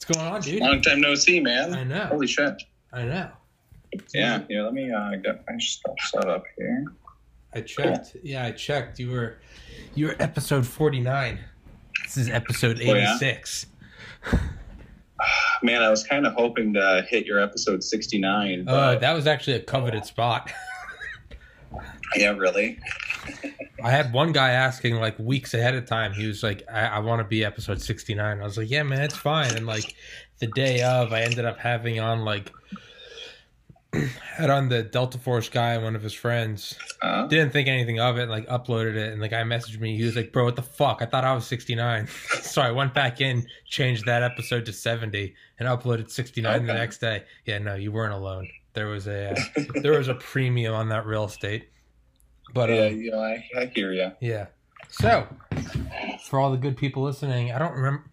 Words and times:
What's 0.00 0.16
going 0.18 0.32
on, 0.32 0.40
dude? 0.40 0.62
Long 0.62 0.80
time 0.80 1.02
no 1.02 1.14
see, 1.14 1.40
man. 1.40 1.74
I 1.74 1.84
know. 1.84 2.06
Holy 2.06 2.26
shit. 2.26 2.62
I 2.90 3.04
know. 3.04 3.28
Yeah, 4.14 4.44
yeah. 4.48 4.62
Let 4.62 4.72
me 4.72 4.90
uh, 4.90 5.16
get 5.16 5.44
my 5.46 5.58
stuff 5.58 5.94
set 6.10 6.26
up 6.26 6.44
here. 6.56 6.86
I 7.54 7.60
checked. 7.60 8.16
Yeah, 8.22 8.46
I 8.46 8.52
checked. 8.52 8.98
You 8.98 9.10
were 9.10 9.36
you 9.94 10.06
were 10.06 10.16
episode 10.18 10.66
forty 10.66 11.00
nine. 11.00 11.38
This 12.02 12.16
is 12.16 12.30
episode 12.30 12.78
Oh, 12.78 12.94
eighty 12.94 13.00
yeah? 13.00 13.18
Man, 15.62 15.82
I 15.82 15.90
was 15.90 16.02
kind 16.04 16.26
of 16.26 16.32
hoping 16.32 16.72
to 16.74 17.04
hit 17.06 17.26
your 17.26 17.38
episode 17.38 17.84
69. 17.84 18.66
Uh, 18.66 18.94
that 18.94 19.12
was 19.12 19.26
actually 19.26 19.56
a 19.56 19.60
coveted 19.60 20.06
spot. 20.06 20.50
yeah, 22.16 22.30
really? 22.30 22.78
I 23.82 23.90
had 23.90 24.12
one 24.12 24.32
guy 24.32 24.50
asking 24.50 24.96
like 24.96 25.18
weeks 25.18 25.54
ahead 25.54 25.74
of 25.74 25.86
time. 25.86 26.12
He 26.12 26.26
was 26.26 26.42
like, 26.42 26.62
"I, 26.72 26.86
I 26.86 26.98
want 27.00 27.20
to 27.20 27.24
be 27.24 27.44
episode 27.44 27.80
69." 27.80 28.40
I 28.40 28.44
was 28.44 28.56
like, 28.58 28.70
"Yeah, 28.70 28.82
man, 28.82 29.02
it's 29.02 29.16
fine." 29.16 29.56
And 29.56 29.66
like 29.66 29.94
the 30.38 30.46
day 30.48 30.82
of, 30.82 31.12
I 31.12 31.22
ended 31.22 31.44
up 31.44 31.58
having 31.58 32.00
on 32.00 32.24
like 32.24 32.52
had 34.36 34.50
on 34.50 34.68
the 34.68 34.82
Delta 34.82 35.18
Force 35.18 35.48
guy, 35.48 35.74
and 35.74 35.84
one 35.84 35.96
of 35.96 36.02
his 36.02 36.12
friends. 36.12 36.76
Uh, 37.02 37.26
Didn't 37.26 37.52
think 37.52 37.68
anything 37.68 37.98
of 38.00 38.18
it. 38.18 38.22
and 38.22 38.30
Like 38.30 38.46
uploaded 38.48 38.96
it, 38.96 39.12
and 39.12 39.22
the 39.22 39.28
guy 39.28 39.42
messaged 39.42 39.80
me. 39.80 39.96
He 39.96 40.04
was 40.04 40.16
like, 40.16 40.32
"Bro, 40.32 40.44
what 40.44 40.56
the 40.56 40.62
fuck? 40.62 41.00
I 41.02 41.06
thought 41.06 41.24
I 41.24 41.34
was 41.34 41.46
69." 41.46 42.06
so 42.42 42.62
I 42.62 42.70
went 42.70 42.94
back 42.94 43.20
in, 43.20 43.46
changed 43.66 44.04
that 44.06 44.22
episode 44.22 44.66
to 44.66 44.72
70, 44.72 45.34
and 45.58 45.68
uploaded 45.68 46.10
69 46.10 46.66
the 46.66 46.74
next 46.74 46.98
day. 46.98 47.24
Yeah, 47.46 47.58
no, 47.58 47.74
you 47.74 47.92
weren't 47.92 48.14
alone. 48.14 48.48
There 48.74 48.86
was 48.86 49.06
a 49.06 49.30
uh, 49.32 49.62
there 49.82 49.98
was 49.98 50.08
a 50.08 50.14
premium 50.14 50.74
on 50.74 50.88
that 50.90 51.06
real 51.06 51.24
estate. 51.24 51.68
But 52.52 52.70
yeah, 52.70 52.80
uh, 52.82 52.88
you 52.88 53.10
know, 53.10 53.20
I, 53.22 53.44
I 53.56 53.66
hear 53.66 53.92
you. 53.92 54.12
yeah. 54.20 54.46
So, 54.88 55.26
for 56.24 56.40
all 56.40 56.50
the 56.50 56.56
good 56.56 56.76
people 56.76 57.04
listening, 57.04 57.52
I 57.52 57.58
don't 57.58 57.74
remember. 57.74 58.04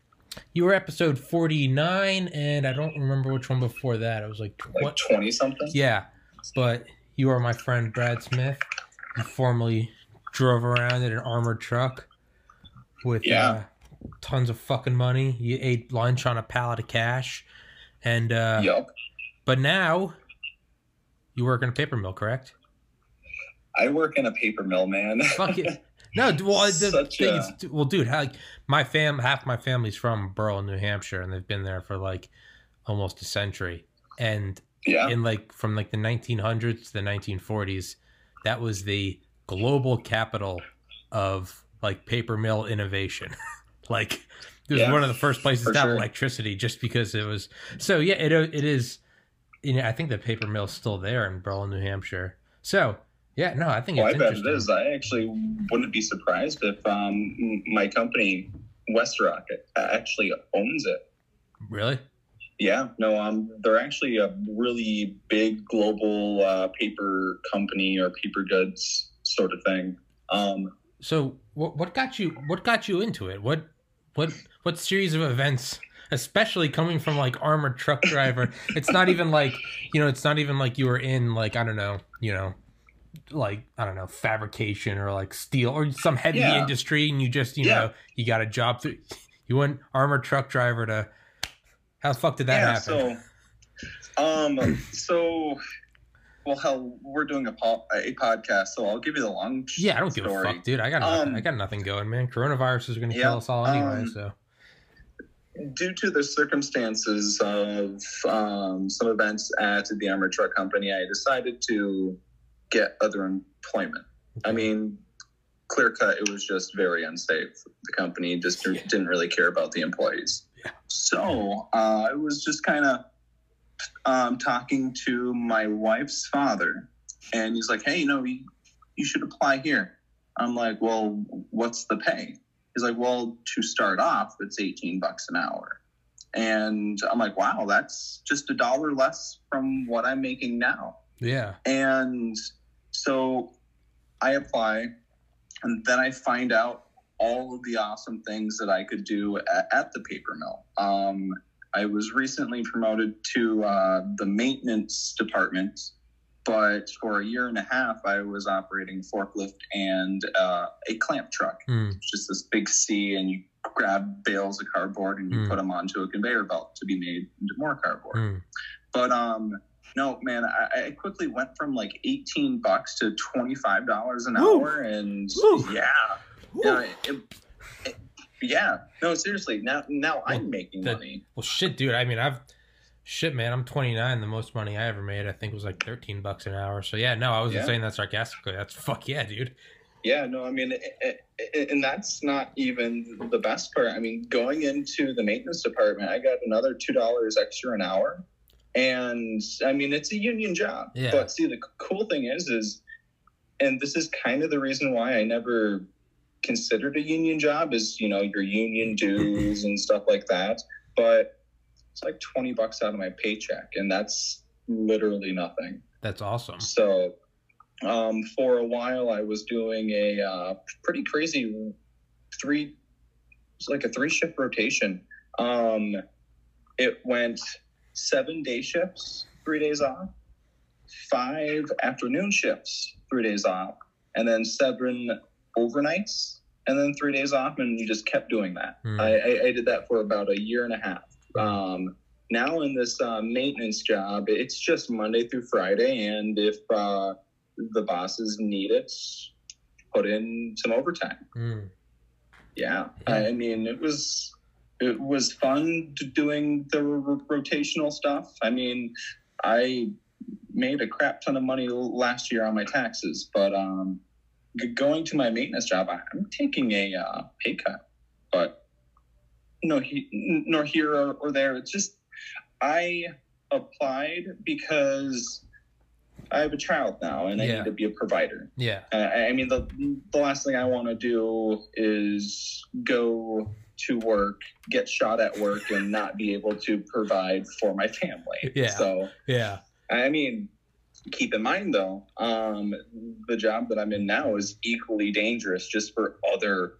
You 0.53 0.65
were 0.65 0.73
episode 0.75 1.17
49, 1.17 2.27
and 2.27 2.67
I 2.67 2.73
don't 2.73 2.93
remember 2.99 3.33
which 3.33 3.49
one 3.49 3.59
before 3.59 3.97
that. 3.97 4.21
It 4.21 4.29
was 4.29 4.39
like, 4.39 4.55
tw- 4.57 4.69
Like 4.83 4.95
20 4.95 5.31
something? 5.31 5.67
Yeah. 5.73 6.05
But 6.55 6.85
you 7.15 7.31
are 7.31 7.39
my 7.39 7.53
friend 7.53 7.91
Brad 7.91 8.21
Smith. 8.21 8.59
You 9.17 9.23
formerly 9.23 9.89
drove 10.33 10.63
around 10.63 11.01
in 11.01 11.11
an 11.11 11.17
armored 11.19 11.59
truck 11.61 12.07
with 13.03 13.25
Yeah. 13.25 13.49
uh, 13.49 13.63
tons 14.21 14.51
of 14.51 14.59
fucking 14.59 14.95
money. 14.95 15.35
You 15.39 15.57
ate 15.59 15.91
lunch 15.91 16.27
on 16.27 16.37
a 16.37 16.43
pallet 16.43 16.77
of 16.79 16.87
cash. 16.87 17.43
And, 18.03 18.31
uh, 18.31 18.61
Yup. 18.63 18.87
but 19.45 19.57
now 19.57 20.13
you 21.33 21.45
work 21.45 21.63
in 21.63 21.69
a 21.69 21.71
paper 21.71 21.97
mill, 21.97 22.13
correct? 22.13 22.53
I 23.79 23.89
work 23.89 24.17
in 24.17 24.25
a 24.25 24.31
paper 24.31 24.63
mill, 24.63 24.87
man. 24.87 25.21
Fuck 25.35 25.57
it. 25.57 25.83
No, 26.15 26.35
well, 26.43 26.65
the 26.65 26.71
Such 26.71 27.17
thing 27.17 27.33
a- 27.35 27.37
is, 27.37 27.51
well, 27.69 27.85
dude, 27.85 28.07
how, 28.07 28.25
my 28.67 28.83
fam, 28.83 29.19
half 29.19 29.45
my 29.45 29.57
family's 29.57 29.95
from 29.95 30.29
Burl, 30.33 30.61
New 30.63 30.77
Hampshire, 30.77 31.21
and 31.21 31.31
they've 31.31 31.45
been 31.47 31.63
there 31.63 31.81
for 31.81 31.97
like 31.97 32.29
almost 32.87 33.21
a 33.21 33.25
century. 33.25 33.85
And 34.17 34.59
yeah. 34.85 35.09
in 35.09 35.21
like 35.21 35.51
from 35.53 35.75
like 35.75 35.91
the 35.91 35.97
1900s 35.97 36.87
to 36.87 36.93
the 36.93 37.01
1940s, 37.01 37.95
that 38.45 38.59
was 38.61 38.83
the 38.83 39.19
global 39.45 39.97
capital 39.97 40.59
of 41.11 41.63
like 41.81 42.05
paper 42.05 42.37
mill 42.37 42.65
innovation. 42.65 43.35
like 43.89 44.13
it 44.69 44.73
was 44.73 44.81
Yeah, 44.81 44.91
one 44.91 45.03
of 45.03 45.09
the 45.09 45.13
first 45.13 45.41
places 45.41 45.65
to 45.67 45.73
have 45.73 45.83
sure. 45.87 45.95
electricity, 45.95 46.55
just 46.55 46.81
because 46.81 47.13
it 47.13 47.25
was. 47.25 47.49
So 47.77 47.99
yeah, 47.99 48.15
it 48.15 48.31
it 48.31 48.63
is. 48.63 48.99
You 49.61 49.73
know, 49.73 49.83
I 49.87 49.91
think 49.91 50.09
the 50.09 50.17
paper 50.17 50.47
mill's 50.47 50.71
still 50.71 50.97
there 50.97 51.27
in 51.29 51.41
Berlin, 51.41 51.69
New 51.71 51.81
Hampshire. 51.81 52.37
So 52.61 52.97
yeah, 53.37 53.53
no, 53.53 53.69
I 53.69 53.81
think 53.81 53.99
Well, 53.99 54.07
I 54.07 54.13
bet 54.13 54.33
it 54.33 54.45
is. 54.47 54.67
I 54.67 54.87
actually 54.87 55.27
wouldn't 55.71 55.93
be 55.93 56.01
surprised 56.01 56.57
if 56.63 56.83
um, 56.87 57.63
my 57.67 57.87
company, 57.87 58.51
WestRock, 58.89 59.43
actually 59.77 60.33
owns 60.55 60.85
it. 60.85 60.99
Really? 61.69 61.99
Yeah, 62.59 62.87
no, 62.97 63.21
um, 63.21 63.51
they're 63.59 63.79
actually 63.79 64.17
a 64.17 64.35
really 64.49 65.15
big 65.29 65.63
global 65.65 66.43
uh, 66.43 66.69
paper 66.79 67.39
company 67.53 67.99
or 67.99 68.09
paper 68.09 68.43
goods 68.43 69.11
sort 69.21 69.53
of 69.53 69.61
thing. 69.63 69.97
Um, 70.29 70.71
So 70.99 71.37
what 71.53 71.77
what 71.77 71.93
got 71.93 72.17
you 72.17 72.31
what 72.47 72.63
got 72.63 72.87
you 72.87 73.01
into 73.01 73.29
it? 73.29 73.43
What 73.43 73.67
what 74.15 74.33
what 74.63 74.79
series 74.79 75.13
of 75.13 75.21
events 75.21 75.79
especially 76.11 76.69
coming 76.69 76.99
from 76.99 77.17
like 77.17 77.35
armored 77.41 77.77
truck 77.77 78.01
driver. 78.03 78.49
it's 78.69 78.89
not 78.89 79.09
even 79.09 79.29
like, 79.29 79.53
you 79.93 79.99
know, 79.99 80.07
it's 80.07 80.23
not 80.23 80.39
even 80.39 80.57
like 80.57 80.77
you 80.77 80.87
were 80.87 80.97
in 80.97 81.35
like 81.35 81.55
I 81.55 81.63
don't 81.63 81.75
know, 81.75 81.99
you 82.19 82.33
know, 82.33 82.53
like 83.31 83.63
I 83.77 83.85
don't 83.85 83.95
know, 83.95 84.07
fabrication 84.07 84.97
or 84.97 85.11
like 85.13 85.33
steel 85.33 85.69
or 85.69 85.91
some 85.91 86.15
heavy 86.15 86.39
Yeah. 86.39 86.61
industry 86.61 87.09
and 87.09 87.21
you 87.21 87.29
just, 87.29 87.57
you 87.57 87.65
Yeah. 87.65 87.75
know, 87.75 87.93
you 88.15 88.25
got 88.25 88.41
a 88.41 88.45
job 88.45 88.81
through 88.81 88.97
you 89.47 89.55
went 89.57 89.79
armored 89.93 90.23
truck 90.23 90.49
driver 90.49 90.85
to 90.85 91.07
how 91.99 92.13
the 92.13 92.19
fuck 92.19 92.35
did 92.37 92.47
that 92.47 92.59
yeah, 92.59 92.73
happen? 92.73 93.21
so, 94.17 94.23
um, 94.23 94.77
so, 94.91 95.59
well, 96.45 96.57
hell, 96.57 96.97
we're 97.01 97.25
doing 97.25 97.47
a, 97.47 97.51
po- 97.51 97.85
a 97.93 98.13
podcast, 98.15 98.67
so 98.75 98.85
I'll 98.87 98.99
give 98.99 99.15
you 99.15 99.21
the 99.21 99.29
long 99.31 99.67
yeah, 99.77 99.97
I 99.97 99.99
don't 99.99 100.13
give 100.13 100.25
a 100.25 100.43
fuck, 100.43 100.63
dude. 100.63 100.79
I 100.79 100.89
got 100.89 100.99
nothing. 100.99 101.29
Um, 101.29 101.35
I 101.35 101.41
got 101.41 101.55
nothing 101.55 101.81
going, 101.81 102.09
man. 102.09 102.27
Coronavirus 102.27 102.89
is 102.89 102.97
going 102.97 103.09
to 103.11 103.15
kill 103.15 103.37
us 103.37 103.49
all 103.49 103.65
anyway. 103.67 104.01
um, 104.01 104.07
so 104.07 104.31
due 105.73 105.93
to 105.93 106.11
the 106.11 106.23
circumstances 106.23 107.39
of 107.41 108.01
um, 108.27 108.89
some 108.89 109.07
events 109.09 109.51
at 109.59 109.87
the 109.99 110.09
armored 110.09 110.31
truck 110.31 110.53
company, 110.55 110.93
I 110.93 111.05
decided 111.07 111.61
to 111.69 112.17
get 112.69 112.97
other 113.01 113.25
employment. 113.25 114.05
I 114.45 114.51
mean, 114.51 114.97
clear 115.67 115.91
cut, 115.91 116.17
it 116.17 116.29
was 116.29 116.45
just 116.45 116.75
very 116.75 117.03
unsafe. 117.03 117.49
The 117.83 117.93
company 117.93 118.37
just 118.39 118.65
Yeah. 118.65 118.81
didn't 118.87 119.07
really 119.07 119.27
care 119.27 119.47
about 119.47 119.71
the 119.71 119.81
employees. 119.81 120.43
Yeah. 120.63 120.71
So 120.87 121.67
uh, 121.73 122.07
I 122.11 122.13
was 122.13 122.43
just 122.43 122.63
kind 122.63 122.85
of 122.85 123.05
um, 124.05 124.37
talking 124.37 124.95
to 125.05 125.33
my 125.33 125.67
wife's 125.67 126.27
father, 126.27 126.89
and 127.33 127.55
he's 127.55 127.69
like, 127.69 127.83
"Hey, 127.83 127.97
you 127.99 128.05
know, 128.05 128.23
you, 128.23 128.39
you 128.95 129.05
should 129.05 129.23
apply 129.23 129.57
here." 129.59 129.97
I'm 130.37 130.55
like, 130.55 130.81
"Well, 130.81 131.23
what's 131.51 131.85
the 131.85 131.97
pay?" 131.97 132.35
He's 132.75 132.83
like, 132.83 132.97
"Well, 132.97 133.37
to 133.55 133.61
start 133.61 133.99
off, 133.99 134.35
it's 134.39 134.59
18 134.59 134.99
bucks 134.99 135.27
an 135.29 135.35
hour." 135.35 135.81
And 136.33 136.97
I'm 137.11 137.19
like, 137.19 137.37
"Wow, 137.37 137.65
that's 137.67 138.21
just 138.25 138.49
a 138.49 138.53
dollar 138.53 138.93
less 138.93 139.39
from 139.51 139.85
what 139.87 140.05
I'm 140.05 140.21
making 140.21 140.57
now." 140.57 140.97
yeah, 141.19 141.55
And 141.65 142.35
so 142.97 143.51
I 144.21 144.31
apply, 144.31 144.87
and 145.63 145.85
then 145.85 145.99
I 145.99 146.11
find 146.11 146.51
out 146.51 146.85
all 147.19 147.55
of 147.55 147.63
the 147.63 147.77
awesome 147.77 148.21
things 148.23 148.57
that 148.57 148.69
I 148.69 148.83
could 148.83 149.03
do 149.03 149.37
at, 149.37 149.67
at 149.71 149.91
the 149.93 150.01
paper 150.01 150.35
mill. 150.35 150.65
Um, 150.77 151.31
I 151.75 151.85
was 151.85 152.13
recently 152.13 152.63
promoted 152.63 153.13
to 153.35 153.63
uh, 153.63 154.01
the 154.17 154.25
maintenance 154.25 155.13
department, 155.17 155.79
but 156.45 156.89
for 157.01 157.21
a 157.21 157.25
year 157.25 157.47
and 157.49 157.57
a 157.57 157.67
half, 157.69 157.97
I 158.05 158.21
was 158.21 158.47
operating 158.47 159.01
forklift 159.01 159.59
and 159.73 160.21
uh, 160.39 160.67
a 160.89 160.95
clamp 160.97 161.29
truck. 161.31 161.59
Hmm. 161.67 161.89
It's 161.95 162.11
just 162.11 162.27
this 162.29 162.43
big 162.51 162.69
C, 162.69 163.15
and 163.15 163.29
you 163.29 163.43
grab 163.75 164.23
bales 164.23 164.61
of 164.61 164.67
cardboard 164.73 165.19
and 165.19 165.31
you 165.31 165.39
Mm. 165.39 165.49
put 165.49 165.57
them 165.57 165.71
onto 165.71 166.01
a 166.01 166.07
conveyor 166.07 166.45
belt 166.45 166.75
to 166.77 166.85
be 166.85 166.97
made 166.97 167.27
into 167.41 167.53
more 167.57 167.75
cardboard. 167.75 168.15
Hmm. 168.17 168.37
But 168.93 169.11
um, 169.11 169.51
no, 169.95 170.19
man, 170.23 170.43
I, 170.45 170.85
I 170.87 170.91
quickly 170.91 171.27
went 171.27 171.49
from 171.57 171.73
like 171.73 171.99
eighteen 172.03 172.59
bucks 172.59 172.95
to 172.99 173.15
twenty 173.15 173.55
five 173.55 173.87
dollars 173.87 174.25
an 174.25 174.35
Woo. 174.39 174.61
hour, 174.61 174.81
and 174.81 175.29
Woo. 175.35 175.65
yeah, 175.73 175.87
yeah, 176.63 176.85
it, 177.05 177.15
it- 177.85 177.95
yeah. 178.41 178.77
No, 179.01 179.15
seriously. 179.15 179.61
Now, 179.63 179.83
now 179.89 180.21
I'm 180.27 180.49
making 180.51 180.81
the- 180.83 180.93
money. 180.93 181.25
Well, 181.35 181.41
shit, 181.43 181.75
dude. 181.75 181.95
I 181.95 182.05
mean, 182.05 182.19
I've 182.19 182.39
shit, 183.03 183.33
man. 183.33 183.51
I'm 183.51 183.63
29. 183.65 184.21
The 184.21 184.27
most 184.27 184.53
money 184.53 184.77
I 184.77 184.85
ever 184.87 185.01
made, 185.01 185.25
I 185.27 185.31
think, 185.31 185.53
was 185.55 185.63
like 185.65 185.83
13 185.83 186.21
bucks 186.21 186.45
an 186.45 186.53
hour. 186.53 186.83
So 186.83 186.97
yeah, 186.97 187.15
no, 187.15 187.31
I 187.31 187.39
wasn't 187.41 187.61
Yeah. 187.61 187.65
saying 187.65 187.81
that 187.81 187.95
sarcastically. 187.95 188.51
That's 188.53 188.73
fuck 188.75 189.07
yeah, 189.07 189.23
dude. 189.23 189.55
Yeah, 190.03 190.27
no, 190.27 190.45
I 190.45 190.51
mean, 190.51 190.71
it, 190.71 191.25
it, 191.39 191.69
and 191.71 191.83
that's 191.83 192.23
not 192.23 192.51
even 192.55 193.17
the 193.31 193.39
best 193.39 193.73
part. 193.73 193.87
I 193.87 193.97
mean, 193.99 194.27
going 194.29 194.61
into 194.61 195.13
the 195.15 195.23
maintenance 195.23 195.63
department, 195.63 196.09
I 196.11 196.19
got 196.19 196.37
another 196.45 196.75
two 196.75 196.93
dollars 196.93 197.35
extra 197.41 197.73
an 197.73 197.81
hour, 197.81 198.23
and 198.75 199.41
I 199.65 199.73
mean, 199.73 199.93
it's 199.93 200.11
a 200.11 200.17
union 200.17 200.53
job. 200.55 200.89
Yeah. 200.95 201.11
But 201.11 201.31
see, 201.31 201.47
the 201.47 201.59
cool 201.77 202.05
thing 202.05 202.25
is, 202.25 202.47
is, 202.47 202.81
and 203.59 203.79
this 203.79 203.95
is 203.95 204.09
kind 204.23 204.43
of 204.43 204.51
the 204.51 204.59
reason 204.59 204.93
why 204.93 205.17
I 205.17 205.23
never 205.23 205.83
considered 206.43 206.95
a 206.95 207.01
union 207.01 207.39
job 207.39 207.73
is 207.73 207.99
you 207.99 208.07
know 208.07 208.21
your 208.21 208.43
union 208.43 208.95
dues 208.95 209.63
and 209.63 209.79
stuff 209.79 210.03
like 210.07 210.25
that. 210.27 210.61
But 210.95 211.37
it's 211.97 212.03
like 212.03 212.19
20 212.19 212.53
bucks 212.53 212.83
out 212.83 212.93
of 212.93 212.99
my 212.99 213.09
paycheck 213.09 213.71
and 213.75 213.91
that's 213.91 214.43
literally 214.67 215.31
nothing 215.31 215.81
That's 216.01 216.21
awesome. 216.21 216.59
so 216.59 217.15
um, 217.83 218.21
for 218.35 218.59
a 218.59 218.63
while 218.63 219.09
i 219.09 219.21
was 219.21 219.43
doing 219.43 219.89
a 219.89 220.21
uh, 220.21 220.53
pretty 220.83 221.03
crazy 221.03 221.73
three 222.39 222.75
it's 223.57 223.67
like 223.67 223.83
a 223.83 223.89
three 223.89 224.09
shift 224.09 224.37
rotation 224.37 225.01
um, 225.39 225.95
it 226.77 226.99
went 227.03 227.39
seven 227.97 228.43
day 228.43 228.61
shifts 228.61 229.25
three 229.43 229.59
days 229.59 229.81
off 229.81 230.09
five 231.09 231.65
afternoon 231.83 232.31
shifts 232.31 232.95
three 233.09 233.23
days 233.23 233.45
off 233.45 233.75
and 234.15 234.27
then 234.27 234.45
seven 234.45 235.19
overnights 235.57 236.39
and 236.67 236.77
then 236.79 236.93
three 236.93 237.11
days 237.11 237.33
off 237.33 237.59
and 237.59 237.79
you 237.79 237.87
just 237.87 238.05
kept 238.05 238.29
doing 238.29 238.53
that. 238.53 238.79
Hmm. 238.83 238.99
I, 238.99 239.15
I, 239.17 239.41
I 239.45 239.51
did 239.51 239.65
that 239.65 239.87
for 239.87 240.01
about 240.01 240.29
a 240.29 240.39
year 240.39 240.65
and 240.65 240.73
a 240.73 240.77
half. 240.77 241.03
Um, 241.37 241.95
now 242.29 242.61
in 242.61 242.75
this 242.75 242.99
uh, 243.01 243.21
maintenance 243.21 243.81
job 243.81 244.25
it's 244.27 244.59
just 244.59 244.89
monday 244.89 245.27
through 245.27 245.43
friday 245.43 246.07
and 246.07 246.37
if 246.37 246.57
uh, 246.73 247.13
the 247.71 247.83
bosses 247.83 248.37
need 248.39 248.69
it 248.69 248.91
put 249.93 250.05
in 250.05 250.53
some 250.57 250.73
overtime. 250.73 251.17
Mm. 251.35 251.69
yeah. 252.55 252.89
I 253.07 253.27
I 253.27 253.31
mean 253.31 253.65
it 253.65 253.79
was 253.79 254.33
it 254.79 254.99
was 254.99 255.33
fun 255.33 255.93
doing 256.13 256.65
the 256.71 256.79
r- 256.79 257.17
rotational 257.37 257.91
stuff 257.91 258.31
i 258.43 258.49
mean 258.49 258.93
i 259.43 259.87
made 260.53 260.81
a 260.81 260.87
crap 260.87 261.21
ton 261.21 261.37
of 261.37 261.43
money 261.43 261.67
last 261.69 262.31
year 262.31 262.45
on 262.45 262.53
my 262.55 262.63
taxes 262.63 263.29
but 263.33 263.53
um 263.53 263.99
g- 264.59 264.67
going 264.67 265.03
to 265.03 265.15
my 265.15 265.29
maintenance 265.29 265.65
job 265.65 265.87
i'm 265.89 266.25
taking 266.37 266.71
a 266.71 266.93
uh, 266.95 267.21
pay 267.43 267.55
cut 267.55 267.89
but 268.31 268.63
no 269.63 269.79
he, 269.79 270.07
nor 270.45 270.63
here 270.63 270.93
or, 270.93 271.13
or 271.13 271.31
there 271.31 271.55
it's 271.55 271.71
just 271.71 271.97
i 272.61 273.03
applied 273.51 274.23
because 274.45 275.45
i 276.31 276.39
have 276.39 276.53
a 276.53 276.57
child 276.57 276.95
now 277.01 277.27
and 277.27 277.41
i 277.41 277.45
Yeah. 277.45 277.57
need 277.59 277.65
to 277.65 277.71
be 277.71 277.85
a 277.85 277.89
provider 277.91 278.51
Yeah. 278.57 278.81
uh, 278.91 278.97
I 278.97 279.27
I 279.27 279.33
mean, 279.33 279.47
the 279.47 279.67
the 280.11 280.19
last 280.19 280.45
thing 280.45 280.55
I 280.55 280.65
want 280.65 280.87
to 280.87 280.95
do 280.95 281.61
is 281.75 282.63
go 282.83 283.49
to 283.85 283.99
work, 283.99 284.41
get 284.69 284.89
shot 284.89 285.19
at 285.19 285.37
work, 285.37 285.69
and 285.71 285.91
not 285.91 286.17
be 286.17 286.33
able 286.33 286.55
to 286.55 286.79
provide 286.79 287.45
for 287.59 287.73
my 287.73 287.87
family. 287.87 288.51
Yeah. 288.55 288.69
So, 288.69 289.09
Yeah. 289.27 289.59
I 289.89 290.09
mean, 290.09 290.49
keep 291.11 291.33
in 291.33 291.41
mind 291.41 291.73
though, 291.73 292.05
um, 292.17 292.73
the 293.27 293.37
job 293.37 293.69
that 293.69 293.79
I'm 293.79 293.93
in 293.93 294.05
now 294.05 294.35
is 294.35 294.57
equally 294.63 295.11
dangerous, 295.11 295.67
just 295.67 295.93
for 295.93 296.17
other 296.33 296.73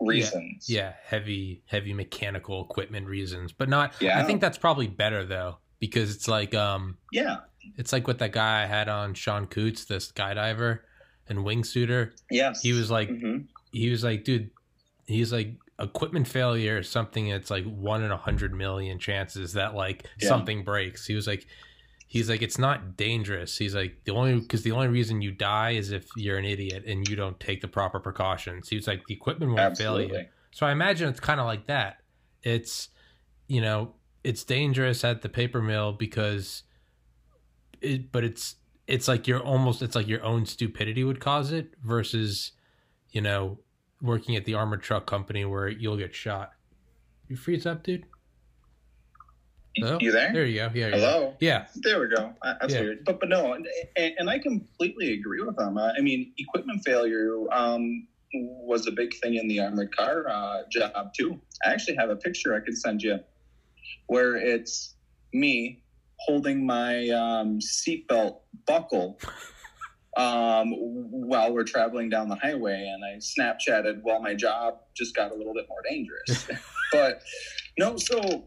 reasons. 0.00 0.68
Yeah. 0.68 0.94
Heavy, 1.04 1.62
heavy 1.66 1.92
mechanical 1.92 2.64
equipment 2.64 3.06
reasons, 3.06 3.52
but 3.52 3.68
not. 3.68 3.94
Yeah. 4.00 4.18
I 4.18 4.24
think 4.24 4.40
that's 4.40 4.58
probably 4.58 4.88
better 4.88 5.24
though, 5.24 5.58
because 5.78 6.14
it's 6.14 6.26
like, 6.28 6.54
um, 6.54 6.98
Yeah. 7.12 7.36
it's 7.76 7.92
like 7.92 8.06
what 8.08 8.18
that 8.18 8.32
guy 8.32 8.62
I 8.62 8.66
had 8.66 8.88
on 8.88 9.14
Sean 9.14 9.46
Coots, 9.46 9.84
this 9.84 10.10
skydiver 10.10 10.80
and 11.28 11.38
wingsuiter. 11.40 12.12
Yes. 12.30 12.60
He 12.62 12.72
was 12.72 12.90
like, 12.90 13.08
Mhm. 13.08 13.46
he 13.72 13.90
was 13.90 14.02
like, 14.04 14.24
dude, 14.24 14.50
he's 15.06 15.32
like, 15.32 15.54
equipment 15.78 16.28
failure 16.28 16.78
is 16.78 16.88
something 16.88 17.28
that's 17.30 17.50
like 17.50 17.64
one 17.64 18.02
in 18.02 18.10
a 18.10 18.16
hundred 18.16 18.54
million 18.54 18.98
chances 18.98 19.54
that 19.54 19.74
like 19.74 20.04
Yeah. 20.20 20.28
something 20.28 20.62
breaks. 20.64 21.06
He 21.06 21.14
was 21.14 21.26
like, 21.26 21.46
he's 22.06 22.28
like, 22.30 22.42
it's 22.42 22.58
not 22.58 22.96
dangerous. 22.96 23.58
He's 23.58 23.74
like, 23.74 23.96
the 24.04 24.12
only, 24.12 24.38
because 24.38 24.62
the 24.62 24.70
only 24.70 24.86
reason 24.88 25.20
you 25.20 25.32
die 25.32 25.70
is 25.70 25.90
if 25.90 26.06
you're 26.16 26.38
an 26.38 26.44
idiot 26.44 26.84
and 26.86 27.08
you 27.08 27.16
don't 27.16 27.38
take 27.40 27.60
the 27.60 27.66
proper 27.66 27.98
precautions. 27.98 28.68
He 28.68 28.76
was 28.76 28.86
like, 28.86 29.04
the 29.06 29.14
equipment 29.14 29.52
won't 29.52 29.76
fail 29.76 30.00
you. 30.00 30.26
So 30.52 30.64
I 30.64 30.70
imagine 30.70 31.08
it's 31.08 31.18
kind 31.18 31.40
of 31.40 31.46
like 31.46 31.66
that. 31.66 31.96
It's, 32.44 32.90
you 33.48 33.60
know, 33.60 33.94
it's 34.22 34.44
dangerous 34.44 35.02
at 35.02 35.22
the 35.22 35.28
paper 35.28 35.60
mill 35.60 35.92
because 35.92 36.62
it, 37.80 38.12
but 38.12 38.22
it's, 38.22 38.56
it's 38.86 39.08
like 39.08 39.26
you're 39.26 39.42
almost, 39.42 39.82
it's 39.82 39.96
like 39.96 40.06
your 40.06 40.22
own 40.22 40.46
stupidity 40.46 41.02
would 41.02 41.18
cause 41.18 41.50
it 41.50 41.74
versus, 41.82 42.52
you 43.10 43.20
know, 43.20 43.58
working 44.04 44.36
at 44.36 44.44
the 44.44 44.54
armored 44.54 44.82
truck 44.82 45.06
company 45.06 45.44
where 45.44 45.68
you'll 45.68 45.96
get 45.96 46.14
shot. 46.14 46.52
You 47.28 47.36
freeze 47.36 47.64
up, 47.66 47.82
dude? 47.82 48.04
Hello? 49.76 49.98
You 50.00 50.12
there? 50.12 50.32
There 50.32 50.46
you 50.46 50.58
go. 50.58 50.70
Yeah. 50.74 50.90
Hello. 50.90 51.34
Yeah. 51.40 51.66
There 51.82 52.00
we 52.00 52.14
go. 52.14 52.32
That's 52.44 52.72
Yeah. 52.74 52.80
weird, 52.82 53.04
but 53.04 53.18
but 53.18 53.28
no, 53.28 53.54
and, 53.54 53.66
and 53.96 54.30
I 54.30 54.38
completely 54.38 55.14
agree 55.14 55.42
with 55.42 55.56
them. 55.56 55.78
I 55.78 56.00
mean, 56.00 56.32
equipment 56.38 56.82
failure 56.84 57.34
um, 57.50 58.06
was 58.34 58.86
a 58.86 58.92
big 58.92 59.14
thing 59.20 59.34
in 59.34 59.48
the 59.48 59.58
armored 59.60 59.96
car 59.96 60.28
uh, 60.28 60.62
job 60.70 61.12
too. 61.18 61.40
I 61.64 61.70
actually 61.70 61.96
have 61.96 62.10
a 62.10 62.16
picture 62.16 62.54
I 62.54 62.60
could 62.60 62.76
send 62.76 63.02
you, 63.02 63.18
where 64.06 64.36
it's 64.36 64.94
me 65.32 65.82
holding 66.20 66.64
my 66.64 67.08
um, 67.08 67.58
seatbelt 67.58 68.36
buckle 68.66 69.18
um, 70.16 70.72
while 70.72 71.52
we're 71.52 71.64
traveling 71.64 72.08
down 72.08 72.28
the 72.28 72.36
highway, 72.36 72.90
and 72.92 73.02
I 73.04 73.18
Snapchatted 73.18 74.00
while 74.02 74.20
my 74.20 74.34
job 74.34 74.74
just 74.96 75.14
got 75.14 75.32
a 75.32 75.34
little 75.34 75.54
bit 75.54 75.66
more 75.68 75.82
dangerous. 75.88 76.48
but 76.92 77.22
no, 77.78 77.96
so 77.96 78.46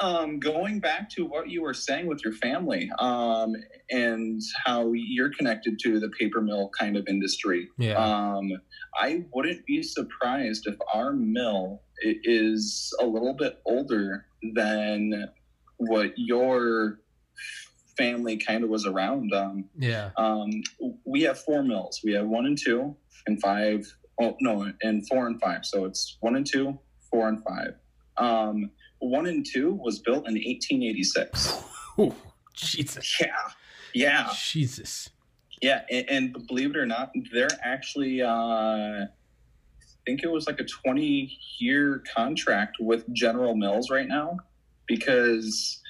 um, 0.00 0.40
going 0.40 0.80
back 0.80 1.08
to 1.10 1.24
what 1.24 1.48
you 1.48 1.62
were 1.62 1.74
saying 1.74 2.06
with 2.06 2.24
your 2.24 2.32
family 2.34 2.90
um, 2.98 3.54
and 3.90 4.40
how 4.64 4.92
you're 4.94 5.30
connected 5.30 5.78
to 5.80 6.00
the 6.00 6.08
paper 6.18 6.40
mill 6.40 6.70
kind 6.78 6.96
of 6.96 7.06
industry, 7.08 7.68
Yeah. 7.78 7.94
um, 7.94 8.50
I 8.98 9.24
wouldn't 9.32 9.64
be 9.64 9.82
surprised 9.82 10.66
if 10.66 10.74
our 10.92 11.12
mill 11.12 11.82
is 12.02 12.92
a 13.00 13.06
little 13.06 13.34
bit 13.34 13.60
older 13.64 14.26
than 14.54 15.28
what 15.76 16.12
your 16.16 16.98
family 17.96 18.36
kind 18.36 18.64
of 18.64 18.70
was 18.70 18.86
around. 18.86 19.32
Um, 19.32 19.64
yeah. 19.78 20.10
um, 20.16 20.62
we 21.04 21.22
have 21.22 21.38
four 21.38 21.62
mills. 21.62 22.00
We 22.04 22.12
have 22.12 22.26
one 22.26 22.46
and 22.46 22.58
two, 22.58 22.96
and 23.26 23.40
five. 23.40 23.92
Oh 24.20 24.36
no, 24.40 24.70
and 24.82 25.06
four 25.08 25.26
and 25.26 25.40
five. 25.40 25.64
So 25.64 25.84
it's 25.84 26.16
one 26.20 26.36
and 26.36 26.46
two, 26.46 26.78
four 27.10 27.28
and 27.28 27.42
five. 27.42 27.74
Um, 28.16 28.70
one 28.98 29.26
and 29.26 29.44
two 29.44 29.72
was 29.74 29.98
built 29.98 30.28
in 30.28 30.34
1886. 30.34 31.62
Ooh, 31.98 32.14
Jesus. 32.54 33.20
Yeah, 33.20 33.26
yeah, 33.94 34.28
Jesus. 34.34 35.10
yeah. 35.60 35.82
And, 35.90 36.10
and 36.10 36.46
believe 36.46 36.70
it 36.70 36.76
or 36.76 36.86
not, 36.86 37.12
they're 37.32 37.48
actually. 37.62 38.22
Uh, 38.22 39.06
I 40.02 40.04
think 40.10 40.24
it 40.24 40.30
was 40.32 40.48
like 40.48 40.58
a 40.58 40.64
20 40.64 41.38
year 41.60 42.02
contract 42.12 42.78
with 42.80 43.10
General 43.12 43.54
Mills 43.54 43.88
right 43.88 44.08
now, 44.08 44.36
because 44.88 45.80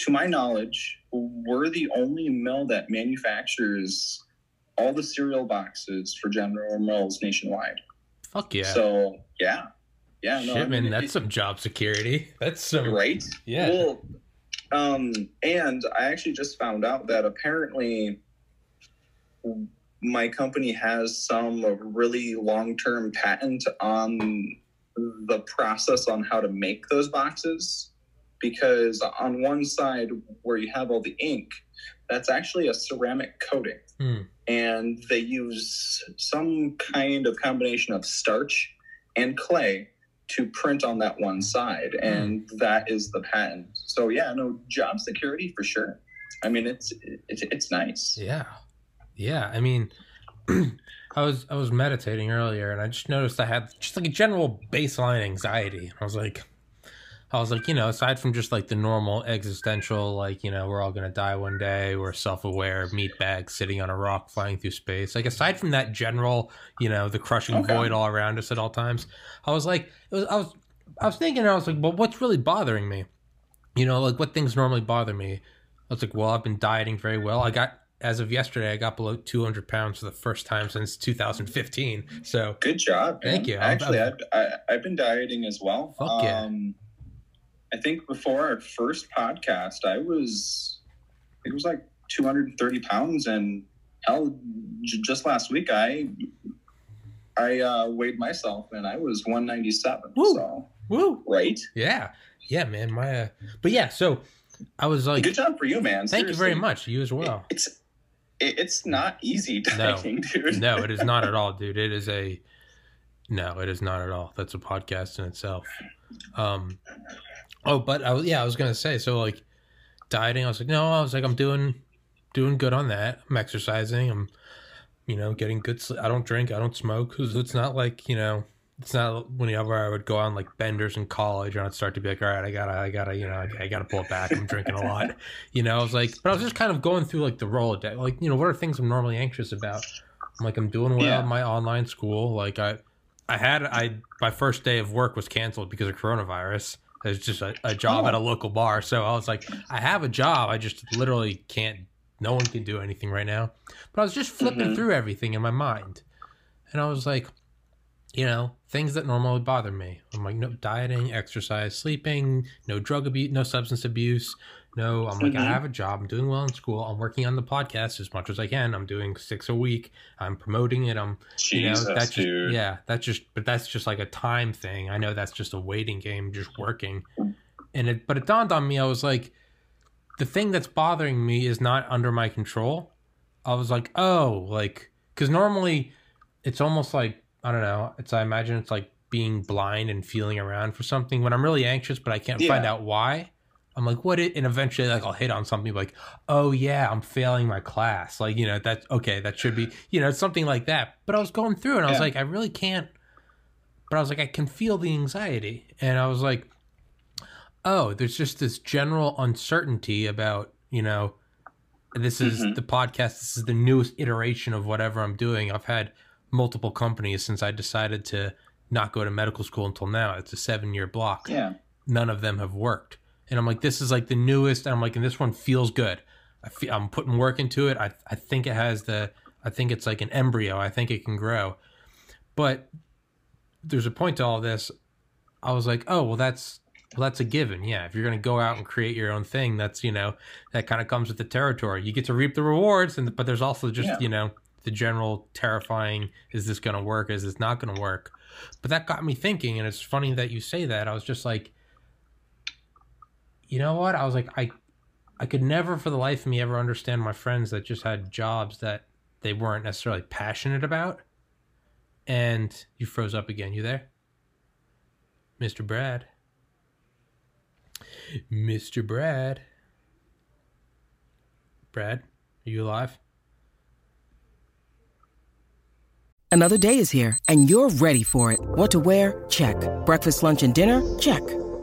to 0.00 0.12
my 0.12 0.26
knowledge, 0.26 0.98
we're 1.12 1.68
the 1.68 1.88
only 1.94 2.28
mill 2.28 2.66
that 2.66 2.90
manufactures 2.90 4.24
all 4.78 4.92
the 4.92 5.02
cereal 5.02 5.44
boxes 5.44 6.14
for 6.14 6.28
General 6.28 6.78
Mills 6.78 7.20
nationwide. 7.22 7.80
Fuck 8.32 8.54
yeah. 8.54 8.72
So 8.72 9.18
yeah, 9.38 9.66
yeah, 10.22 10.42
no, 10.44 10.54
I 10.54 10.58
Shit, 10.60 10.70
man, 10.70 10.90
that's 10.90 11.04
it- 11.06 11.10
some 11.10 11.28
job 11.28 11.60
security. 11.60 12.32
That's 12.40 12.64
some 12.64 12.92
right. 12.92 13.22
Yeah. 13.44 13.68
Well, 13.70 14.02
um, 14.72 15.12
and 15.42 15.82
I 15.98 16.04
actually 16.04 16.32
just 16.32 16.58
found 16.58 16.84
out 16.84 17.06
that 17.08 17.26
apparently 17.26 18.20
my 20.02 20.28
company 20.28 20.72
has 20.72 21.26
some 21.26 21.64
really 21.94 22.34
long-term 22.34 23.12
patent 23.12 23.64
on 23.80 24.56
the 24.96 25.40
process 25.46 26.08
on 26.08 26.22
how 26.24 26.40
to 26.40 26.48
make 26.48 26.86
those 26.88 27.08
boxes 27.08 27.91
because 28.42 29.00
on 29.18 29.40
one 29.40 29.64
side 29.64 30.10
where 30.42 30.58
you 30.58 30.70
have 30.74 30.90
all 30.90 31.00
the 31.00 31.16
ink 31.18 31.50
that's 32.10 32.28
actually 32.28 32.68
a 32.68 32.74
ceramic 32.74 33.40
coating 33.40 33.78
Hmm. 34.00 34.22
and 34.48 35.02
they 35.08 35.18
use 35.18 36.02
some 36.16 36.76
kind 36.92 37.26
of 37.26 37.36
combination 37.36 37.94
of 37.94 38.04
starch 38.04 38.74
and 39.16 39.36
clay 39.36 39.88
to 40.28 40.46
print 40.46 40.82
on 40.82 40.98
that 40.98 41.20
one 41.20 41.40
side 41.42 41.94
and 42.02 42.48
that 42.56 42.90
is 42.90 43.10
the 43.12 43.20
patent 43.20 43.66
so 43.74 44.08
yeah 44.08 44.32
no 44.34 44.58
job 44.68 44.98
security 44.98 45.52
for 45.56 45.62
sure 45.62 46.00
i 46.42 46.48
mean 46.48 46.66
it's 46.66 46.92
it's, 47.28 47.42
it's 47.42 47.70
nice 47.70 48.18
Yeah. 48.20 48.44
Yeah. 49.14 49.50
I 49.54 49.60
mean, 49.60 49.92
I 50.48 51.22
was 51.22 51.44
I 51.50 51.54
was 51.54 51.70
meditating 51.70 52.30
earlier 52.30 52.72
and 52.72 52.80
I 52.80 52.88
just 52.88 53.08
noticed 53.10 53.38
I 53.38 53.44
had 53.44 53.68
just 53.78 53.94
like 53.94 54.06
a 54.06 54.10
general 54.10 54.58
baseline 54.72 55.22
anxiety. 55.22 55.92
I 56.00 56.04
was 56.04 56.16
like 56.16 56.42
I 57.32 57.40
was 57.40 57.50
like, 57.50 57.66
you 57.66 57.72
know, 57.74 57.88
aside 57.88 58.20
from 58.20 58.32
just 58.34 58.52
like 58.52 58.68
the 58.68 58.74
normal 58.74 59.22
existential, 59.24 60.14
like, 60.14 60.44
you 60.44 60.50
know, 60.50 60.68
we're 60.68 60.82
all 60.82 60.92
gonna 60.92 61.08
die 61.08 61.34
one 61.36 61.56
day, 61.56 61.96
we're 61.96 62.12
self 62.12 62.44
aware, 62.44 62.86
meat 62.92 63.12
bags 63.18 63.54
sitting 63.54 63.80
on 63.80 63.88
a 63.88 63.96
rock 63.96 64.28
flying 64.30 64.58
through 64.58 64.72
space. 64.72 65.14
Like 65.14 65.24
aside 65.26 65.58
from 65.58 65.70
that 65.70 65.92
general, 65.92 66.50
you 66.78 66.88
know, 66.90 67.08
the 67.08 67.18
crushing 67.18 67.56
Okay. 67.56 67.74
void 67.74 67.90
all 67.92 68.06
around 68.06 68.38
us 68.38 68.52
at 68.52 68.58
all 68.58 68.70
times, 68.70 69.06
I 69.46 69.52
was 69.52 69.64
like 69.64 69.86
it 70.10 70.14
was 70.14 70.24
I 70.26 70.36
was 70.36 70.54
I 71.00 71.06
was 71.06 71.16
thinking 71.16 71.46
I 71.46 71.54
was 71.54 71.66
like, 71.66 71.76
well 71.78 71.92
what's 71.92 72.20
really 72.20 72.36
bothering 72.36 72.88
me? 72.88 73.06
You 73.76 73.86
know, 73.86 74.02
like 74.02 74.18
what 74.18 74.34
things 74.34 74.54
normally 74.54 74.82
bother 74.82 75.14
me? 75.14 75.40
I 75.90 75.94
was 75.94 76.02
like, 76.02 76.14
well, 76.14 76.28
I've 76.28 76.44
been 76.44 76.58
dieting 76.58 76.98
very 76.98 77.18
well. 77.18 77.40
I 77.42 77.50
got 77.50 77.78
as 78.02 78.18
of 78.20 78.30
yesterday, 78.32 78.72
I 78.72 78.76
got 78.76 78.96
below 78.96 79.14
200 79.16 79.68
pounds 79.68 80.00
for 80.00 80.06
the 80.06 80.10
first 80.12 80.44
time 80.44 80.68
since 80.68 80.96
2015. 80.96 82.04
So 82.24 82.56
good 82.60 82.78
job 82.78 83.20
man. 83.24 83.34
Thank 83.36 83.46
you. 83.46 83.56
Actually 83.56 84.00
I've, 84.00 84.14
I, 84.32 84.46
I've 84.68 84.82
been 84.82 84.96
dieting 84.96 85.44
as 85.44 85.60
well 85.62 85.94
Fuck 85.98 86.22
yeah. 86.24 86.40
um 86.42 86.74
I 87.72 87.78
think 87.78 88.06
before 88.06 88.46
our 88.48 88.60
first 88.60 89.06
podcast, 89.16 89.84
I 89.84 89.98
was, 89.98 90.80
it 91.44 91.52
was 91.52 91.64
like 91.64 91.82
230 92.08 92.80
pounds, 92.80 93.26
and 93.26 93.62
hell, 94.04 94.34
j- 94.82 95.00
just 95.02 95.24
last 95.24 95.50
week 95.50 95.70
I, 95.70 96.08
I 97.36 97.60
uh, 97.60 97.86
weighed 97.88 98.18
myself, 98.18 98.66
and 98.72 98.86
I 98.86 98.96
was 98.96 99.22
197. 99.24 100.12
Woo. 100.16 100.34
So 100.34 100.68
Woo! 100.88 101.22
right, 101.26 101.58
Yeah, 101.74 102.10
yeah, 102.48 102.64
man. 102.64 102.92
My, 102.92 103.20
uh, 103.22 103.28
but 103.62 103.72
yeah. 103.72 103.88
So 103.88 104.20
I 104.78 104.86
was 104.86 105.06
like, 105.06 105.22
good 105.22 105.34
job 105.34 105.56
for 105.58 105.64
you, 105.64 105.80
man. 105.80 106.06
thank 106.06 106.28
you 106.28 106.34
very 106.34 106.54
much. 106.54 106.86
You 106.86 107.00
as 107.00 107.12
well. 107.12 107.44
It's 107.50 107.68
it, 108.40 108.58
it's 108.58 108.84
not 108.84 109.16
easy 109.22 109.60
dieting, 109.60 110.22
dude. 110.32 110.60
no, 110.60 110.78
it 110.78 110.90
is 110.90 111.02
not 111.02 111.24
at 111.24 111.34
all, 111.40 111.52
dude. 111.54 111.78
It 111.78 111.92
is 111.92 112.08
a 112.08 112.38
no, 113.30 113.60
it 113.60 113.68
is 113.70 113.80
not 113.80 114.02
at 114.02 114.10
all. 114.10 114.34
That's 114.36 114.52
a 114.52 114.58
podcast 114.58 115.18
in 115.18 115.24
itself. 115.24 115.66
Um, 116.36 116.78
oh, 117.64 117.78
but 117.78 118.02
I 118.02 118.12
was 118.12 118.24
yeah, 118.24 118.40
I 118.42 118.44
was 118.44 118.56
gonna 118.56 118.74
say 118.74 118.98
so 118.98 119.18
like 119.20 119.42
dieting. 120.10 120.44
I 120.44 120.48
was 120.48 120.60
like, 120.60 120.68
no, 120.68 120.84
I 120.92 121.00
was 121.00 121.14
like, 121.14 121.24
I'm 121.24 121.34
doing 121.34 121.74
doing 122.34 122.58
good 122.58 122.72
on 122.72 122.88
that. 122.88 123.20
I'm 123.28 123.36
exercising. 123.36 124.10
I'm 124.10 124.28
you 125.06 125.16
know 125.16 125.34
getting 125.34 125.60
good. 125.60 125.80
Sleep. 125.80 126.00
I 126.00 126.08
don't 126.08 126.24
drink. 126.24 126.50
I 126.52 126.58
don't 126.58 126.76
smoke. 126.76 127.16
'Cause 127.16 127.34
It's 127.36 127.54
not 127.54 127.74
like 127.74 128.08
you 128.08 128.16
know. 128.16 128.44
It's 128.80 128.94
not 128.94 129.30
whenever 129.30 129.76
I 129.76 129.88
would 129.90 130.04
go 130.06 130.16
on 130.16 130.34
like 130.34 130.48
benders 130.58 130.96
in 130.96 131.06
college 131.06 131.54
and 131.54 131.64
I'd 131.64 131.74
start 131.74 131.94
to 131.94 132.00
be 132.00 132.08
like, 132.08 132.20
all 132.22 132.26
right, 132.28 132.42
I 132.44 132.50
gotta, 132.50 132.72
I 132.72 132.90
gotta, 132.90 133.14
you 133.14 133.28
know, 133.28 133.34
I, 133.34 133.48
I 133.60 133.68
gotta 133.68 133.84
pull 133.84 134.00
it 134.00 134.08
back. 134.08 134.32
I'm 134.32 134.44
drinking 134.46 134.74
a 134.74 134.82
lot, 134.82 135.14
you 135.52 135.62
know. 135.62 135.78
I 135.78 135.82
was 135.82 135.94
like, 135.94 136.10
but 136.24 136.30
I 136.30 136.32
was 136.32 136.42
just 136.42 136.56
kind 136.56 136.72
of 136.72 136.82
going 136.82 137.04
through 137.04 137.20
like 137.20 137.38
the 137.38 137.46
Rolodex, 137.46 137.96
like 137.96 138.20
you 138.20 138.28
know, 138.28 138.34
what 138.34 138.48
are 138.48 138.54
things 138.54 138.80
I'm 138.80 138.88
normally 138.88 139.16
anxious 139.18 139.52
about? 139.52 139.84
I'm 140.40 140.44
like, 140.46 140.56
I'm 140.56 140.68
doing 140.68 140.96
well 140.96 141.06
Yeah. 141.06 141.18
at 141.20 141.26
my 141.28 141.44
online 141.44 141.86
school. 141.86 142.34
Like 142.34 142.58
I, 142.58 142.78
I 143.28 143.36
had, 143.36 143.62
I 143.62 143.98
my 144.20 144.32
first 144.32 144.64
day 144.64 144.78
of 144.78 144.92
work 144.92 145.14
was 145.14 145.28
canceled 145.28 145.70
because 145.70 145.86
of 145.86 145.96
coronavirus. 145.96 146.78
It's 147.04 147.24
just 147.24 147.42
a, 147.42 147.54
a 147.64 147.74
job 147.74 148.04
Oh. 148.04 148.08
at 148.08 148.14
a 148.14 148.18
local 148.18 148.50
bar, 148.50 148.80
so 148.82 149.02
I 149.04 149.12
was 149.12 149.26
like, 149.28 149.44
I 149.70 149.80
have 149.80 150.02
a 150.04 150.08
job. 150.08 150.50
I 150.50 150.58
just 150.58 150.84
literally 150.96 151.36
can't. 151.48 151.80
No 152.20 152.32
one 152.34 152.44
can 152.46 152.62
do 152.62 152.80
anything 152.80 153.10
right 153.10 153.26
now. 153.26 153.52
But 153.92 154.02
I 154.02 154.04
was 154.04 154.14
just 154.14 154.30
flipping 154.30 154.68
Mhm. 154.68 154.74
through 154.76 154.92
everything 154.92 155.34
in 155.34 155.42
my 155.42 155.50
mind, 155.50 156.02
and 156.70 156.80
I 156.80 156.86
was 156.86 157.04
like, 157.06 157.26
you 158.14 158.24
know, 158.26 158.52
things 158.68 158.94
that 158.94 159.06
normally 159.06 159.40
bother 159.40 159.72
me. 159.72 160.00
I'm 160.14 160.22
like, 160.22 160.36
no 160.36 160.50
dieting, 160.50 161.12
exercise, 161.12 161.76
sleeping, 161.76 162.46
no 162.68 162.78
drug 162.78 163.06
abuse, 163.06 163.32
no 163.32 163.42
substance 163.42 163.84
abuse. 163.84 164.36
No, 164.74 165.06
I'm 165.06 165.18
like, 165.20 165.34
I 165.34 165.38
Mhm. 165.44 165.48
have 165.48 165.64
a 165.64 165.68
job. 165.68 166.00
I'm 166.00 166.06
doing 166.06 166.28
well 166.28 166.44
in 166.44 166.52
school. 166.54 166.82
I'm 166.82 166.96
working 166.98 167.26
on 167.26 167.36
the 167.36 167.42
podcast 167.42 168.00
as 168.00 168.12
much 168.14 168.30
as 168.30 168.38
I 168.38 168.46
can. 168.46 168.74
I'm 168.74 168.86
doing 168.86 169.16
six 169.16 169.48
a 169.50 169.54
week. 169.54 169.92
I'm 170.18 170.34
promoting 170.36 170.86
it. 170.86 170.96
I'm, 170.96 171.18
you 171.50 171.62
know, 171.62 171.84
that's 171.94 172.10
just, 172.10 172.26
dude. 172.26 172.52
yeah, 172.52 172.78
that's 172.86 173.04
just, 173.04 173.34
but 173.34 173.44
that's 173.44 173.68
just 173.68 173.86
like 173.86 173.98
a 173.98 174.06
time 174.06 174.52
thing. 174.54 174.88
I 174.88 174.96
know 174.96 175.12
that's 175.12 175.32
just 175.32 175.52
a 175.52 175.60
waiting 175.60 175.98
game, 175.98 176.32
just 176.32 176.56
working. 176.58 177.02
And 177.74 177.88
it, 177.88 178.06
but 178.06 178.16
it 178.16 178.24
dawned 178.26 178.50
on 178.52 178.66
me, 178.66 178.78
I 178.78 178.84
was 178.84 179.02
like, 179.04 179.32
the 180.18 180.24
thing 180.24 180.50
that's 180.52 180.66
bothering 180.68 181.24
me 181.24 181.46
is 181.46 181.60
not 181.60 181.86
under 181.90 182.12
my 182.12 182.28
control. 182.30 182.92
I 183.44 183.54
was 183.54 183.70
like, 183.70 183.90
oh, 183.96 184.46
like, 184.48 184.90
because 185.14 185.28
normally 185.28 185.92
it's 186.44 186.60
almost 186.62 186.94
like, 186.94 187.22
I 187.44 187.50
don't 187.52 187.60
know, 187.62 187.92
it's, 187.98 188.12
I 188.14 188.22
imagine 188.22 188.56
it's 188.56 188.70
like 188.70 188.90
being 189.10 189.42
blind 189.42 189.90
and 189.90 190.06
feeling 190.06 190.38
around 190.38 190.72
for 190.72 190.82
something 190.82 191.22
when 191.22 191.32
I'm 191.34 191.42
really 191.44 191.66
anxious, 191.66 191.98
but 191.98 192.12
I 192.14 192.18
can't 192.18 192.40
find 192.48 192.64
out 192.64 192.82
why. 192.82 193.31
I'm 193.76 193.86
like, 193.86 194.04
what? 194.04 194.20
It, 194.20 194.36
and 194.36 194.44
eventually, 194.44 194.88
like, 194.88 195.04
I'll 195.04 195.12
hit 195.12 195.30
on 195.30 195.44
something 195.44 195.72
like, 195.72 195.94
oh, 196.28 196.50
yeah, 196.52 196.88
I'm 196.90 197.00
failing 197.00 197.46
my 197.46 197.60
class. 197.60 198.20
Like, 198.20 198.36
you 198.36 198.46
know, 198.46 198.58
that's 198.58 198.86
okay. 198.90 199.20
That 199.20 199.38
should 199.38 199.56
be, 199.56 199.70
you 199.90 200.00
know, 200.00 200.10
something 200.10 200.44
like 200.44 200.66
that. 200.66 200.96
But 201.06 201.14
I 201.14 201.18
was 201.20 201.30
going 201.30 201.54
through 201.56 201.76
and 201.78 201.86
I 201.86 201.88
was 201.88 201.96
Yeah. 201.96 202.00
like, 202.02 202.16
I 202.16 202.20
really 202.20 202.50
can't. 202.50 202.88
But 203.90 203.96
I 203.96 204.00
was 204.00 204.10
like, 204.10 204.20
I 204.20 204.26
can 204.26 204.46
feel 204.46 204.76
the 204.78 204.92
anxiety. 204.92 205.66
And 205.80 205.98
I 205.98 206.06
was 206.06 206.20
like, 206.22 206.48
oh, 207.64 207.94
there's 207.94 208.16
just 208.16 208.38
this 208.40 208.58
general 208.58 209.14
uncertainty 209.18 210.06
about, 210.06 210.52
you 210.70 210.82
know, 210.82 211.14
this 211.94 212.20
is 212.20 212.40
Mhm. 212.40 212.54
the 212.54 212.62
podcast. 212.62 213.20
This 213.20 213.36
is 213.36 213.44
the 213.44 213.54
newest 213.54 213.94
iteration 213.98 214.52
of 214.54 214.66
whatever 214.66 215.00
I'm 215.02 215.16
doing. 215.16 215.52
I've 215.52 215.66
had 215.66 215.92
multiple 216.30 216.70
companies 216.70 217.24
since 217.24 217.42
I 217.42 217.50
decided 217.50 218.04
to 218.06 218.34
not 218.70 218.92
go 218.92 219.04
to 219.04 219.10
medical 219.10 219.44
school 219.44 219.66
until 219.66 219.86
now. 219.86 220.14
It's 220.14 220.32
a 220.32 220.36
seven 220.36 220.72
year 220.74 220.86
block 220.86 221.28
Yeah. 221.28 221.54
none 221.86 222.08
of 222.08 222.20
them 222.22 222.38
have 222.38 222.54
worked. 222.54 222.96
And 223.32 223.38
I'm 223.38 223.46
like, 223.46 223.62
this 223.62 223.80
is 223.80 223.90
like 223.90 224.08
the 224.08 224.14
newest. 224.14 224.66
And 224.66 224.74
I'm 224.74 224.80
like, 224.82 224.94
and 224.94 225.02
this 225.02 225.18
one 225.18 225.32
feels 225.32 225.70
good. 225.70 226.02
I 226.44 226.50
feel, 226.50 226.70
I'm 226.74 226.90
putting 226.90 227.16
work 227.16 227.38
into 227.38 227.68
it. 227.68 227.78
I, 227.78 227.90
I 228.06 228.14
think 228.14 228.46
it 228.46 228.52
has 228.52 228.82
the, 228.82 229.10
I 229.42 229.48
think 229.48 229.72
it's 229.72 229.86
like 229.86 230.02
an 230.02 230.10
embryo. 230.10 230.58
I 230.58 230.68
think 230.68 230.90
it 230.90 231.02
can 231.06 231.16
grow. 231.16 231.56
But 232.36 232.68
there's 233.64 233.86
a 233.86 233.90
point 233.90 234.18
to 234.18 234.24
all 234.24 234.42
this. 234.42 234.70
I 235.42 235.52
was 235.52 235.66
like, 235.66 235.84
oh, 235.86 236.02
well, 236.02 236.16
that's, 236.16 236.60
well, 236.94 237.08
that's 237.08 237.20
a 237.20 237.24
given. 237.24 237.64
Yeah. 237.64 237.86
If 237.86 237.94
you're 237.94 238.04
going 238.04 238.18
to 238.18 238.22
go 238.22 238.38
out 238.38 238.58
and 238.58 238.66
create 238.66 238.94
your 238.94 239.10
own 239.10 239.24
thing, 239.24 239.56
that's, 239.56 239.82
you 239.82 239.92
know, 239.92 240.14
that 240.52 240.66
kind 240.66 240.82
of 240.82 240.88
comes 240.88 241.08
with 241.08 241.16
the 241.16 241.24
territory. 241.24 241.82
You 241.82 241.92
get 241.92 242.04
to 242.04 242.14
reap 242.14 242.34
the 242.34 242.42
rewards. 242.42 242.98
And, 242.98 243.16
but 243.16 243.24
there's 243.24 243.40
also 243.40 243.70
just, 243.70 243.88
Yeah. 243.88 243.98
you 243.98 244.10
know, 244.10 244.32
the 244.64 244.70
general 244.70 245.26
terrifying, 245.32 246.10
is 246.32 246.46
this 246.46 246.60
going 246.60 246.76
to 246.76 246.82
work? 246.82 247.10
Is 247.10 247.22
this 247.22 247.40
not 247.40 247.60
going 247.60 247.74
to 247.74 247.80
work? 247.80 248.10
But 248.60 248.68
that 248.70 248.86
got 248.86 249.04
me 249.04 249.14
thinking. 249.14 249.58
And 249.58 249.66
it's 249.66 249.80
funny 249.80 250.12
that 250.12 250.30
you 250.30 250.40
say 250.40 250.66
that. 250.66 250.86
I 250.86 250.92
was 250.92 251.02
just 251.02 251.24
like, 251.24 251.50
you 253.52 253.58
know 253.58 253.74
what? 253.74 253.94
I 253.94 254.06
was 254.06 254.14
like, 254.14 254.30
I, 254.38 254.50
I 255.20 255.26
could 255.26 255.42
never 255.42 255.76
for 255.76 255.90
the 255.90 255.98
life 255.98 256.20
of 256.20 256.26
me 256.28 256.40
ever 256.40 256.58
understand 256.58 257.02
my 257.02 257.12
friends 257.12 257.50
that 257.50 257.66
just 257.66 257.82
had 257.82 258.10
jobs 258.10 258.56
that 258.60 258.86
they 259.20 259.34
weren't 259.34 259.64
necessarily 259.64 260.00
passionate 260.00 260.64
about. 260.64 261.00
And 262.06 262.64
you 262.78 262.86
froze 262.86 263.14
up 263.14 263.28
again. 263.28 263.52
You 263.52 263.62
there? 263.62 263.90
Mr. 265.38 265.66
Brad. 265.66 266.06
Mr. 268.32 268.84
Brad. 268.86 269.42
Brad, 271.72 271.98
are 271.98 272.50
you 272.50 272.64
alive? 272.64 272.98
Another 276.30 276.56
day 276.56 276.78
is 276.78 276.90
here, 276.90 277.18
and 277.28 277.50
you're 277.50 277.68
ready 277.68 278.02
for 278.02 278.32
it. 278.32 278.40
What 278.40 278.70
to 278.70 278.80
wear? 278.80 279.26
Check. 279.28 279.56
Breakfast, 279.84 280.22
lunch, 280.22 280.42
and 280.42 280.54
dinner? 280.54 280.82
Check. 280.98 281.22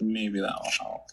Maybe 0.00 0.40
that 0.40 0.54
will 0.62 0.70
help. 0.80 1.10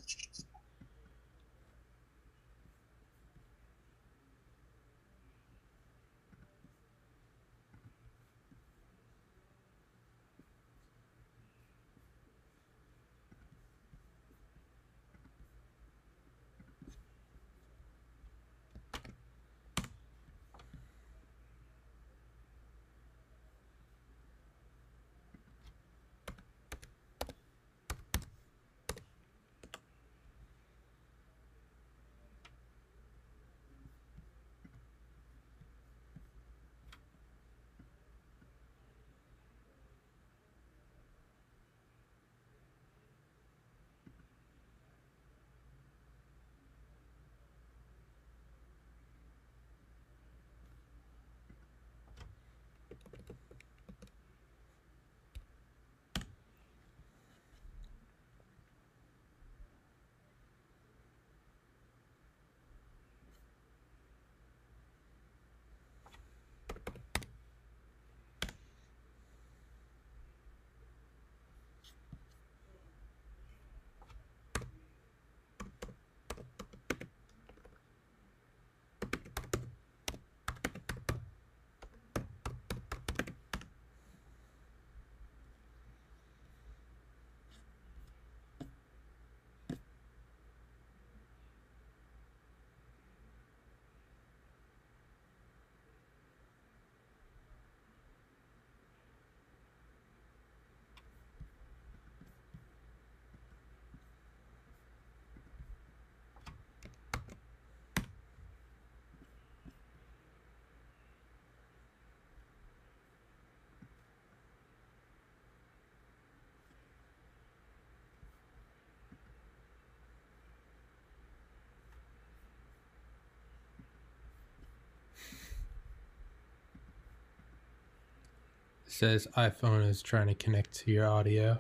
Says 128.98 129.28
iPhone 129.38 129.88
is 129.88 130.02
trying 130.02 130.28
to 130.28 130.34
connect 130.34 130.74
to 130.74 130.92
your 130.92 131.06
audio. 131.08 131.60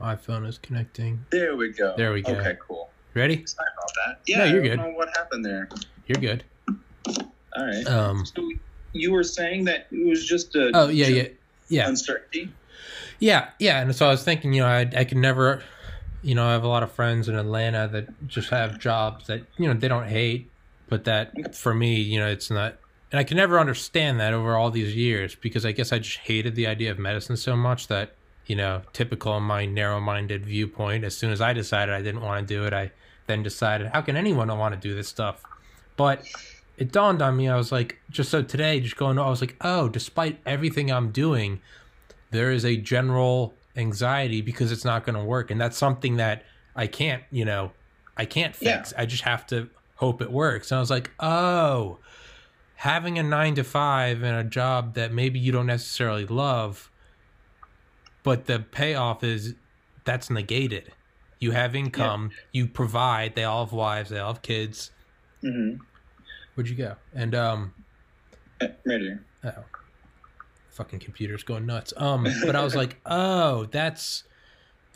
iPhone 0.00 0.46
is 0.46 0.58
connecting. 0.58 1.24
There 1.30 1.56
we 1.56 1.72
go. 1.72 1.94
There 1.96 2.12
we 2.12 2.22
go. 2.22 2.32
Okay, 2.32 2.56
cool. 2.66 2.90
Ready? 3.14 3.44
Sorry 3.46 3.68
about 3.78 3.90
that. 4.06 4.20
No, 4.36 4.44
Yeah, 4.44 4.50
you're 4.52 4.64
I 4.64 4.68
good. 4.68 4.76
don't 4.76 4.92
know 4.92 4.96
what 4.98 5.08
happened 5.16 5.44
there. 5.44 5.68
You're 6.06 6.20
good. 6.20 6.44
All 7.56 7.64
right. 7.66 7.86
Um. 7.86 8.24
so 8.26 8.50
you 8.92 9.12
were 9.12 9.22
saying 9.22 9.64
that 9.66 9.86
it 9.90 10.06
was 10.06 10.24
just 10.26 10.54
a 10.56 10.70
Oh 10.74 10.88
yeah, 10.88 11.06
yeah, 11.06 11.28
yeah, 11.68 11.88
uncertainty. 11.88 12.50
yeah, 13.18 13.50
yeah. 13.58 13.80
And 13.80 13.94
so 13.94 14.06
I 14.06 14.10
was 14.10 14.24
thinking, 14.24 14.52
you 14.52 14.62
know, 14.62 14.66
I 14.68 14.80
I 14.96 15.04
could 15.04 15.18
never, 15.18 15.62
you 16.22 16.34
know, 16.34 16.46
I 16.46 16.52
have 16.52 16.64
a 16.64 16.68
lot 16.68 16.82
of 16.82 16.90
friends 16.92 17.28
in 17.28 17.36
Atlanta 17.36 17.88
that 17.92 18.26
just 18.26 18.50
have 18.50 18.78
jobs 18.78 19.26
that 19.28 19.42
you 19.58 19.68
know 19.68 19.74
they 19.74 19.88
don't 19.88 20.08
hate, 20.08 20.50
but 20.88 21.04
that 21.04 21.54
for 21.54 21.74
me, 21.74 22.00
you 22.00 22.18
know, 22.18 22.28
it's 22.28 22.50
not. 22.50 22.76
And 23.12 23.20
I 23.20 23.24
can 23.24 23.36
never 23.36 23.58
understand 23.58 24.18
that 24.20 24.32
over 24.32 24.56
all 24.56 24.70
these 24.70 24.94
years 24.96 25.34
because 25.34 25.64
I 25.64 25.72
guess 25.72 25.92
I 25.92 25.98
just 25.98 26.18
hated 26.18 26.56
the 26.56 26.66
idea 26.66 26.90
of 26.90 26.98
medicine 26.98 27.36
so 27.36 27.56
much 27.56 27.86
that 27.88 28.14
you 28.46 28.56
know, 28.56 28.82
typical 28.92 29.40
my 29.40 29.64
narrow-minded 29.66 30.44
viewpoint. 30.44 31.04
As 31.04 31.16
soon 31.16 31.30
as 31.30 31.40
I 31.40 31.52
decided 31.52 31.94
I 31.94 32.02
didn't 32.02 32.20
want 32.20 32.46
to 32.46 32.54
do 32.54 32.64
it, 32.64 32.72
I 32.72 32.90
then 33.26 33.42
decided, 33.42 33.88
how 33.88 34.02
can 34.02 34.16
anyone 34.16 34.48
want 34.56 34.74
to 34.74 34.80
do 34.80 34.94
this 34.94 35.08
stuff? 35.08 35.42
But 35.96 36.26
it 36.76 36.92
dawned 36.92 37.22
on 37.22 37.36
me, 37.36 37.48
I 37.48 37.56
was 37.56 37.72
like, 37.72 37.98
just 38.10 38.30
so 38.30 38.42
today, 38.42 38.80
just 38.80 38.96
going, 38.96 39.18
I 39.18 39.28
was 39.28 39.40
like, 39.40 39.56
oh, 39.62 39.88
despite 39.88 40.40
everything 40.44 40.92
I'm 40.92 41.10
doing, 41.10 41.60
there 42.30 42.50
is 42.50 42.64
a 42.64 42.76
general 42.76 43.54
anxiety 43.76 44.40
because 44.40 44.72
it's 44.72 44.84
not 44.84 45.06
going 45.06 45.16
to 45.16 45.24
work. 45.24 45.50
And 45.50 45.60
that's 45.60 45.78
something 45.78 46.16
that 46.16 46.44
I 46.76 46.86
can't, 46.86 47.22
you 47.30 47.44
know, 47.44 47.72
I 48.16 48.26
can't 48.26 48.54
fix. 48.54 48.92
I 48.98 49.06
just 49.06 49.22
have 49.22 49.46
to 49.48 49.68
hope 49.96 50.20
it 50.20 50.30
works. 50.30 50.70
And 50.70 50.76
I 50.76 50.80
was 50.80 50.90
like, 50.90 51.10
oh, 51.20 51.98
having 52.76 53.18
a 53.18 53.22
nine 53.22 53.54
to 53.54 53.64
five 53.64 54.22
and 54.22 54.36
a 54.36 54.44
job 54.44 54.94
that 54.94 55.12
maybe 55.12 55.38
you 55.38 55.52
don't 55.52 55.66
necessarily 55.66 56.26
love, 56.26 56.90
but 58.22 58.46
the 58.46 58.60
payoff 58.60 59.22
is 59.22 59.54
that's 60.04 60.30
negated. 60.30 60.92
You 61.40 61.52
have 61.52 61.74
income, 61.74 62.30
you 62.52 62.66
provide, 62.66 63.34
they 63.34 63.44
all 63.44 63.64
have 63.64 63.72
wives, 63.72 64.10
they 64.10 64.18
all 64.18 64.32
have 64.32 64.42
kids. 64.42 64.90
Mm-hmm. 65.42 65.82
Where'd 66.54 66.68
you 66.68 66.76
go? 66.76 66.96
And 67.14 67.34
um 67.34 67.74
Right 68.60 69.00
here. 69.00 69.24
oh 69.44 69.64
fucking 70.70 70.98
computer's 70.98 71.42
going 71.42 71.66
nuts. 71.66 71.92
Um 71.96 72.26
but 72.44 72.56
I 72.56 72.64
was 72.64 72.74
like, 72.74 73.00
oh, 73.06 73.66
that's 73.66 74.24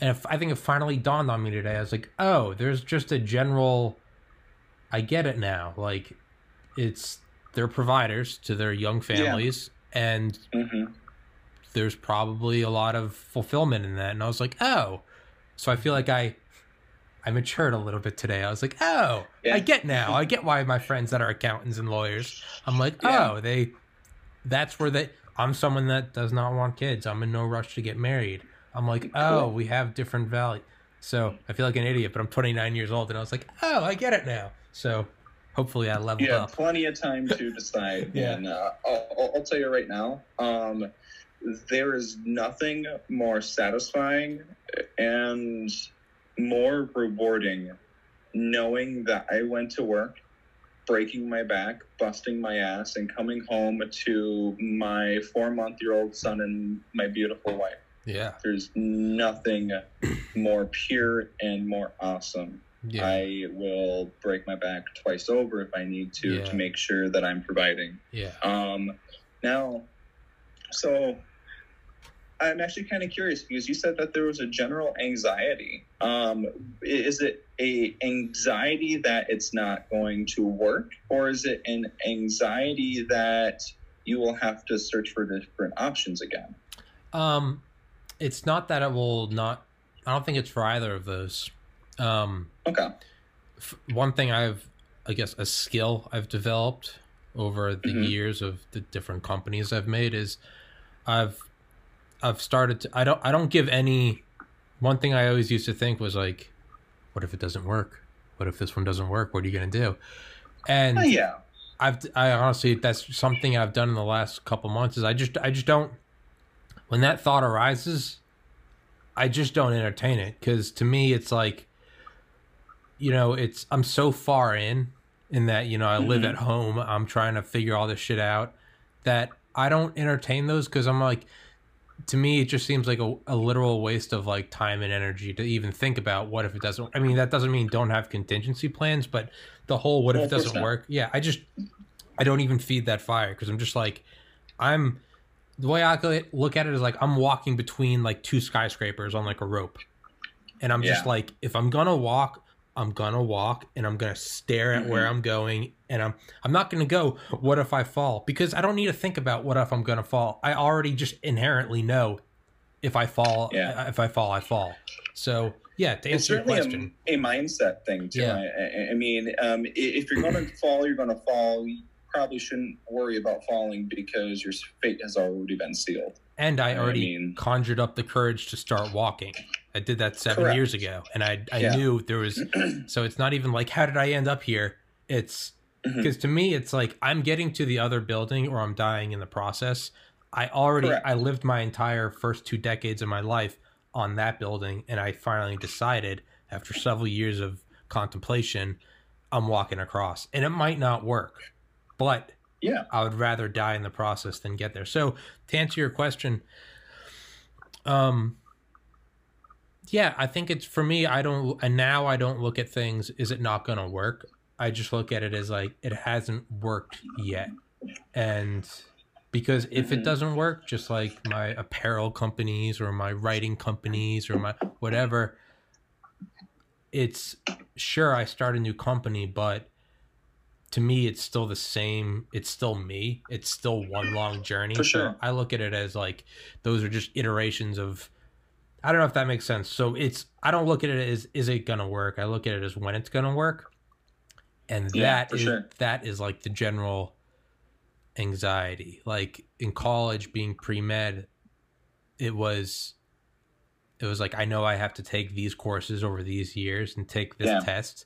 and 0.01 0.09
if, 0.09 0.25
I 0.25 0.37
think 0.37 0.51
it 0.51 0.55
finally 0.55 0.97
dawned 0.97 1.29
on 1.29 1.43
me 1.43 1.51
today. 1.51 1.75
I 1.75 1.81
was 1.81 1.91
like, 1.91 2.09
oh, 2.19 2.53
there's 2.53 2.81
just 2.81 3.11
a 3.11 3.19
general 3.19 3.98
I 4.91 5.01
get 5.01 5.25
it 5.25 5.37
now. 5.37 5.73
Like 5.77 6.13
it's 6.77 7.19
they're 7.53 7.67
providers 7.67 8.37
to 8.39 8.55
their 8.55 8.71
young 8.73 9.01
families 9.01 9.69
and 9.91 10.37
Mm-hmm. 10.53 10.85
there's 11.73 11.95
probably 11.95 12.61
a 12.61 12.69
lot 12.69 12.95
of 12.95 13.15
fulfillment 13.15 13.85
in 13.85 13.95
that 13.95 14.11
and 14.11 14.23
i 14.23 14.27
was 14.27 14.39
like 14.39 14.55
oh 14.61 15.01
so 15.55 15.71
i 15.71 15.75
feel 15.75 15.93
like 15.93 16.09
i 16.09 16.35
i 17.25 17.31
matured 17.31 17.73
a 17.73 17.77
little 17.77 17.99
bit 17.99 18.15
today 18.17 18.43
i 18.43 18.49
was 18.51 18.61
like 18.61 18.77
oh 18.81 19.25
Yeah. 19.43 19.55
i 19.55 19.59
get 19.59 19.85
now 19.85 20.13
i 20.13 20.25
get 20.33 20.43
why 20.43 20.63
my 20.63 20.77
friends 20.77 21.09
that 21.11 21.21
are 21.21 21.29
accountants 21.29 21.79
and 21.79 21.89
lawyers 21.89 22.43
i'm 22.67 22.77
like 22.77 23.01
Yeah. 23.01 23.31
oh 23.31 23.39
they 23.41 23.71
that's 24.45 24.79
where 24.79 24.91
they 24.91 25.09
i'm 25.37 25.53
someone 25.55 25.87
that 25.87 26.13
does 26.13 26.31
not 26.31 26.53
want 26.53 26.77
kids 26.77 27.07
i'm 27.07 27.23
in 27.23 27.31
no 27.31 27.43
rush 27.45 27.73
to 27.75 27.81
get 27.81 27.97
married 27.97 28.43
i'm 28.75 28.87
like 28.87 29.09
oh 29.15 29.47
we 29.47 29.65
have 29.65 29.95
different 29.95 30.27
value 30.27 30.61
so 31.01 31.33
i 31.47 31.53
feel 31.53 31.65
like 31.65 31.75
an 31.75 31.83
idiot 31.85 32.11
but 32.13 32.19
i'm 32.19 32.27
29 32.27 32.75
years 32.75 32.91
old 32.91 33.09
and 33.09 33.17
i 33.17 33.21
was 33.21 33.31
like 33.31 33.47
oh 33.61 33.83
i 33.83 33.93
get 33.95 34.13
it 34.13 34.25
now 34.25 34.51
so 34.71 35.05
hopefully 35.53 35.89
i 35.89 35.97
leveled 35.97 36.29
have 36.29 36.41
up 36.43 36.51
plenty 36.51 36.85
of 36.85 36.99
time 36.99 37.27
to 37.27 37.51
decide. 37.51 38.11
Yeah. 38.15 38.33
And 38.33 38.47
uh, 38.47 38.71
I'll, 38.85 39.07
I'll- 39.17 39.31
I'll 39.35 39.43
tell 39.43 39.59
you 39.59 39.67
right 39.69 39.87
now, 39.87 40.21
um, 40.37 40.91
there 41.69 41.95
is 41.95 42.17
nothing 42.25 42.85
more 43.09 43.41
satisfying 43.41 44.41
and 44.97 45.69
more 46.37 46.89
rewarding 46.95 47.71
knowing 48.33 49.03
that 49.05 49.25
I 49.31 49.41
went 49.41 49.71
to 49.71 49.83
work, 49.83 50.17
breaking 50.85 51.27
my 51.29 51.43
back, 51.43 51.79
busting 51.97 52.39
my 52.39 52.57
ass, 52.57 52.95
and 52.95 53.13
coming 53.13 53.41
home 53.49 53.81
to 54.05 54.55
my 54.61 55.19
four 55.33 55.49
month 55.51 55.77
year 55.81 55.93
old 55.93 56.15
son 56.15 56.41
and 56.41 56.79
my 56.93 57.07
beautiful 57.07 57.57
wife. 57.57 57.73
Yeah 58.05 58.33
There's 58.43 58.69
nothing 58.75 59.71
more 60.35 60.69
pure 60.87 61.31
and 61.41 61.67
more 61.67 61.93
awesome. 61.99 62.61
yeah 62.87 63.05
I 63.05 63.43
will 63.51 64.13
break 64.21 64.47
my 64.47 64.55
back 64.55 64.83
twice 65.03 65.29
over 65.29 65.61
if 65.61 65.69
I 65.75 65.83
need 65.83 66.13
to 66.21 66.37
Yeah. 66.37 66.43
to 66.45 66.55
make 66.55 66.77
sure 66.77 67.09
that 67.09 67.23
I'm 67.23 67.41
providing. 67.43 67.99
yeah 68.11 68.31
Um, 68.43 68.89
now, 69.43 69.83
so 70.71 71.15
I'm 72.41 72.61
actually 72.61 72.85
kind 72.85 73.03
of 73.03 73.09
curious 73.09 73.43
because 73.43 73.67
you 73.67 73.73
said 73.73 73.95
that 73.97 74.13
there 74.13 74.23
was 74.23 74.39
a 74.39 74.47
general 74.47 74.93
anxiety. 75.03 75.85
Um, 75.99 76.45
is 76.81 77.19
it 77.19 77.41
a 77.59 77.97
anxiety 78.01 78.97
that 79.03 79.25
it's 79.29 79.53
not 79.53 79.89
going 79.91 80.25
to 80.35 80.43
work, 80.45 80.89
or 81.09 81.27
is 81.29 81.43
it 81.45 81.61
an 81.65 81.83
anxiety 82.07 83.05
that 83.09 83.59
you 84.05 84.19
will 84.19 84.35
have 84.35 84.63
to 84.65 84.79
search 84.79 85.09
for 85.13 85.25
different 85.25 85.73
options 85.77 86.21
again? 86.21 86.55
Um, 87.11 87.61
it's 88.19 88.45
not 88.45 88.67
that 88.67 88.81
it 88.81 88.91
will 88.91 89.27
not. 89.27 89.65
I 90.05 90.11
don't 90.13 90.25
think 90.25 90.37
it's 90.37 90.49
for 90.49 90.63
either 90.63 90.93
of 90.95 91.05
those. 91.05 91.49
Um, 91.97 92.49
Okay. 92.67 92.89
f- 93.57 93.75
one 93.91 94.13
thing 94.13 94.31
I've, 94.31 94.67
I 95.05 95.13
guess, 95.13 95.35
a 95.37 95.45
skill 95.45 96.07
I've 96.11 96.27
developed 96.29 96.99
over 97.35 97.75
the 97.75 97.89
Mhm. 97.89 98.09
years 98.09 98.41
of 98.41 98.59
the 98.71 98.81
different 98.81 99.23
companies 99.23 99.71
I've 99.71 99.87
made 99.87 100.13
is, 100.13 100.37
I've, 101.05 101.39
I've 102.21 102.41
started 102.41 102.81
to. 102.81 102.89
I 102.93 103.03
don't. 103.03 103.19
I 103.23 103.31
don't 103.31 103.49
give 103.49 103.69
any. 103.69 104.23
One 104.79 104.97
thing 104.97 105.13
I 105.13 105.27
always 105.27 105.49
used 105.51 105.65
to 105.65 105.73
think 105.73 105.99
was 105.99 106.15
like, 106.15 106.51
what 107.13 107.23
if 107.23 107.33
it 107.33 107.39
doesn't 107.39 107.63
work? 107.65 108.03
What 108.37 108.47
if 108.47 108.57
this 108.59 108.75
one 108.75 108.83
doesn't 108.85 109.07
work? 109.09 109.33
What 109.33 109.43
are 109.43 109.47
you 109.47 109.53
gonna 109.53 109.67
do? 109.71 109.95
And 110.67 110.97
Oh, 110.99 111.01
yeah. 111.03 111.35
I've 111.79 111.99
I 112.15 112.31
honestly 112.31 112.75
that's 112.75 113.15
something 113.15 113.55
I've 113.57 113.71
done 113.73 113.87
in 113.89 113.95
the 113.95 114.03
last 114.03 114.43
couple 114.45 114.69
months 114.69 114.97
is 114.97 115.03
I 115.05 115.13
just 115.13 115.37
I 115.37 115.49
just 115.49 115.65
don't 115.65 115.91
when 116.89 117.01
that 117.01 117.21
thought 117.21 117.43
arises 117.43 118.17
I 119.15 119.27
just 119.27 119.53
don't 119.53 119.73
entertain 119.73 120.19
it 120.19 120.39
cuz 120.41 120.71
to 120.73 120.85
me 120.85 121.13
it's 121.13 121.31
like 121.31 121.67
you 122.97 123.11
know 123.11 123.33
it's 123.33 123.65
I'm 123.71 123.83
so 123.83 124.11
far 124.11 124.55
in 124.55 124.91
in 125.29 125.45
that 125.47 125.67
you 125.67 125.77
know 125.77 125.87
I 125.87 125.97
live 125.99 126.21
Mhm. 126.21 126.29
at 126.29 126.35
home 126.35 126.77
I'm 126.79 127.05
trying 127.05 127.35
to 127.35 127.41
figure 127.41 127.75
all 127.75 127.87
this 127.87 127.99
shit 127.99 128.19
out 128.19 128.55
that 129.03 129.37
I 129.55 129.69
don't 129.69 129.97
entertain 129.97 130.47
those 130.47 130.67
cuz 130.67 130.85
I'm 130.87 130.99
like 130.99 131.25
to 132.07 132.17
me 132.17 132.39
it 132.41 132.45
just 132.45 132.65
seems 132.65 132.87
like 132.87 132.99
a, 132.99 133.15
a 133.27 133.35
literal 133.35 133.81
waste 133.81 134.13
of 134.13 134.25
like 134.25 134.49
time 134.49 134.81
and 134.81 134.91
energy 134.91 135.33
to 135.33 135.43
even 135.43 135.71
think 135.71 135.97
about 135.97 136.27
what 136.27 136.45
if 136.45 136.55
it 136.55 136.61
doesn't 136.61 136.89
I 136.95 136.99
mean 136.99 137.17
that 137.17 137.29
doesn't 137.29 137.51
mean 137.51 137.67
don't 137.67 137.89
have 137.89 138.09
contingency 138.09 138.69
plans 138.69 139.05
but 139.05 139.29
the 139.67 139.77
whole 139.77 140.03
what 140.03 140.15
if 140.15 140.21
it 140.23 140.29
doesn't 140.29 140.61
work 140.61 140.85
yeah 140.87 141.09
I 141.13 141.19
just 141.19 141.39
I 142.17 142.23
don't 142.23 142.39
even 142.39 142.57
feed 142.57 142.85
that 142.87 143.01
fire 143.01 143.33
because 143.33 143.49
I'm 143.49 143.59
just 143.59 143.75
like 143.75 144.03
I'm 144.59 145.01
the 145.59 145.67
way 145.67 145.83
I 145.83 145.95
look 146.31 146.55
at- 146.57 146.65
it 146.65 146.73
is 146.73 146.81
like 146.81 146.95
I'm 147.01 147.15
walking 147.17 147.55
between 147.55 148.01
like 148.01 148.23
two 148.23 148.41
skyscrapers 148.41 149.13
on 149.13 149.25
like 149.25 149.41
a 149.41 149.45
rope 149.45 149.77
and 150.61 150.73
I'm 150.73 150.81
just 150.81 151.03
Yeah. 151.03 151.09
like 151.09 151.31
if 151.41 151.55
I'm 151.55 151.69
gonna 151.69 151.95
walk 151.95 152.45
I'm 152.75 152.91
gonna 152.91 153.21
walk 153.21 153.65
and 153.75 153.85
I'm 153.85 153.97
gonna 153.97 154.15
stare 154.15 154.73
at 154.73 154.85
where 154.85 155.05
Mhm. 155.05 155.09
I'm 155.09 155.21
going 155.21 155.73
and 155.89 156.01
I'm 156.01 156.13
I'm 156.43 156.51
not 156.53 156.69
gonna 156.69 156.85
go 156.85 157.17
what 157.41 157.59
if 157.59 157.73
I 157.73 157.83
fall 157.83 158.23
because 158.25 158.53
I 158.53 158.61
don't 158.61 158.75
need 158.75 158.85
to 158.87 158.93
think 158.93 159.17
about 159.17 159.43
what 159.43 159.57
if 159.57 159.73
I'm 159.73 159.83
gonna 159.83 160.03
fall 160.03 160.39
I 160.43 160.53
already 160.53 160.93
just 160.93 161.15
inherently 161.23 161.81
know 161.81 162.19
if 162.81 162.95
I 162.95 163.05
fall 163.05 163.49
Yeah. 163.51 163.87
if 163.89 163.99
I 163.99 164.07
fall 164.07 164.31
I 164.31 164.39
fall 164.39 164.73
so 165.13 165.53
yeah 165.77 165.95
to 165.95 166.09
it's 166.09 166.23
answer 166.29 166.35
your 166.35 166.43
question 166.43 166.93
a, 167.07 167.15
a 167.15 167.17
mindset 167.17 167.83
thing 167.85 168.07
too. 168.07 168.21
Yeah. 168.21 168.35
I, 168.37 168.91
I- 168.91 168.93
mean, 168.93 169.33
um, 169.39 169.65
if 169.65 170.09
you're 170.09 170.21
going 170.21 170.45
to 170.45 170.55
fall, 170.61 170.85
you're 170.85 170.95
going 170.95 171.09
to 171.09 171.15
fall. 171.27 171.65
You 172.13 172.19
probably 172.19 172.39
shouldn't 172.39 172.77
worry 172.89 173.17
about 173.17 173.43
falling 173.45 173.87
because 173.93 174.43
your 174.43 174.53
fate 174.81 174.99
has 175.03 175.15
already 175.15 175.55
been 175.55 175.73
sealed. 175.75 176.19
and 176.37 176.59
I 176.59 176.71
I 176.71 176.77
already 176.77 177.17
mean- 177.17 177.35
conjured 177.37 177.79
up 177.79 177.95
the 177.95 178.03
courage 178.03 178.47
to 178.49 178.57
start 178.57 178.93
walking 178.93 179.33
I 179.75 179.79
did 179.79 179.99
that 179.99 180.17
seven 180.17 180.43
Correct. 180.45 180.55
years 180.55 180.73
ago 180.73 181.03
and 181.13 181.23
I 181.23 181.43
I 181.51 181.59
Yeah. 181.59 181.75
knew 181.75 182.01
there 182.01 182.17
was 182.17 182.41
so 182.87 183.03
it's 183.03 183.19
not 183.19 183.33
even 183.33 183.51
like 183.51 183.69
how 183.69 183.85
did 183.85 183.97
I 183.97 184.09
end 184.11 184.27
up 184.27 184.41
here 184.43 184.77
it's 185.07 185.53
mm-hmm. 185.85 185.97
because 185.97 186.17
to 186.17 186.27
me 186.27 186.53
it's 186.55 186.71
like 186.73 186.95
i'm 187.01 187.21
getting 187.21 187.51
to 187.53 187.65
the 187.65 187.79
other 187.79 187.99
building 187.99 188.47
or 188.47 188.59
i'm 188.59 188.73
dying 188.75 189.11
in 189.11 189.19
the 189.19 189.25
process 189.25 189.89
i 190.33 190.47
already 190.49 190.87
Correct. 190.89 191.05
i 191.07 191.13
lived 191.15 191.43
my 191.43 191.61
entire 191.61 192.09
first 192.11 192.45
two 192.45 192.57
decades 192.57 193.01
of 193.01 193.07
my 193.09 193.19
life 193.21 193.57
on 193.93 194.15
that 194.17 194.39
building 194.39 194.83
and 194.87 194.99
i 194.99 195.11
finally 195.11 195.57
decided 195.57 196.21
after 196.51 196.73
several 196.75 197.07
years 197.07 197.39
of 197.39 197.63
contemplation 197.87 198.77
i'm 199.31 199.47
walking 199.47 199.79
across 199.79 200.27
and 200.33 200.45
it 200.45 200.49
might 200.49 200.77
not 200.77 201.03
work 201.03 201.41
but 201.99 202.31
Yeah. 202.61 202.85
i 202.91 203.03
would 203.03 203.13
rather 203.13 203.47
die 203.47 203.75
in 203.75 203.83
the 203.83 203.91
process 203.91 204.39
than 204.39 204.55
get 204.55 204.73
there 204.73 204.85
so 204.85 205.15
to 205.47 205.57
answer 205.57 205.79
your 205.79 205.91
question 205.91 206.41
um 207.85 208.37
yeah 209.89 210.13
i 210.17 210.27
think 210.27 210.49
it's 210.49 210.65
for 210.65 210.83
me 210.83 211.05
i 211.05 211.21
don't 211.21 211.61
and 211.63 211.75
now 211.75 212.05
i 212.05 212.15
don't 212.17 212.39
look 212.39 212.59
at 212.59 212.69
things 212.69 213.09
is 213.11 213.31
it 213.31 213.41
not 213.41 213.65
going 213.65 213.77
to 213.77 213.87
work 213.87 214.25
I 214.61 214.71
just 214.71 214.91
look 214.91 215.13
at 215.13 215.23
it 215.23 215.33
as 215.33 215.49
like 215.49 215.77
it 215.81 215.93
hasn't 215.93 216.51
worked 216.51 217.03
yet. 217.15 217.55
And 218.13 218.69
because 219.31 219.67
if 219.71 219.93
it 219.93 220.01
Mhm. 220.01 220.03
doesn't 220.03 220.35
work, 220.35 220.67
just 220.67 220.89
like 220.89 221.23
my 221.23 221.47
apparel 221.47 222.11
companies 222.11 222.81
or 222.81 222.91
my 222.91 223.13
writing 223.13 223.55
companies 223.55 224.29
or 224.29 224.37
my 224.37 224.55
whatever, 224.79 225.37
it's 226.91 227.35
sure 227.77 228.15
I 228.15 228.25
start 228.25 228.55
a 228.55 228.59
new 228.59 228.73
company, 228.73 229.25
but 229.25 229.68
to 230.71 230.81
me 230.81 231.07
it's 231.07 231.21
still 231.21 231.47
the 231.47 231.55
same. 231.55 232.27
It's 232.33 232.49
still 232.49 232.75
me. 232.75 233.23
It's 233.29 233.49
still 233.49 233.85
one 233.87 234.13
long 234.13 234.43
journey. 234.43 234.75
For 234.75 234.83
So 234.83 234.89
sure. 234.89 235.15
i 235.21 235.31
look 235.31 235.53
at 235.53 235.61
it 235.61 235.73
as 235.73 235.95
like 235.95 236.23
those 236.63 236.83
are 236.83 236.89
just 236.89 237.11
iterations 237.15 237.77
of 237.79 238.09
i 238.83 238.91
don't 238.91 238.99
know 238.99 239.05
if 239.07 239.13
that 239.13 239.27
makes 239.27 239.45
sense. 239.45 239.67
So 239.69 239.95
it's 239.95 240.25
i 240.43 240.51
don't 240.51 240.65
look 240.67 240.83
at 240.83 240.89
it 240.89 241.09
as 241.09 241.27
is 241.33 241.49
it 241.49 241.65
gonna 241.65 241.87
work? 241.87 242.19
I 242.19 242.25
look 242.25 242.45
at 242.47 242.53
it 242.53 242.63
as 242.63 242.77
when 242.77 242.95
it's 242.95 243.09
gonna 243.09 243.33
work. 243.35 243.71
And 244.67 244.89
Yeah, 244.93 245.25
that 245.25 245.33
is 245.33 245.41
sure. 245.41 245.69
that 245.79 246.05
is 246.05 246.19
like 246.19 246.43
the 246.43 246.49
general 246.49 247.15
anxiety. 248.17 249.01
Like 249.05 249.45
in 249.59 249.71
college 249.71 250.31
being 250.33 250.55
pre-med 250.55 251.27
it 252.17 252.35
was 252.35 252.95
it 253.99 254.05
was 254.05 254.19
like 254.19 254.35
i 254.37 254.43
know 254.45 254.63
i 254.65 254.75
have 254.75 254.93
to 254.93 255.01
take 255.03 255.33
these 255.33 255.55
courses 255.55 256.03
over 256.03 256.21
these 256.21 256.53
years 256.55 256.97
and 256.97 257.07
take 257.07 257.37
this 257.37 257.47
Yeah. 257.47 257.59
test 257.61 258.05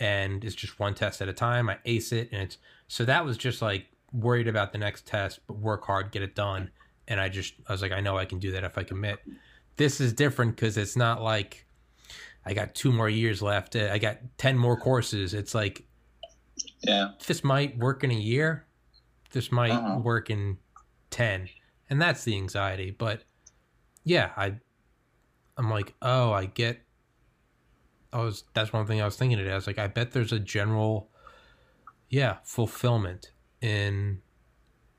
and 0.00 0.42
it's 0.44 0.54
just 0.56 0.78
one 0.80 0.94
test 0.94 1.20
at 1.22 1.28
a 1.28 1.32
time. 1.32 1.68
I 1.70 1.78
ace 1.84 2.10
it 2.12 2.30
and 2.32 2.42
it's 2.42 2.58
so 2.88 3.04
that 3.04 3.24
was 3.24 3.36
just 3.36 3.62
like 3.62 3.86
worried 4.12 4.48
about 4.48 4.72
the 4.72 4.78
next 4.78 5.06
test 5.06 5.38
but 5.46 5.56
work 5.58 5.84
hard 5.84 6.10
get 6.10 6.22
it 6.22 6.34
done. 6.34 6.70
And 7.06 7.20
i 7.20 7.28
just 7.28 7.54
i 7.68 7.72
was 7.72 7.82
like 7.82 7.92
i 7.92 8.00
know 8.00 8.16
i 8.18 8.24
can 8.24 8.38
do 8.38 8.50
that 8.52 8.64
if 8.64 8.76
i 8.78 8.82
commit. 8.82 9.18
This 9.76 10.00
is 10.00 10.12
different 10.12 10.56
because 10.56 10.76
it's 10.76 10.96
not 10.96 11.22
like 11.22 11.66
i 12.44 12.54
got 12.54 12.74
two 12.74 12.90
more 12.92 13.08
years 13.08 13.40
left. 13.42 13.76
I 13.76 13.98
got 13.98 14.18
10 14.38 14.56
more 14.58 14.76
courses. 14.78 15.34
It's 15.34 15.54
like 15.54 15.84
Yeah. 16.82 17.10
this 17.26 17.44
might 17.44 17.78
work 17.78 18.02
in 18.04 18.10
a 18.10 18.14
year. 18.14 18.66
This 19.32 19.52
might 19.52 19.70
Uh-huh. 19.72 19.98
work 20.00 20.30
in 20.30 20.58
10 21.10 21.48
and 21.90 22.00
that's 22.00 22.24
the 22.24 22.34
anxiety. 22.36 22.90
But 22.90 23.24
yeah 24.02 24.30
i 24.36 24.54
i'm 25.58 25.68
like 25.70 25.92
oh 26.00 26.32
i 26.32 26.46
get 26.46 26.80
i 28.12 28.18
was 28.20 28.44
that's 28.54 28.72
one 28.72 28.86
thing 28.86 29.00
i 29.00 29.04
was 29.04 29.16
thinking 29.16 29.38
today 29.38 29.52
i 29.52 29.54
was 29.54 29.66
like 29.66 29.78
i 29.78 29.86
bet 29.86 30.12
there's 30.12 30.32
a 30.32 30.38
general 30.40 31.10
yeah 32.08 32.36
fulfillment 32.44 33.32
in 33.60 34.20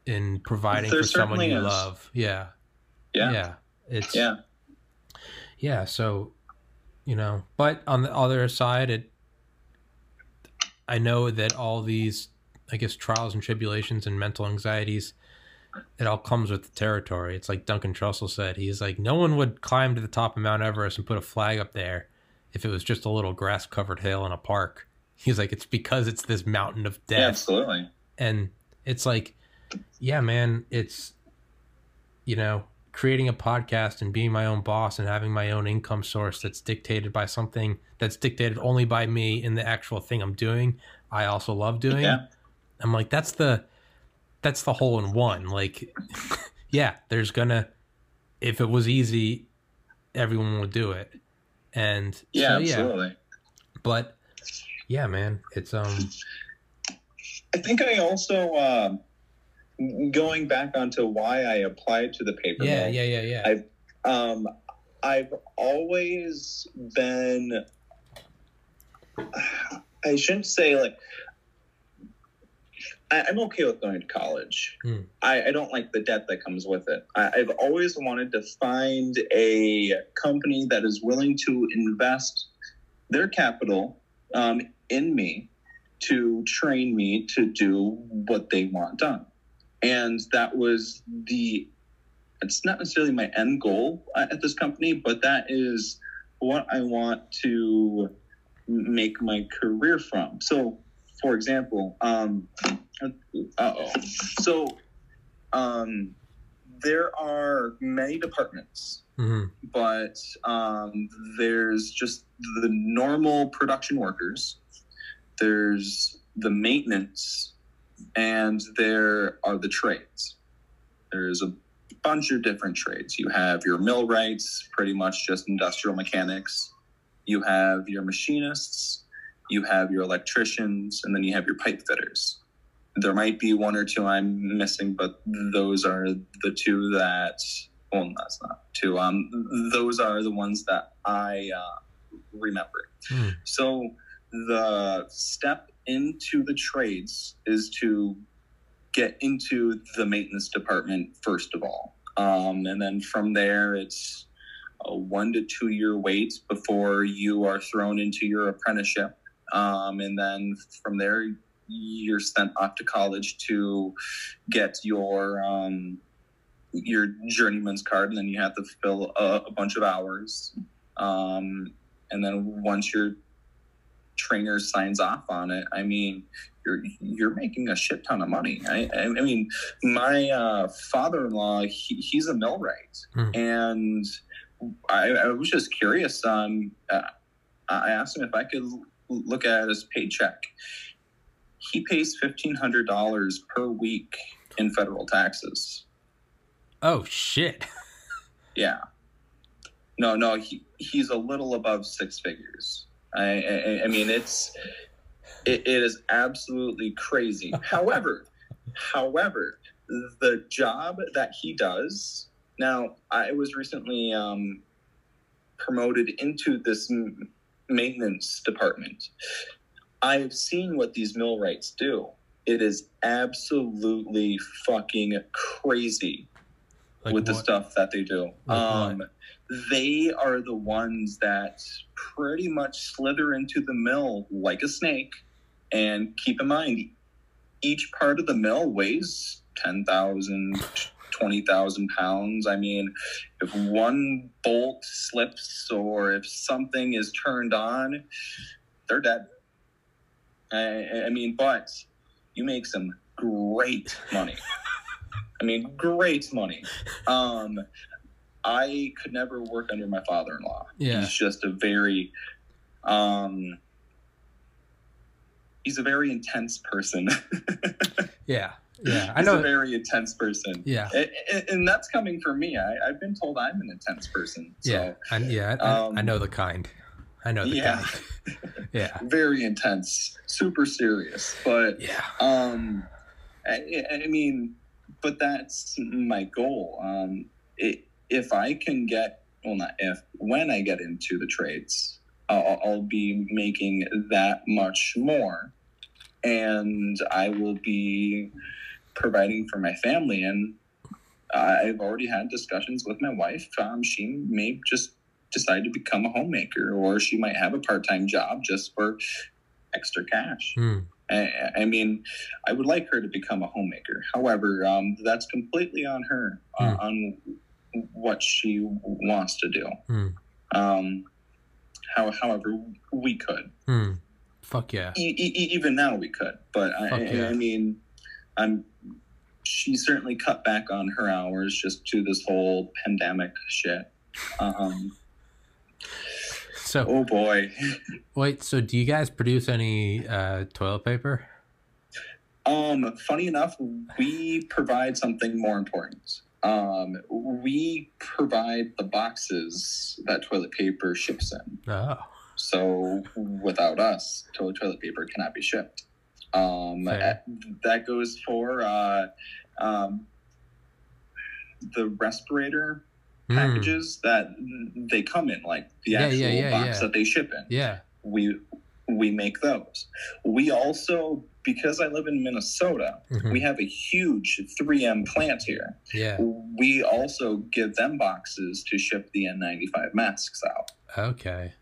in 0.06 0.40
providing 0.40 0.90
There 0.92 1.02
for 1.02 1.08
someone 1.08 1.42
you 1.42 1.58
is. 1.58 1.64
love 1.64 2.10
yeah 2.14 2.48
Yeah. 3.14 3.32
yeah 3.32 3.54
it's 3.90 4.16
Yeah. 4.16 4.36
yeah 5.60 5.86
so 5.86 6.34
you 7.06 7.16
know 7.16 7.44
but 7.58 7.82
on 7.88 8.02
the 8.02 8.14
other 8.14 8.48
side 8.48 8.90
it 8.90 9.12
i 10.88 10.98
know 10.98 11.30
that 11.32 11.56
all 11.56 11.82
these 11.82 12.30
i 12.72 12.78
guess 12.78 12.96
trials 12.96 13.34
and 13.34 13.44
tribulations 13.44 14.08
and 14.08 14.20
mental 14.20 14.46
anxieties 14.46 15.14
it 16.00 16.06
all 16.08 16.18
comes 16.18 16.52
with 16.52 16.64
the 16.64 16.76
territory 16.76 17.36
it's 17.36 17.50
like 17.50 17.66
duncan 17.66 17.94
trussell 17.94 18.30
said 18.30 18.58
he's 18.58 18.82
like 18.82 19.00
no 19.00 19.16
one 19.16 19.36
would 19.38 19.62
climb 19.62 19.96
to 19.96 20.02
the 20.02 20.08
top 20.08 20.36
of 20.38 20.44
mount 20.44 20.62
everest 20.62 20.98
and 20.98 21.08
put 21.08 21.18
a 21.18 21.22
flag 21.22 21.60
up 21.60 21.74
there 21.74 22.08
if 22.54 22.66
it 22.66 22.70
was 22.70 22.84
just 22.84 23.06
a 23.06 23.10
little 23.10 23.34
grass 23.34 23.66
covered 23.66 24.00
hill 24.00 24.26
in 24.26 24.32
a 24.32 24.38
park. 24.38 24.88
He's 25.16 25.38
like 25.38 25.52
it's 25.52 25.66
because 25.66 26.08
it's 26.08 26.24
this 26.24 26.46
mountain 26.46 26.86
of 26.86 27.00
Yeah, 27.08 27.18
death. 27.18 27.30
absolutely. 27.30 27.90
and 28.18 28.50
it's 28.86 29.06
like 29.06 29.36
yeah 30.00 30.20
man 30.20 30.66
it's 30.72 31.14
you 32.26 32.36
know 32.36 32.64
creating 32.92 33.30
a 33.30 33.34
podcast 33.34 34.02
and 34.02 34.12
being 34.12 34.32
my 34.32 34.46
own 34.46 34.62
boss 34.62 34.98
and 35.00 35.08
having 35.08 35.32
my 35.32 35.52
own 35.52 35.66
income 35.68 36.04
source 36.04 36.42
that's 36.42 36.60
dictated 36.60 37.14
by 37.14 37.26
something 37.26 37.78
that's 38.00 38.18
dictated 38.18 38.58
only 38.58 38.84
by 38.84 39.06
me 39.06 39.42
in 39.42 39.54
the 39.54 39.66
actual 39.66 40.00
thing 40.02 40.22
i'm 40.22 40.34
doing 40.34 40.78
i 41.12 41.26
also 41.26 41.54
love 41.54 41.80
doing. 41.80 42.02
Yeah. 42.02 42.26
i'm 42.82 42.92
like 42.92 43.10
that's 43.10 43.32
the 43.34 43.64
that's 44.42 44.64
the 44.64 44.74
hole 44.74 44.98
in 44.98 45.14
one. 45.14 45.46
Like 45.46 45.96
yeah 46.72 46.96
there's 47.10 47.30
gonna 47.30 47.70
if 48.42 48.60
it 48.60 48.70
was 48.70 48.90
easy 48.90 49.46
everyone 50.16 50.60
would 50.60 50.72
do 50.72 50.92
it 50.92 51.12
and 51.74 52.20
Yeah, 52.34 52.48
so, 52.56 52.58
yeah 52.60 52.72
absolutely. 52.80 53.16
but 53.84 54.18
yeah 54.88 55.08
man 55.08 55.40
it's 55.56 55.74
um 55.74 55.98
I 57.54 57.58
think 57.58 57.82
I 57.82 57.98
also 57.98 58.54
um, 58.56 59.00
going 60.12 60.48
back 60.48 60.72
onto 60.76 61.06
why 61.06 61.44
I 61.44 61.56
applied 61.58 62.14
to 62.14 62.24
the 62.24 62.34
paper. 62.34 62.64
yeah 62.64 62.86
mill, 62.86 62.94
yeah 62.94 63.04
yeah 63.04 63.22
yeah 63.22 63.44
I- 63.46 64.10
Um, 64.10 64.48
I've 65.04 65.34
always 65.58 66.68
been. 66.96 67.66
I 70.06 70.16
shouldn't 70.16 70.46
say 70.48 70.76
like. 70.80 70.98
I, 73.12 73.26
I'm 73.28 73.40
okay 73.40 73.66
with 73.66 73.82
going 73.82 74.00
to 74.02 74.08
college. 74.08 74.78
Hmm. 74.84 75.02
I, 75.22 75.44
I 75.48 75.52
don't 75.52 75.72
like 75.72 75.92
the 75.92 76.02
debt 76.02 76.26
that 76.30 76.44
comes 76.44 76.66
with 76.66 76.84
it. 76.88 77.06
I, 77.16 77.32
I've 77.40 77.50
always 77.60 77.96
wanted 77.98 78.32
to 78.32 78.42
find 78.60 79.16
a 79.34 79.94
company 80.22 80.66
that 80.70 80.84
is 80.84 81.02
willing 81.04 81.38
to 81.46 81.68
invest 81.74 82.48
their 83.10 83.28
capital 83.28 84.02
um, 84.34 84.62
in 84.90 85.14
me 85.14 85.50
to 86.00 86.44
train 86.48 86.96
me 86.96 87.28
to 87.36 87.52
do 87.52 87.98
what 88.28 88.50
they 88.50 88.66
want 88.66 88.98
done. 88.98 89.26
And 89.84 90.20
that 90.32 90.56
was 90.56 91.04
the, 91.26 91.68
it's 92.42 92.64
not 92.66 92.80
necessarily 92.80 93.12
my 93.12 93.30
end 93.36 93.62
goal 93.62 94.06
at 94.16 94.42
this 94.42 94.54
company, 94.54 94.94
but 94.94 95.22
that 95.22 95.46
is 95.50 96.00
what 96.40 96.66
I 96.72 96.82
want 96.82 97.22
to 97.44 98.10
make 98.68 99.22
my 99.22 99.48
career 99.62 100.00
from. 100.00 100.40
So, 100.42 100.80
for 101.22 101.36
example, 101.36 101.98
um, 102.02 102.48
oh. 103.58 103.92
So, 104.42 104.68
um, 105.54 106.16
there 106.84 107.12
are 107.20 107.76
many 107.80 108.18
departments 108.18 109.04
hmm 109.18 109.44
but 109.74 110.18
um, 110.44 111.08
there's 111.38 111.92
just 111.92 112.26
the 112.62 112.68
normal 112.72 113.48
production 113.50 113.98
workers. 113.98 114.58
There's 115.40 116.20
the 116.36 116.50
maintenance, 116.50 117.54
and 118.16 118.62
there 118.76 119.38
are 119.46 119.58
the 119.58 119.70
trades. 119.70 120.38
There's 121.12 121.42
a 121.42 121.54
bunch 122.04 122.32
of 122.32 122.42
different 122.42 122.76
trades. 122.76 123.18
You 123.18 123.30
have 123.30 123.62
your 123.66 123.78
millwrights, 123.78 124.68
pretty 124.74 124.94
much 124.94 125.26
just 125.26 125.48
industrial 125.48 125.96
mechanics. 125.96 126.74
You 127.26 127.42
have 127.44 127.88
your 127.88 128.02
machinists. 128.02 129.06
You 129.50 129.64
have 129.64 129.92
your 129.92 130.04
electricians, 130.04 131.02
and 131.06 131.16
then 131.16 131.24
you 131.24 131.34
have 131.34 131.46
your 131.46 131.58
pipe 131.58 131.82
fitters. 131.88 132.41
There 132.98 133.14
might 133.14 133.40
be 133.40 133.54
one 133.54 133.76
or 133.76 133.86
two 133.86 134.06
I'm 134.06 134.58
missing, 134.58 134.94
but 134.94 135.22
those 135.54 135.86
are 135.86 136.08
the 136.08 136.52
two 136.52 136.90
that 136.92 137.38
well, 137.92 138.12
that's 138.18 138.40
not 138.42 138.74
two. 138.74 138.98
Um, 138.98 139.30
those 139.74 140.00
are 140.00 140.24
the 140.24 140.32
ones 140.32 140.64
that 140.66 140.94
I 141.06 141.50
uh, 141.56 142.18
remember. 142.34 142.90
Hmm. 143.10 143.30
So 143.46 143.90
the 144.32 145.06
step 145.10 145.70
into 145.88 146.44
the 146.44 146.54
trades 146.54 147.36
is 147.46 147.70
to 147.82 148.16
get 148.94 149.18
into 149.22 149.80
the 149.98 150.06
maintenance 150.06 150.50
department 150.50 151.10
first 151.22 151.54
of 151.54 151.64
all, 151.64 151.98
um, 152.18 152.66
and 152.66 152.82
then 152.82 153.02
from 153.02 153.34
there 153.34 153.76
it's 153.76 154.28
a 154.86 154.96
one 154.96 155.34
to 155.34 155.46
two 155.46 155.70
year 155.70 155.98
wait 155.98 156.34
before 156.50 157.04
you 157.04 157.44
are 157.44 157.60
thrown 157.60 158.00
into 158.00 158.26
your 158.26 158.50
apprenticeship, 158.50 159.18
um, 159.54 160.00
and 160.00 160.18
then 160.18 160.56
from 160.84 160.98
there 160.98 161.26
you're 161.72 162.20
sent 162.20 162.52
off 162.58 162.76
to 162.76 162.84
college 162.84 163.38
to 163.48 163.94
get 164.50 164.78
your 164.84 165.42
um, 165.44 165.98
your 166.74 167.08
journeyman's 167.30 167.82
card, 167.82 168.10
and 168.10 168.18
then 168.18 168.28
you 168.28 168.40
have 168.40 168.56
to 168.56 168.64
fill 168.82 169.12
a, 169.18 169.42
a 169.48 169.52
bunch 169.52 169.76
of 169.78 169.84
hours. 169.84 170.54
Um, 170.98 171.74
and 172.12 172.24
then 172.24 172.62
once 172.64 172.94
your 172.94 173.16
trainer 174.18 174.60
signs 174.60 175.00
off 175.00 175.24
on 175.30 175.52
it, 175.52 175.66
I 175.74 175.84
mean, 175.84 176.24
you're 176.66 176.84
you're 177.00 177.34
making 177.34 177.70
a 177.70 177.76
shit 177.76 178.04
ton 178.06 178.22
of 178.22 178.30
money. 178.30 178.62
I, 178.70 178.90
I, 178.94 179.04
I 179.04 179.22
mean, 179.22 179.50
my 179.84 180.30
uh, 180.30 180.68
father-in-law, 180.92 181.62
he, 181.64 181.96
he's 181.96 182.28
a 182.28 182.34
millwright, 182.34 182.98
Hmm. 183.14 183.30
and 183.34 184.06
I, 184.90 185.10
I 185.10 185.28
was 185.30 185.50
just 185.50 185.74
curious. 185.76 186.24
Um, 186.26 186.72
uh, 186.90 187.02
I 187.70 187.90
asked 187.92 188.18
him 188.18 188.24
if 188.24 188.34
I 188.36 188.44
could 188.44 188.64
look 189.10 189.46
at 189.46 189.68
his 189.70 189.86
paycheck. 189.96 190.36
He 191.72 191.86
pays 191.90 192.18
fifteen 192.20 192.56
hundred 192.56 192.88
dollars 192.88 193.44
per 193.56 193.68
week 193.68 194.16
in 194.58 194.74
federal 194.74 195.06
taxes. 195.06 195.86
oh 196.82 197.04
shit 197.06 197.66
Yeah. 198.56 198.80
No, 200.00 200.16
no, 200.16 200.36
he, 200.36 200.64
he's 200.78 201.10
a 201.10 201.16
little 201.16 201.56
above 201.56 201.86
six 201.86 202.20
figures. 202.20 202.88
I, 203.16 203.22
I, 203.22 203.82
I 203.84 203.88
mean, 203.88 204.10
it's 204.10 204.56
it, 205.46 205.62
it 205.68 205.84
is 205.84 206.02
absolutely 206.10 206.92
crazy. 206.92 207.54
however, 207.64 208.26
however, 208.76 209.60
the 209.88 210.46
job 210.50 210.98
that 211.14 211.34
he 211.40 211.54
does 211.54 212.28
now, 212.60 212.96
I 213.10 213.32
was 213.32 213.56
recently 213.56 214.14
um, 214.14 214.62
promoted 215.58 216.10
into 216.20 216.60
this 216.60 216.92
maintenance 217.70 218.42
department. 218.46 219.10
I've 220.02 220.34
seen 220.34 220.78
what 220.78 220.94
these 220.94 221.16
millwrights 221.16 221.72
do. 221.72 222.08
It 222.46 222.62
is 222.62 222.90
absolutely 223.04 224.40
fucking 224.66 225.20
crazy 225.32 226.28
Like 227.06 227.14
with 227.14 227.26
the 227.26 227.36
stuff 227.36 227.76
that 227.76 227.92
they 227.92 228.04
do. 228.04 228.32
Like 228.48 228.58
um, 228.58 229.04
they 229.70 230.12
are 230.12 230.42
the 230.42 230.56
ones 230.56 231.18
that 231.22 231.62
pretty 231.96 232.48
much 232.48 232.94
slither 232.96 233.34
into 233.34 233.62
the 233.62 233.74
mill 233.74 234.28
like 234.32 234.64
a 234.64 234.68
snake. 234.68 235.14
And 235.72 236.18
keep 236.18 236.42
in 236.42 236.48
mind, 236.48 236.90
each 237.62 237.92
part 237.98 238.20
of 238.20 238.26
the 238.26 238.34
mill 238.34 238.72
weighs 238.72 239.42
10,000, 239.58 240.56
20,000 241.12 241.90
pounds. 241.98 242.48
I 242.48 242.56
mean, 242.56 242.92
if 243.42 243.54
one 243.54 244.30
bolt 244.44 244.84
slips 244.84 245.70
or 245.72 246.14
if 246.14 246.28
something 246.28 246.94
is 246.94 247.12
turned 247.24 247.54
on, 247.54 248.04
they're 248.90 249.02
dead. 249.02 249.28
I, 250.52 251.04
I 251.06 251.10
mean, 251.10 251.36
but 251.36 251.70
you 252.34 252.44
make 252.44 252.66
some 252.66 252.94
great 253.16 253.98
money. 254.12 254.36
I 255.42 255.44
mean, 255.44 255.74
great 255.76 256.34
money. 256.34 256.64
Um, 257.08 257.58
I 258.44 258.94
could 259.02 259.14
never 259.14 259.42
work 259.44 259.70
under 259.72 259.88
my 259.88 260.02
father-in-law. 260.08 260.68
Yeah. 260.78 261.00
He's 261.02 261.14
just 261.14 261.44
a 261.44 261.50
very, 261.50 262.12
um, 262.84 263.58
he's 265.64 265.78
a 265.78 265.84
very 265.84 266.12
intense 266.12 266.58
person. 266.60 267.08
Yeah, 268.28 268.52
yeah. 268.86 269.12
I 269.14 269.20
he's 269.20 269.26
know. 269.26 269.40
a 269.40 269.42
very 269.42 269.74
intense 269.74 270.14
person. 270.14 270.62
yeah, 270.66 270.90
A- 270.94 271.10
a- 271.34 271.52
And 271.52 271.68
that's 271.68 271.90
coming 271.90 272.22
from 272.22 272.40
me. 272.40 272.56
I, 272.56 272.88
I've 272.88 273.00
been 273.00 273.14
told 273.14 273.38
I'm 273.38 273.60
an 273.60 273.70
intense 273.70 274.08
person. 274.08 274.56
So, 274.62 274.72
yeah, 274.72 274.94
I, 275.10 275.18
yeah. 275.18 275.58
I, 275.60 275.70
um, 275.88 275.98
I 275.98 276.02
know 276.02 276.18
the 276.18 276.30
kind. 276.30 276.70
I 277.26 277.34
know 277.34 277.44
the 277.44 277.56
yeah. 277.58 277.82
kind. 277.84 278.38
Yeah, 278.74 278.98
very 279.04 279.44
intense, 279.44 280.18
super 280.28 280.66
serious. 280.66 281.36
But 281.44 281.82
yeah. 281.82 282.04
Um, 282.20 282.84
I, 283.46 283.84
I 283.92 284.08
mean, 284.08 284.56
but 285.02 285.20
that's 285.20 285.76
my 285.80 286.24
goal. 286.24 286.80
Um, 286.84 287.26
it, 287.58 287.88
if 288.10 288.32
I 288.32 288.54
can 288.54 288.86
get, 288.86 289.24
well, 289.44 289.56
not 289.56 289.72
if, 289.80 290.00
when 290.14 290.52
I 290.52 290.62
get 290.62 290.80
into 290.80 291.18
the 291.18 291.28
trades, 291.28 292.00
I'll, 292.30 292.60
I'll 292.64 292.82
be 292.82 293.26
making 293.30 293.88
that 294.10 294.44
much 294.48 294.94
more, 294.96 295.54
and 296.24 296.98
I 297.12 297.30
will 297.30 297.58
be 297.64 298.32
providing 298.96 299.48
for 299.48 299.60
my 299.60 299.74
family. 299.76 300.24
And 300.24 300.56
I've 301.34 301.80
already 301.80 302.08
had 302.08 302.30
discussions 302.30 302.84
with 302.86 303.02
my 303.02 303.10
wife. 303.10 303.48
Um, 303.58 303.84
she 303.84 304.24
may 304.28 304.60
just 304.66 304.92
decide 305.32 305.64
to 305.64 305.70
become 305.72 306.06
a 306.06 306.10
homemaker, 306.10 306.74
or 306.74 307.00
she 307.00 307.18
might 307.18 307.36
have 307.36 307.54
a 307.54 307.60
part-time 307.60 308.08
job 308.08 308.44
just 308.44 308.74
for 308.76 308.98
extra 309.74 310.04
cash. 310.06 310.54
Hmm. 310.58 310.80
I, 311.10 311.52
I 311.58 311.66
mean, 311.66 312.04
I 312.48 312.54
would 312.54 312.66
like 312.66 312.88
her 312.92 313.02
to 313.02 313.08
become 313.08 313.44
a 313.44 313.48
homemaker. 313.48 314.02
However, 314.14 314.66
um, 314.66 314.96
that's 315.04 315.26
completely 315.26 315.86
on 315.86 316.04
her, 316.04 316.42
uh, 316.60 316.76
on 316.80 317.18
what 317.94 318.24
she 318.24 318.60
wants 318.62 319.38
to 319.40 319.50
do. 319.50 319.70
Hmm. 319.88 320.08
Um, 320.54 321.04
how, 321.96 322.12
however, 322.12 322.58
we 322.94 323.18
could. 323.18 323.52
Hmm. 323.68 323.94
Fuck 324.42 324.74
yeah. 324.74 324.94
E- 324.98 325.16
e- 325.18 325.50
even 325.52 325.76
now, 325.76 325.96
we 325.96 326.10
could. 326.10 326.38
But 326.54 326.74
I, 326.76 327.02
yeah. 327.02 327.30
I 327.30 327.34
mean, 327.34 327.78
I'm. 328.38 328.66
She 329.44 329.76
certainly 329.76 330.16
cut 330.16 330.44
back 330.44 330.72
on 330.72 330.88
her 330.98 331.10
hours 331.10 331.60
just 331.62 331.86
to 331.88 332.04
this 332.04 332.24
whole 332.26 332.72
pandemic 332.86 333.32
shit. 333.50 333.92
Um, 334.40 334.92
So 336.72 336.86
oh 336.88 337.04
boy. 337.04 337.52
wait. 338.16 338.42
So 338.44 338.62
do 338.62 338.78
you 338.78 338.86
guys 338.86 339.10
produce 339.10 339.50
any 339.50 340.08
uh, 340.08 340.46
toilet 340.54 340.86
paper? 340.86 341.28
Um, 342.46 342.96
funny 342.96 343.28
enough, 343.28 343.58
we 344.00 344.44
provide 344.46 344.98
something 344.98 345.38
more 345.38 345.58
important. 345.58 346.22
Um, 346.44 346.96
we 347.10 347.92
provide 348.00 348.72
the 348.78 348.86
boxes 348.86 350.00
that 350.06 350.24
toilet 350.24 350.52
paper 350.52 350.96
ships 350.96 351.34
in. 351.34 351.60
Oh, 351.68 351.98
So 352.38 353.04
without 353.18 353.78
us, 353.78 354.24
toilet 354.34 354.56
toilet 354.60 354.80
paper 354.80 355.06
cannot 355.14 355.34
be 355.34 355.42
shipped. 355.42 355.84
Um, 356.34 356.86
Fair. 356.86 357.22
that 357.66 357.86
goes 357.86 358.18
for 358.26 358.62
uh, 358.62 359.08
um, 359.60 360.08
the 361.76 361.90
respirator 362.00 362.86
Hmm. 363.30 363.36
packages 363.38 364.00
that 364.04 364.36
they 364.92 365.02
come 365.04 365.30
in, 365.30 365.42
like 365.44 365.70
the 365.86 365.92
Yeah, 365.94 366.02
actual 366.02 366.20
yeah, 366.20 366.30
yeah, 366.32 366.52
box 366.52 366.80
that 366.82 366.94
they 366.94 367.04
ship 367.04 367.32
in 367.32 367.46
Yeah. 367.50 367.80
we 368.04 368.38
we 368.88 369.10
make 369.12 369.40
those. 369.42 369.88
We 370.26 370.52
also 370.52 371.24
because 371.44 371.80
I 371.80 371.88
live 371.88 372.06
in 372.08 372.22
Minnesota, 372.24 373.00
Mhm. 373.10 373.32
we 373.32 373.40
have 373.40 373.60
a 373.60 373.66
huge 373.66 374.40
3M 374.60 375.06
plant 375.06 375.42
here. 375.44 375.76
Yeah. 375.94 376.18
We 376.20 376.84
also 376.84 377.38
give 377.52 377.76
them 377.76 377.98
boxes 377.98 378.64
to 378.66 378.78
ship 378.78 379.10
the 379.14 379.26
N95 379.26 379.94
masks 379.96 380.42
out. 380.44 380.72
Okay. 380.98 381.54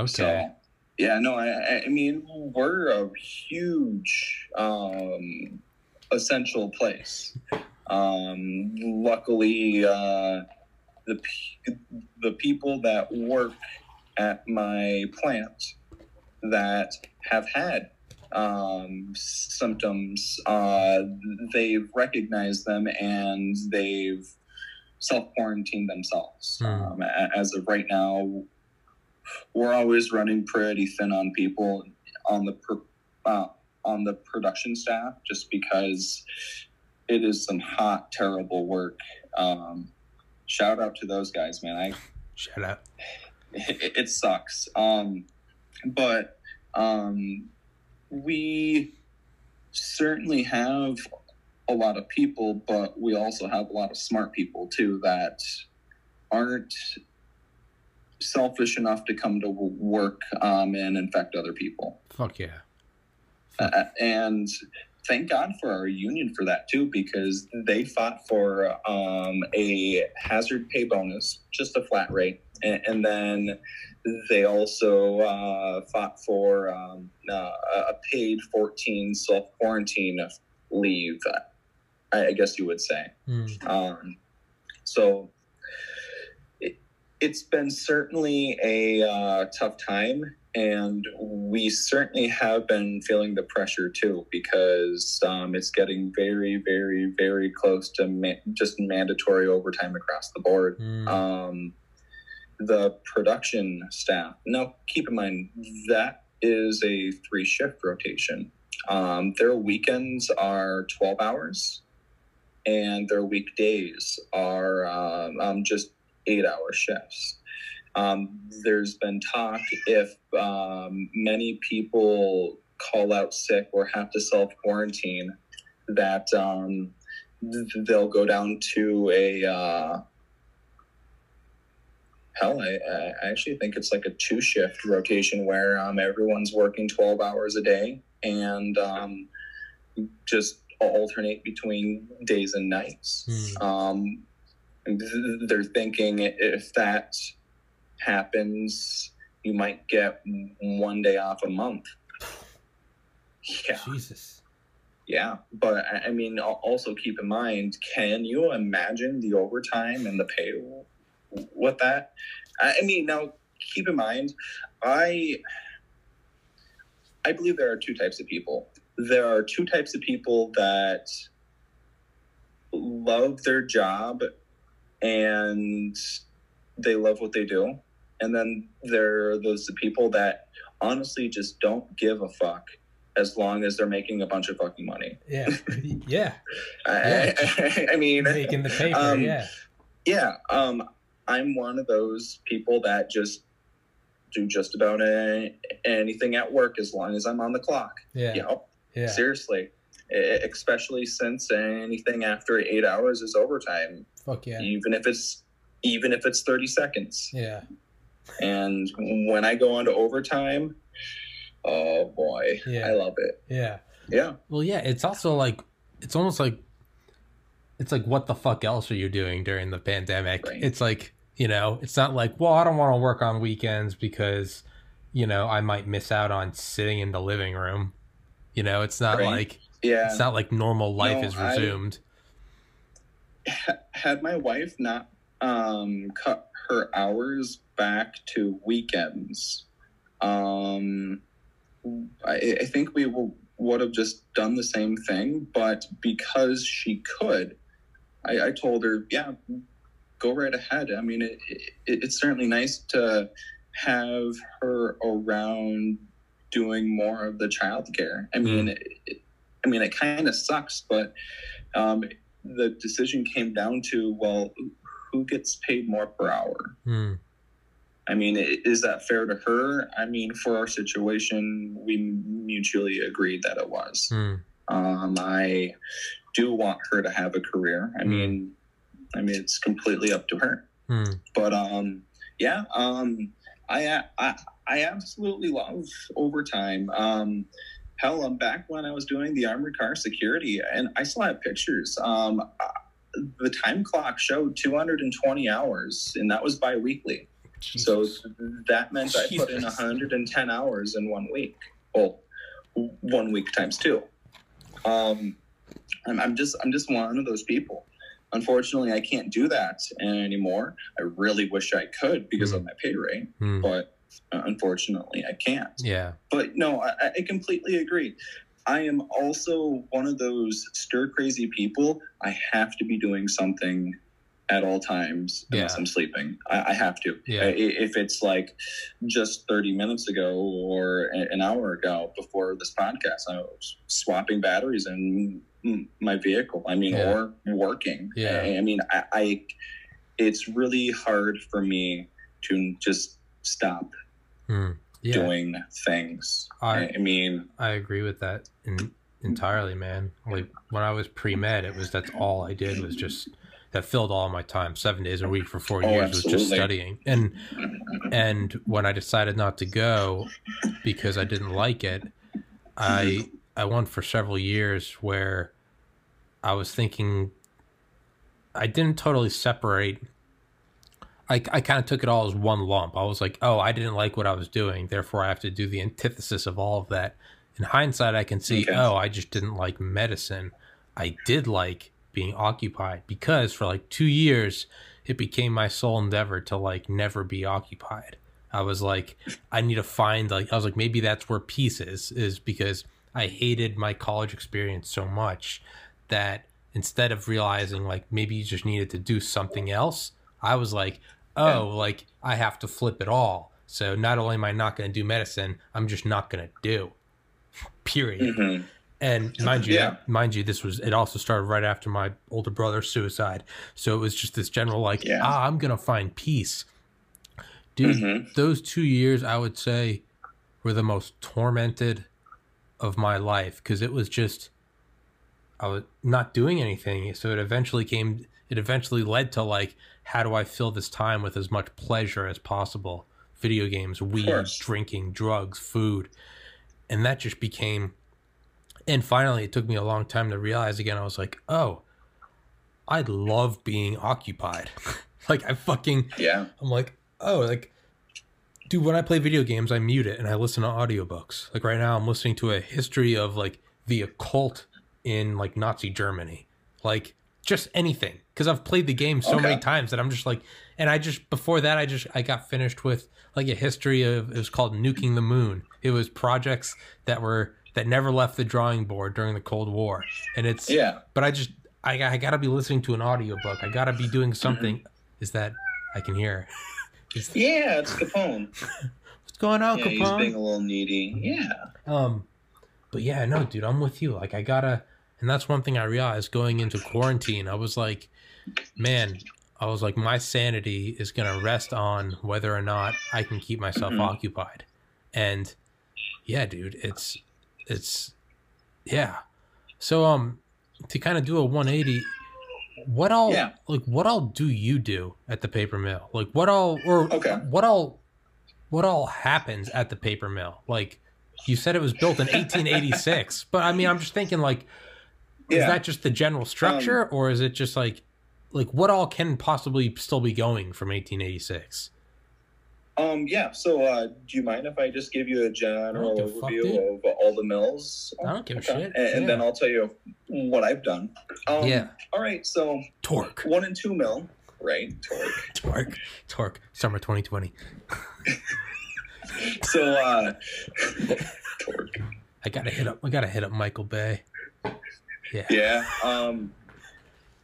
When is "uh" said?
9.84-10.42, 20.46-21.00, 33.24-33.46, 63.58-63.84, 75.20-75.80, 77.30-77.50, 89.02-89.46, 129.44-130.00, 314.32-314.42, 523.82-524.06, 539.84-540.32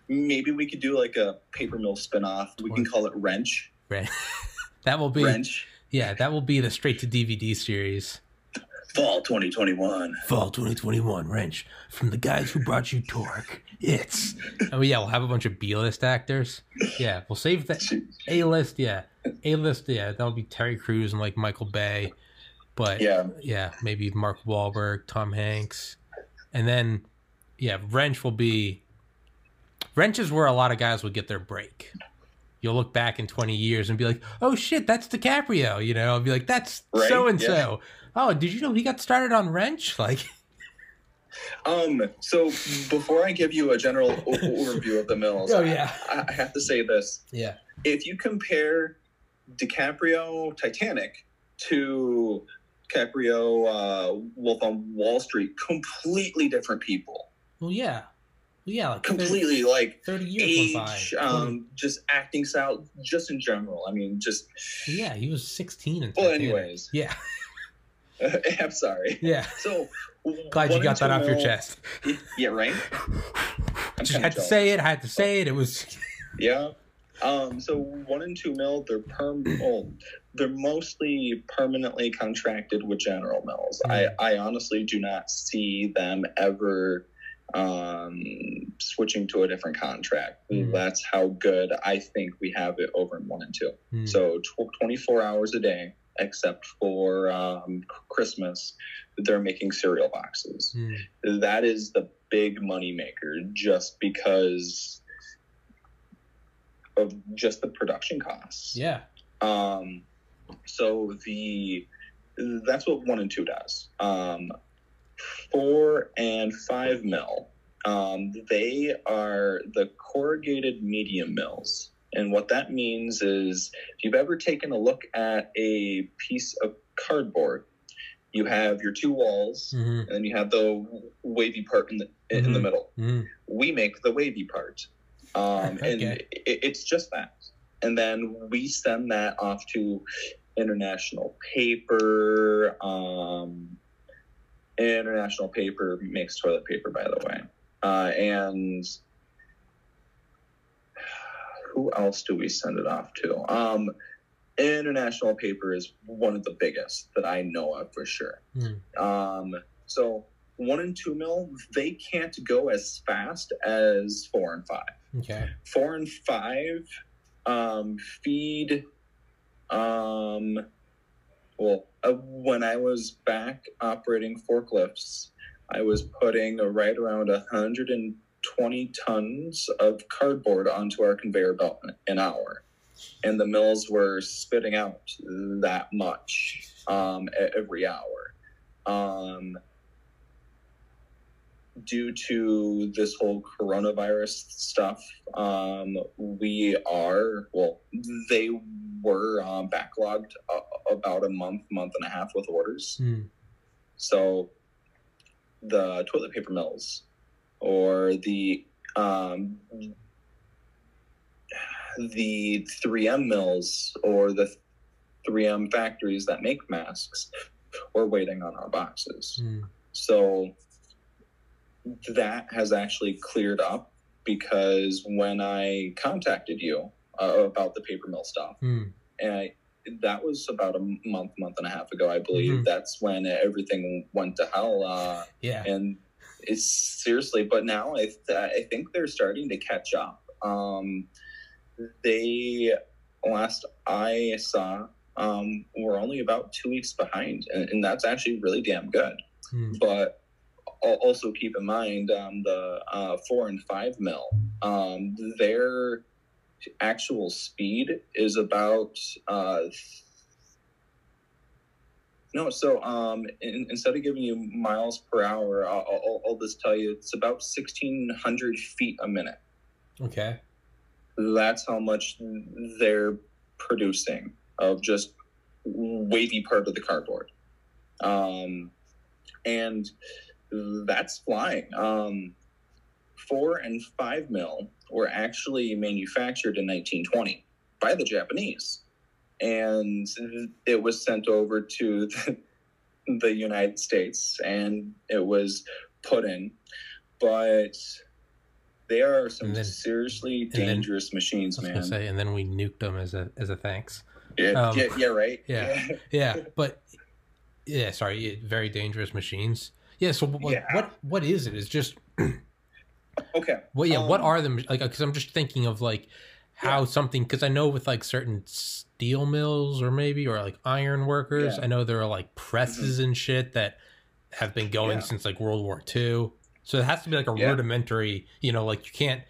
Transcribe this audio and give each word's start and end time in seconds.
Maybe 0.08 0.50
we 0.50 0.68
could 0.68 0.80
do 0.80 0.98
like 0.98 1.16
a 1.16 1.38
paper 1.52 1.78
mill 1.78 1.96
spinoff. 1.96 2.48
We 2.62 2.70
can 2.70 2.84
call 2.84 3.06
it 3.06 3.12
Wrench. 3.14 3.72
Right. 3.88 4.08
that 4.84 4.98
will 4.98 5.10
be. 5.10 5.24
Wrench. 5.24 5.66
Yeah, 5.90 6.14
that 6.14 6.32
will 6.32 6.40
be 6.40 6.60
the 6.60 6.70
straight 6.70 6.98
to 7.00 7.06
DVD 7.06 7.54
series. 7.56 8.20
Fall 8.94 9.22
2021. 9.22 10.14
Fall 10.26 10.50
2021 10.50 11.28
Wrench 11.28 11.66
from 11.90 12.10
the 12.10 12.16
guys 12.16 12.52
who 12.52 12.60
brought 12.60 12.92
you 12.92 13.00
Torque. 13.00 13.62
It's 13.80 14.34
oh 14.72 14.82
yeah, 14.82 14.98
we'll 14.98 15.08
have 15.08 15.22
a 15.22 15.26
bunch 15.26 15.46
of 15.46 15.58
B 15.58 15.74
list 15.74 16.04
actors. 16.04 16.62
Yeah, 16.98 17.22
we'll 17.28 17.36
save 17.36 17.66
that 17.66 17.82
A 18.28 18.44
list. 18.44 18.78
Yeah, 18.78 19.02
A 19.42 19.56
list. 19.56 19.88
Yeah, 19.88 20.12
that'll 20.12 20.30
be 20.32 20.44
Terry 20.44 20.76
Crews 20.76 21.12
and 21.12 21.20
like 21.20 21.36
Michael 21.36 21.66
Bay. 21.66 22.12
But 22.76 23.00
Yeah. 23.00 23.28
yeah, 23.40 23.72
maybe 23.82 24.10
Mark 24.10 24.38
Wahlberg, 24.46 25.06
Tom 25.06 25.32
Hanks, 25.32 25.96
and 26.52 26.68
then 26.68 27.04
yeah, 27.58 27.78
Wrench 27.90 28.22
will 28.22 28.30
be. 28.32 28.83
Wrench 29.94 30.18
is 30.18 30.30
where 30.32 30.46
a 30.46 30.52
lot 30.52 30.72
of 30.72 30.78
guys 30.78 31.02
will 31.02 31.10
get 31.10 31.28
their 31.28 31.38
break. 31.38 31.92
You'll 32.60 32.74
look 32.74 32.92
back 32.94 33.18
in 33.18 33.26
20 33.26 33.54
years 33.54 33.90
and 33.90 33.98
be 33.98 34.04
like, 34.06 34.22
"Oh 34.40 34.54
shit, 34.54 34.86
that's 34.86 35.06
DiCaprio," 35.06 35.84
you 35.84 35.92
know. 35.94 36.14
I'll 36.14 36.20
be 36.20 36.30
like, 36.30 36.46
"That's 36.46 36.82
so 37.08 37.26
and 37.26 37.40
so." 37.40 37.80
Oh, 38.16 38.32
did 38.32 38.52
you 38.52 38.60
know 38.60 38.72
he 38.72 38.82
got 38.82 39.00
started 39.00 39.32
on 39.32 39.48
Wrench? 39.50 39.98
Like, 39.98 40.20
Um. 41.66 42.02
So 42.20 42.46
before 42.88 43.26
I 43.26 43.32
give 43.32 43.52
you 43.52 43.72
a 43.72 43.76
general 43.78 44.12
overview 44.12 45.00
of 45.00 45.08
the 45.08 45.16
mills, 45.16 45.50
Oh, 45.54 45.60
yeah. 45.62 45.92
I, 46.08 46.24
I 46.28 46.32
have 46.32 46.52
to 46.52 46.60
say 46.60 46.82
this: 46.82 47.22
yeah, 47.32 47.56
if 47.84 48.06
you 48.06 48.16
compare 48.16 48.98
DiCaprio 49.56 50.56
Titanic 50.56 51.26
to 51.58 52.46
DiCaprio 52.88 53.66
uh, 53.66 54.20
Wolf 54.36 54.62
on 54.62 54.94
Wall 54.94 55.18
Street, 55.20 55.52
completely 55.58 56.48
different 56.48 56.80
people. 56.80 57.30
well, 57.60 57.72
yeah, 57.72 58.02
yeah, 58.64 58.88
like 58.90 59.06
30 59.06 59.18
Completely 59.18 59.62
like 59.62 60.02
30 60.06 60.24
years 60.24 60.74
went 60.74 60.86
by. 60.86 60.94
age, 60.94 61.14
um, 61.18 61.66
just 61.74 62.00
acting 62.10 62.44
style, 62.44 62.84
just 63.02 63.30
in 63.30 63.40
general. 63.40 63.84
I 63.88 63.92
mean, 63.92 64.18
just. 64.20 64.46
Yeah, 64.88 65.14
he 65.14 65.30
was 65.30 65.46
16 65.46 66.02
and 66.02 66.12
Well, 66.16 66.30
anyways, 66.30 66.90
yeah, 66.92 67.12
I'm 68.60 68.70
sorry. 68.70 69.18
yeah. 69.22 69.46
So 69.58 69.88
Glad 70.50 70.72
you 70.72 70.82
got 70.82 70.98
that 71.00 71.10
off 71.10 71.26
your 71.26 71.38
chest. 71.38 71.78
Yeah, 72.38 72.48
right. 72.48 72.72
Just 73.98 74.12
had 74.12 74.32
to 74.32 74.36
jealous. 74.36 74.48
say 74.48 74.70
it. 74.70 74.80
I 74.80 74.82
Had 74.88 75.02
to 75.02 75.08
say 75.08 75.40
it. 75.42 75.48
It 75.48 75.54
was 75.54 75.86
Yeah. 76.38 76.70
Um, 77.22 77.60
so 77.60 77.76
one 77.78 78.22
and 78.22 78.36
two 78.36 78.54
mil, 78.54 78.84
they're 78.88 78.98
perm. 78.98 79.44
Well, 79.60 79.88
they're 80.34 80.48
mostly 80.48 81.44
permanently 81.48 82.10
contracted 82.10 82.82
with 82.82 82.98
General 82.98 83.42
Mills. 83.44 83.80
I, 83.88 84.08
I 84.18 84.36
honestly 84.38 84.82
do 84.84 84.98
not 84.98 85.30
see 85.30 85.92
them 85.94 86.24
ever 86.36 87.06
um, 87.52 88.22
switching 88.80 89.26
to 89.28 89.42
a 89.42 89.48
different 89.48 89.78
contract. 89.78 90.50
Mm. 90.50 90.72
That's 90.72 91.04
how 91.04 91.28
good 91.28 91.70
I 91.84 91.98
think 91.98 92.32
we 92.40 92.52
have 92.56 92.76
it 92.78 92.90
over 92.94 93.18
in 93.18 93.28
one 93.28 93.42
and 93.42 93.54
two. 93.54 93.70
Hmm. 93.90 94.06
So 94.06 94.38
tw- 94.40 94.70
24 94.80 95.22
hours 95.22 95.54
a 95.54 95.60
day, 95.60 95.94
except 96.18 96.66
for 96.80 97.30
um, 97.30 97.82
Christmas, 98.08 98.74
they're 99.18 99.40
making 99.40 99.72
cereal 99.72 100.08
boxes 100.08 100.74
Hmm. 100.76 101.40
that 101.40 101.64
is 101.64 101.92
the 101.92 102.08
big 102.30 102.60
money 102.62 102.92
maker 102.92 103.36
just 103.52 104.00
because 104.00 105.00
of 106.96 107.12
just 107.34 107.60
the 107.60 107.68
production 107.68 108.20
costs. 108.20 108.76
yeah. 108.76 109.00
Um, 109.40 110.02
so 110.66 111.14
the 111.24 111.86
that's 112.66 112.86
what 112.86 113.06
one 113.06 113.18
and 113.20 113.30
two 113.30 113.44
does. 113.44 113.88
Um, 114.00 114.50
four 115.52 116.10
and 116.16 116.52
five 116.68 117.04
mil, 117.04 117.50
um, 117.84 118.32
they 118.50 118.94
are 119.06 119.60
the 119.74 119.90
corrugated 120.12 120.82
medium 120.82 121.34
mills. 121.34 121.90
And 122.14 122.32
what 122.32 122.48
that 122.48 122.70
means 122.72 123.22
is 123.22 123.70
if 123.74 124.04
you've 124.04 124.14
ever 124.14 124.36
taken 124.36 124.70
a 124.72 124.78
look 124.78 125.02
at 125.14 125.50
a 125.58 126.08
piece 126.28 126.54
of 126.62 126.74
cardboard, 126.98 127.64
you 128.32 128.44
have 128.44 128.80
your 128.82 128.92
two 128.92 129.12
walls, 129.12 129.70
hmm 129.74 130.00
and 130.00 130.08
then 130.08 130.24
you 130.24 130.36
have 130.36 130.50
the 130.50 130.84
wavy 131.22 131.64
part 131.70 131.90
in 131.90 131.98
the 131.98 132.08
in 132.30 132.52
the 132.52 132.58
Mhm. 132.58 132.62
middle. 132.62 132.92
hmm 132.96 133.20
We 133.48 133.72
make 133.72 134.00
the 134.02 134.12
wavy 134.12 134.44
part, 134.44 134.80
um, 135.34 135.78
and 135.82 136.02
it, 136.02 136.28
it's 136.46 136.84
just 136.84 137.10
that. 137.12 137.30
And 137.82 137.96
then 137.98 138.34
we 138.50 138.66
send 138.68 139.10
that 139.12 139.36
off 139.40 139.62
to 139.74 140.02
international 140.56 141.36
paper. 141.54 142.76
Um, 142.80 143.76
international 144.78 145.48
paper 145.48 145.98
makes 146.02 146.38
toilet 146.40 146.64
paper, 146.64 146.90
by 146.90 147.04
the 147.04 147.26
way, 147.26 147.40
uh, 147.82 148.12
and 148.16 148.84
who 151.72 151.92
else 151.92 152.22
do 152.22 152.36
we 152.36 152.48
send 152.48 152.78
it 152.78 152.86
off 152.86 153.12
to? 153.14 153.36
Um, 153.52 153.90
international 154.58 155.34
paper 155.34 155.74
is 155.74 155.94
one 156.06 156.36
of 156.36 156.44
the 156.44 156.56
biggest 156.58 157.08
that 157.16 157.24
I 157.24 157.42
know 157.42 157.74
of 157.74 157.92
for 157.92 158.06
sure. 158.06 158.40
Hmm. 158.58 159.02
Um, 159.02 159.54
so 159.86 160.24
one 160.56 160.80
and 160.80 160.96
two 160.96 161.14
mil, 161.14 161.50
they 161.74 161.92
can't 161.92 162.36
go 162.46 162.68
as 162.68 163.02
fast 163.06 163.52
as 163.64 164.28
four 164.32 164.54
and 164.54 164.66
five. 164.66 164.82
Okay. 165.18 165.48
Four 165.64 165.96
and 165.96 166.08
five 166.08 166.86
um, 167.46 167.96
feed. 168.22 168.84
Um, 169.70 170.58
well, 171.58 171.86
uh, 172.02 172.12
when 172.12 172.62
I 172.62 172.76
was 172.76 173.12
back 173.24 173.64
operating 173.80 174.40
forklifts, 174.40 175.30
I 175.70 175.82
was 175.82 176.02
putting 176.02 176.58
right 176.58 176.96
around 176.96 177.28
120 177.28 178.92
tons 179.06 179.68
of 179.80 180.08
cardboard 180.08 180.68
onto 180.68 181.02
our 181.02 181.14
conveyor 181.14 181.54
belt 181.54 181.80
an 182.06 182.18
hour. 182.18 182.64
And 183.24 183.40
the 183.40 183.46
mills 183.46 183.90
were 183.90 184.20
spitting 184.20 184.74
out 184.74 185.00
that 185.60 185.88
much 185.92 186.70
um, 186.86 187.28
every 187.56 187.86
hour. 187.86 188.34
Um, 188.86 189.56
due 191.84 192.12
to 192.12 192.92
this 192.94 193.14
whole 193.14 193.42
coronavirus 193.42 194.50
stuff, 194.50 195.02
um, 195.34 195.96
we 196.16 196.76
are, 196.86 197.48
well, 197.52 197.80
they 198.30 198.50
were 199.02 199.42
um, 199.42 199.68
backlogged 199.68 200.32
uh, 200.54 200.60
about 200.90 201.24
a 201.24 201.28
month, 201.30 201.62
month 201.70 201.92
and 202.00 202.06
a 202.06 202.10
half 202.10 202.32
with 202.34 202.46
orders. 202.48 202.96
Hmm. 202.98 203.22
So 203.96 204.50
the 205.62 206.04
toilet 206.10 206.32
paper 206.32 206.52
mills 206.52 207.04
or 207.60 208.14
the 208.16 208.66
um, 208.96 209.56
the 211.98 212.66
3M 212.84 213.26
mills 213.26 213.96
or 214.02 214.32
the 214.32 214.52
3M 215.28 215.72
factories 215.72 216.26
that 216.26 216.42
make 216.42 216.68
masks 216.68 217.30
were 217.94 218.06
waiting 218.06 218.42
on 218.42 218.54
our 218.56 218.68
boxes. 218.68 219.40
Hmm. 219.42 219.60
So 219.92 220.54
that 222.14 222.46
has 222.50 222.72
actually 222.72 223.18
cleared 223.22 223.60
up 223.60 223.92
because 224.24 225.04
when 225.06 225.40
I 225.40 225.92
contacted 225.96 226.60
you 226.60 226.90
uh, 227.20 227.44
about 227.44 227.74
the 227.74 227.80
paper 227.82 228.08
mill 228.08 228.24
stuff, 228.24 228.56
Hmm. 228.60 228.84
and 229.20 229.32
I, 229.32 229.54
that 230.00 230.24
was 230.24 230.46
about 230.48 230.76
a 230.76 230.78
month, 231.04 231.32
month 231.38 231.56
and 231.58 231.66
a 231.66 231.70
half 231.70 231.90
ago, 231.92 232.08
I 232.10 232.18
believe. 232.18 232.52
Mhm. 232.60 232.64
That's 232.64 233.00
when 233.00 233.26
everything 233.26 234.08
went 234.12 234.36
to 234.36 234.46
hell. 234.52 234.82
Uh, 234.84 235.24
Yeah. 235.40 235.62
and 235.66 235.96
it's 236.40 236.64
seriously, 237.02 237.44
but 237.44 237.64
now 237.64 237.94
I, 237.94 238.06
th- 238.06 238.16
I 238.30 238.62
think 238.70 238.92
they're 238.92 239.06
starting 239.06 239.48
to 239.50 239.56
catch 239.56 239.94
up. 239.94 240.22
Um, 240.42 241.08
they, 242.02 242.72
last 243.24 243.64
I 243.86 244.34
saw, 244.38 244.88
um, 245.16 245.64
were 245.76 245.98
only 245.98 246.20
about 246.20 246.52
two 246.52 246.70
weeks 246.70 246.92
behind, 246.92 247.46
and, 247.52 247.68
and 247.70 247.84
that's 247.84 248.04
actually 248.04 248.40
really 248.40 248.62
damn 248.62 248.90
good. 248.90 249.14
Hmm. 249.50 249.72
But 249.80 250.20
al- 250.84 250.94
also 250.94 251.32
keep 251.32 251.54
in 251.58 251.64
mind 251.64 252.10
um, 252.10 252.42
the 252.42 252.80
uh, 252.92 253.16
four 253.28 253.48
and 253.48 253.60
five 253.62 253.98
mil, 254.00 254.24
um, 254.62 255.14
their 255.38 256.04
actual 256.80 257.30
speed 257.30 257.88
is 258.14 258.36
about 258.36 258.98
uh, 259.28 259.60
no. 262.34 262.50
So 262.50 262.82
um, 262.82 263.24
in, 263.40 263.66
instead 263.70 263.96
of 263.96 264.02
giving 264.02 264.22
you 264.22 264.36
miles 264.36 264.98
per 264.98 265.22
hour, 265.22 265.66
I'll, 265.68 265.86
I'll, 265.88 266.22
I'll 266.26 266.38
just 266.38 266.60
tell 266.60 266.76
you 266.76 266.92
it's 266.92 267.14
about 267.14 267.42
sixteen 267.42 268.08
hundred 268.22 268.58
feet 268.58 268.98
a 269.02 269.08
minute. 269.08 269.40
Okay. 270.00 270.40
That's 271.16 271.66
how 271.66 271.78
much 271.78 272.18
they're 272.80 273.16
producing 273.58 274.32
of 274.58 274.82
just 274.82 275.14
wavy 275.64 276.42
part 276.42 276.66
of 276.66 276.74
the 276.74 276.80
cardboard. 276.80 277.30
Um, 278.02 278.72
and 279.44 279.88
that's 280.86 281.18
flying. 281.18 281.68
Um, 281.76 282.34
four 283.28 283.58
and 283.58 283.82
five 283.98 284.30
mil 284.30 284.70
were 284.90 285.08
actually 285.08 285.74
manufactured 285.74 286.56
in 286.58 286.66
1920 286.66 287.44
by 287.80 287.94
the 287.94 288.04
Japanese. 288.04 288.80
And 289.40 290.06
it 290.66 290.80
was 290.82 291.04
sent 291.04 291.28
over 291.28 291.60
to 291.60 292.06
the, 292.06 292.36
the 293.20 293.34
United 293.34 293.78
States 293.78 294.38
and 294.44 294.92
it 295.08 295.24
was 295.24 295.64
put 296.02 296.24
in. 296.24 296.52
But 297.20 297.76
they 298.88 299.02
are 299.02 299.28
some 299.28 299.54
then- 299.54 299.64
seriously 299.64 300.50
then- 300.52 300.66
dangerous 300.66 301.12
machines, 301.12 301.58
I 301.58 301.62
was 301.62 301.70
man. 301.72 301.82
say, 301.84 302.06
and 302.06 302.18
then 302.18 302.32
we 302.32 302.44
nuked 302.44 302.78
them 302.80 302.96
as 302.96 303.14
a 303.14 303.30
as 303.36 303.50
a 303.50 303.56
thanks. 303.56 304.02
Yeah, 304.38 304.50
Um, 304.52 304.76
yeah, 304.78 304.86
yeah, 304.98 305.06
right. 305.06 305.40
yeah. 305.46 305.88
Yeah, 306.10 306.36
but 306.56 306.82
yeah, 307.66 307.92
sorry, 307.92 308.40
very 308.44 308.68
dangerous 308.68 309.14
machines. 309.14 309.70
Yeah. 310.00 310.12
So 310.12 310.26
what 310.26 310.52
Yeah. 310.52 310.64
what 310.72 310.90
what 311.02 311.24
is 311.24 311.46
it? 311.46 311.54
It's 311.54 311.68
just 311.68 311.94
Okay. 313.34 313.56
well, 313.74 313.88
yeah. 313.88 314.04
what 314.06 314.20
Um, 314.20 314.26
are 314.26 314.40
them 314.42 314.56
like? 314.68 314.80
Because 314.80 315.00
I'm 315.00 315.12
just 315.12 315.30
thinking 315.30 315.66
of 315.66 315.80
like 315.80 316.08
how 316.54 316.84
something 316.84 317.22
because 317.24 317.42
I 317.42 317.48
know 317.48 317.68
with 317.68 317.86
like 317.86 318.04
certain 318.04 318.42
steel 318.46 319.26
mills 319.26 319.82
or 319.82 319.90
maybe 319.90 320.26
or 320.26 320.40
like 320.42 320.56
iron 320.64 321.06
workers, 321.06 321.44
Yeah. 321.44 321.50
Mm-hmm. 321.56 321.64
I 321.64 321.66
know 321.66 321.84
there 321.84 322.00
are 322.00 322.06
like 322.06 322.34
presses 322.34 322.98
and 323.00 323.16
shit 323.16 323.52
that 323.54 323.78
have 324.32 324.54
been 324.54 324.70
going 324.70 324.98
Yeah. 324.98 325.04
since 325.04 325.24
like 325.24 325.40
World 325.40 325.62
War 325.64 325.82
II. 325.94 326.30
So 326.62 326.78
it 326.78 326.84
has 326.84 327.02
to 327.02 327.10
be 327.10 327.16
like 327.16 327.28
a 327.28 327.34
Yeah. 327.36 327.50
rudimentary, 327.50 328.26
you 328.40 328.52
know, 328.52 328.64
like 328.64 328.86
you 328.86 328.92
can't. 328.92 329.22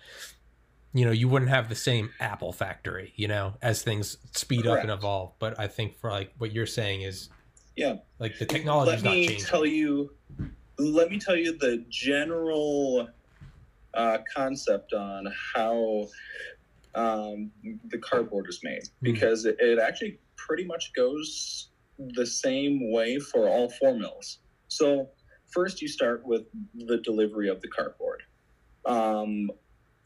You 0.97 1.05
know, 1.05 1.11
you 1.11 1.27
wouldn't 1.27 1.51
have 1.51 1.69
the 1.69 1.75
same 1.75 2.11
Apple 2.21 2.53
factory, 2.53 3.13
you 3.17 3.27
know, 3.27 3.55
as 3.61 3.83
things 3.83 4.17
speed 4.31 4.65
up 4.65 4.79
and 4.79 4.93
evolve. 4.93 5.33
But 5.41 5.59
I 5.59 5.67
think 5.67 5.97
for 5.99 6.09
like 6.09 6.33
what 6.39 6.53
you're 6.53 6.67
saying 6.67 7.03
is, 7.03 7.31
Yeah. 7.75 7.97
like 8.21 8.39
the 8.39 8.47
technology. 8.47 8.93
let 8.93 9.03
me 9.03 9.27
changing. 9.27 9.45
tell 9.45 9.67
you 9.67 10.15
let 10.79 11.11
me 11.11 11.19
tell 11.19 11.35
you 11.35 11.59
the 11.59 11.85
general 11.89 13.09
uh, 13.97 14.19
concept 14.35 14.93
on 14.93 15.27
how 15.55 16.07
um, 16.95 17.51
the 17.89 17.99
cardboard 17.99 18.47
is 18.49 18.61
made. 18.63 18.85
Because 19.03 19.45
it, 19.45 19.57
it 19.59 19.79
actually 19.79 20.19
pretty 20.37 20.65
much 20.65 20.93
goes 20.95 21.71
the 21.99 22.27
same 22.27 22.93
way 22.93 23.19
for 23.19 23.49
all 23.49 23.69
four 23.69 23.95
mills. 23.97 24.39
So 24.69 25.09
first 25.53 25.81
you 25.81 25.89
start 25.89 26.27
with 26.27 26.43
the 26.75 26.99
delivery 26.99 27.49
of 27.49 27.61
the 27.61 27.69
cardboard. 27.69 28.23
Um, 28.87 29.51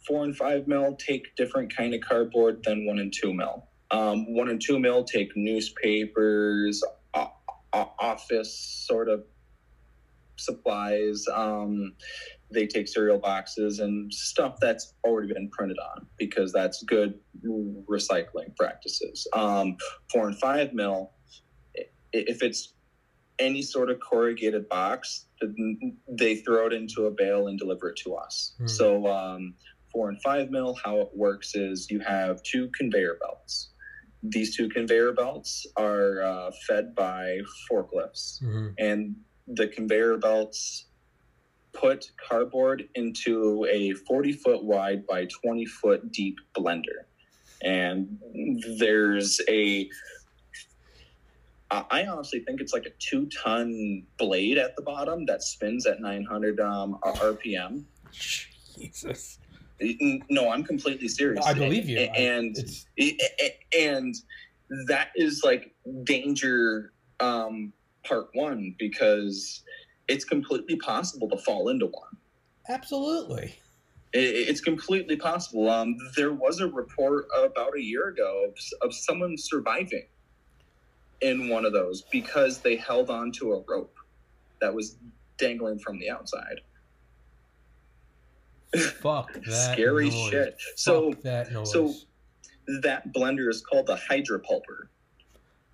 four 0.07 0.25
and 0.25 0.37
five 0.37 0.69
mil 0.69 0.97
take 0.97 1.35
different 1.37 1.75
kind 1.75 1.95
of 1.95 2.01
cardboard 2.01 2.63
than 2.65 2.87
one 2.87 2.99
and 2.99 3.13
two 3.13 3.33
mil. 3.35 3.67
Um, 3.91 4.35
one 4.35 4.49
and 4.51 4.61
two 4.61 4.79
mil 4.79 5.05
take 5.05 5.35
newspapers 5.37 6.83
o- 7.15 7.33
office 7.73 8.55
sort 8.87 9.09
of 9.09 9.25
supplies. 10.37 11.25
Um, 11.33 11.95
they 12.51 12.67
take 12.67 12.89
cereal 12.89 13.19
boxes 13.19 13.79
and 13.81 14.13
stuff 14.13 14.57
that's 14.61 14.95
already 15.05 15.33
been 15.33 15.51
printed 15.51 15.77
on 15.79 16.07
because 16.17 16.53
that's 16.53 16.83
good 16.85 17.19
recycling 17.89 18.55
practices. 18.57 19.27
Um, 19.33 19.77
four 20.11 20.27
and 20.29 20.39
five 20.39 20.73
mil, 20.73 21.13
if 22.13 22.43
it's 22.43 22.75
any 23.39 23.63
sort 23.63 23.91
of 23.91 24.01
corrugated 24.01 24.69
box, 24.69 25.27
they 26.09 26.37
throw 26.37 26.67
it 26.67 26.73
into 26.73 27.07
a 27.07 27.11
bale 27.11 27.49
and 27.49 27.59
deliver 27.59 27.91
it 27.91 27.97
to 28.05 28.15
us. 28.15 28.55
Hmm. 28.59 28.67
So 28.67 29.07
um, 29.07 29.55
four 29.93 30.09
and 30.09 30.21
five 30.23 30.51
mil, 30.51 30.75
how 30.83 30.99
it 31.01 31.11
works 31.15 31.55
is 31.55 31.91
you 31.91 32.01
have 32.01 32.43
two 32.43 32.71
conveyor 32.77 33.19
belts. 33.21 33.71
These 34.23 34.57
two 34.57 34.69
conveyor 34.69 35.13
belts 35.13 35.67
are 35.77 36.23
uh, 36.23 36.51
fed 36.67 36.95
by 36.97 37.39
forklifts 37.71 38.43
Mhm. 38.43 38.75
and 38.79 39.15
the 39.47 39.69
conveyor 39.69 40.19
belts 40.19 40.87
put 41.79 42.11
cardboard 42.29 42.89
into 42.95 43.67
a 43.71 43.93
40 43.93 44.33
foot 44.33 44.65
wide 44.65 45.07
by 45.07 45.27
20 45.27 45.67
foot 45.67 46.11
deep 46.13 46.37
blender 46.57 47.05
and 47.63 48.19
there's 48.79 49.41
a, 49.49 49.89
I 51.71 52.07
honestly 52.07 52.41
think 52.41 52.61
it's 52.61 52.73
like 52.73 52.87
a 52.87 52.93
two 52.99 53.27
ton 53.27 54.05
blade 54.17 54.59
at 54.59 54.75
the 54.77 54.83
bottom 54.83 55.27
that 55.27 55.43
spins 55.43 55.87
at 55.87 56.01
900 56.01 56.61
um, 56.61 56.99
RPM. 57.05 57.85
Jesus, 58.13 59.39
No, 60.31 60.51
I'm 60.51 60.65
completely 60.65 61.09
serious. 61.09 61.45
I 61.45 61.53
believe 61.53 61.89
you. 61.89 61.99
And 61.99 62.57
it's 62.57 62.87
and 63.77 64.15
that 64.87 65.11
is 65.15 65.43
like 65.45 65.75
danger 66.05 66.93
um, 67.21 67.73
part 68.05 68.29
one 68.33 68.75
because 68.79 69.63
it's 70.09 70.25
completely 70.25 70.77
possible 70.77 71.29
to 71.29 71.37
fall 71.39 71.69
into 71.69 71.87
one. 71.87 72.17
absolutely. 72.69 73.55
It, 74.15 74.49
it's 74.49 74.61
completely 74.63 75.17
possible. 75.17 75.69
Um, 75.69 75.97
there 76.17 76.33
was 76.33 76.61
a 76.61 76.67
report 76.67 77.27
about 77.37 77.77
a 77.77 77.83
year 77.83 78.09
ago 78.09 78.47
of, 78.49 78.59
of 78.81 78.95
someone 78.95 79.37
surviving 79.37 80.07
in 81.21 81.49
one 81.49 81.65
of 81.67 81.73
those 81.73 82.03
because 82.11 82.59
they 82.59 82.77
held 82.77 83.11
on 83.11 83.33
to 83.33 83.53
a 83.53 83.63
rope 83.69 83.95
that 84.61 84.73
was 84.73 84.97
dangling 85.37 85.79
from 85.79 85.99
the 85.99 86.09
outside. 86.09 86.61
Fuck 89.01 89.33
that. 89.47 89.73
Scary 89.75 90.11
noise. 90.11 90.31
shit. 90.31 90.57
So 90.77 91.15
that 91.23 91.49
so- 91.67 91.95
that 92.83 93.13
blender 93.15 93.49
is 93.49 93.63
called 93.63 93.87
the 93.87 93.97
hydra 93.97 94.41
pulper. 94.41 94.89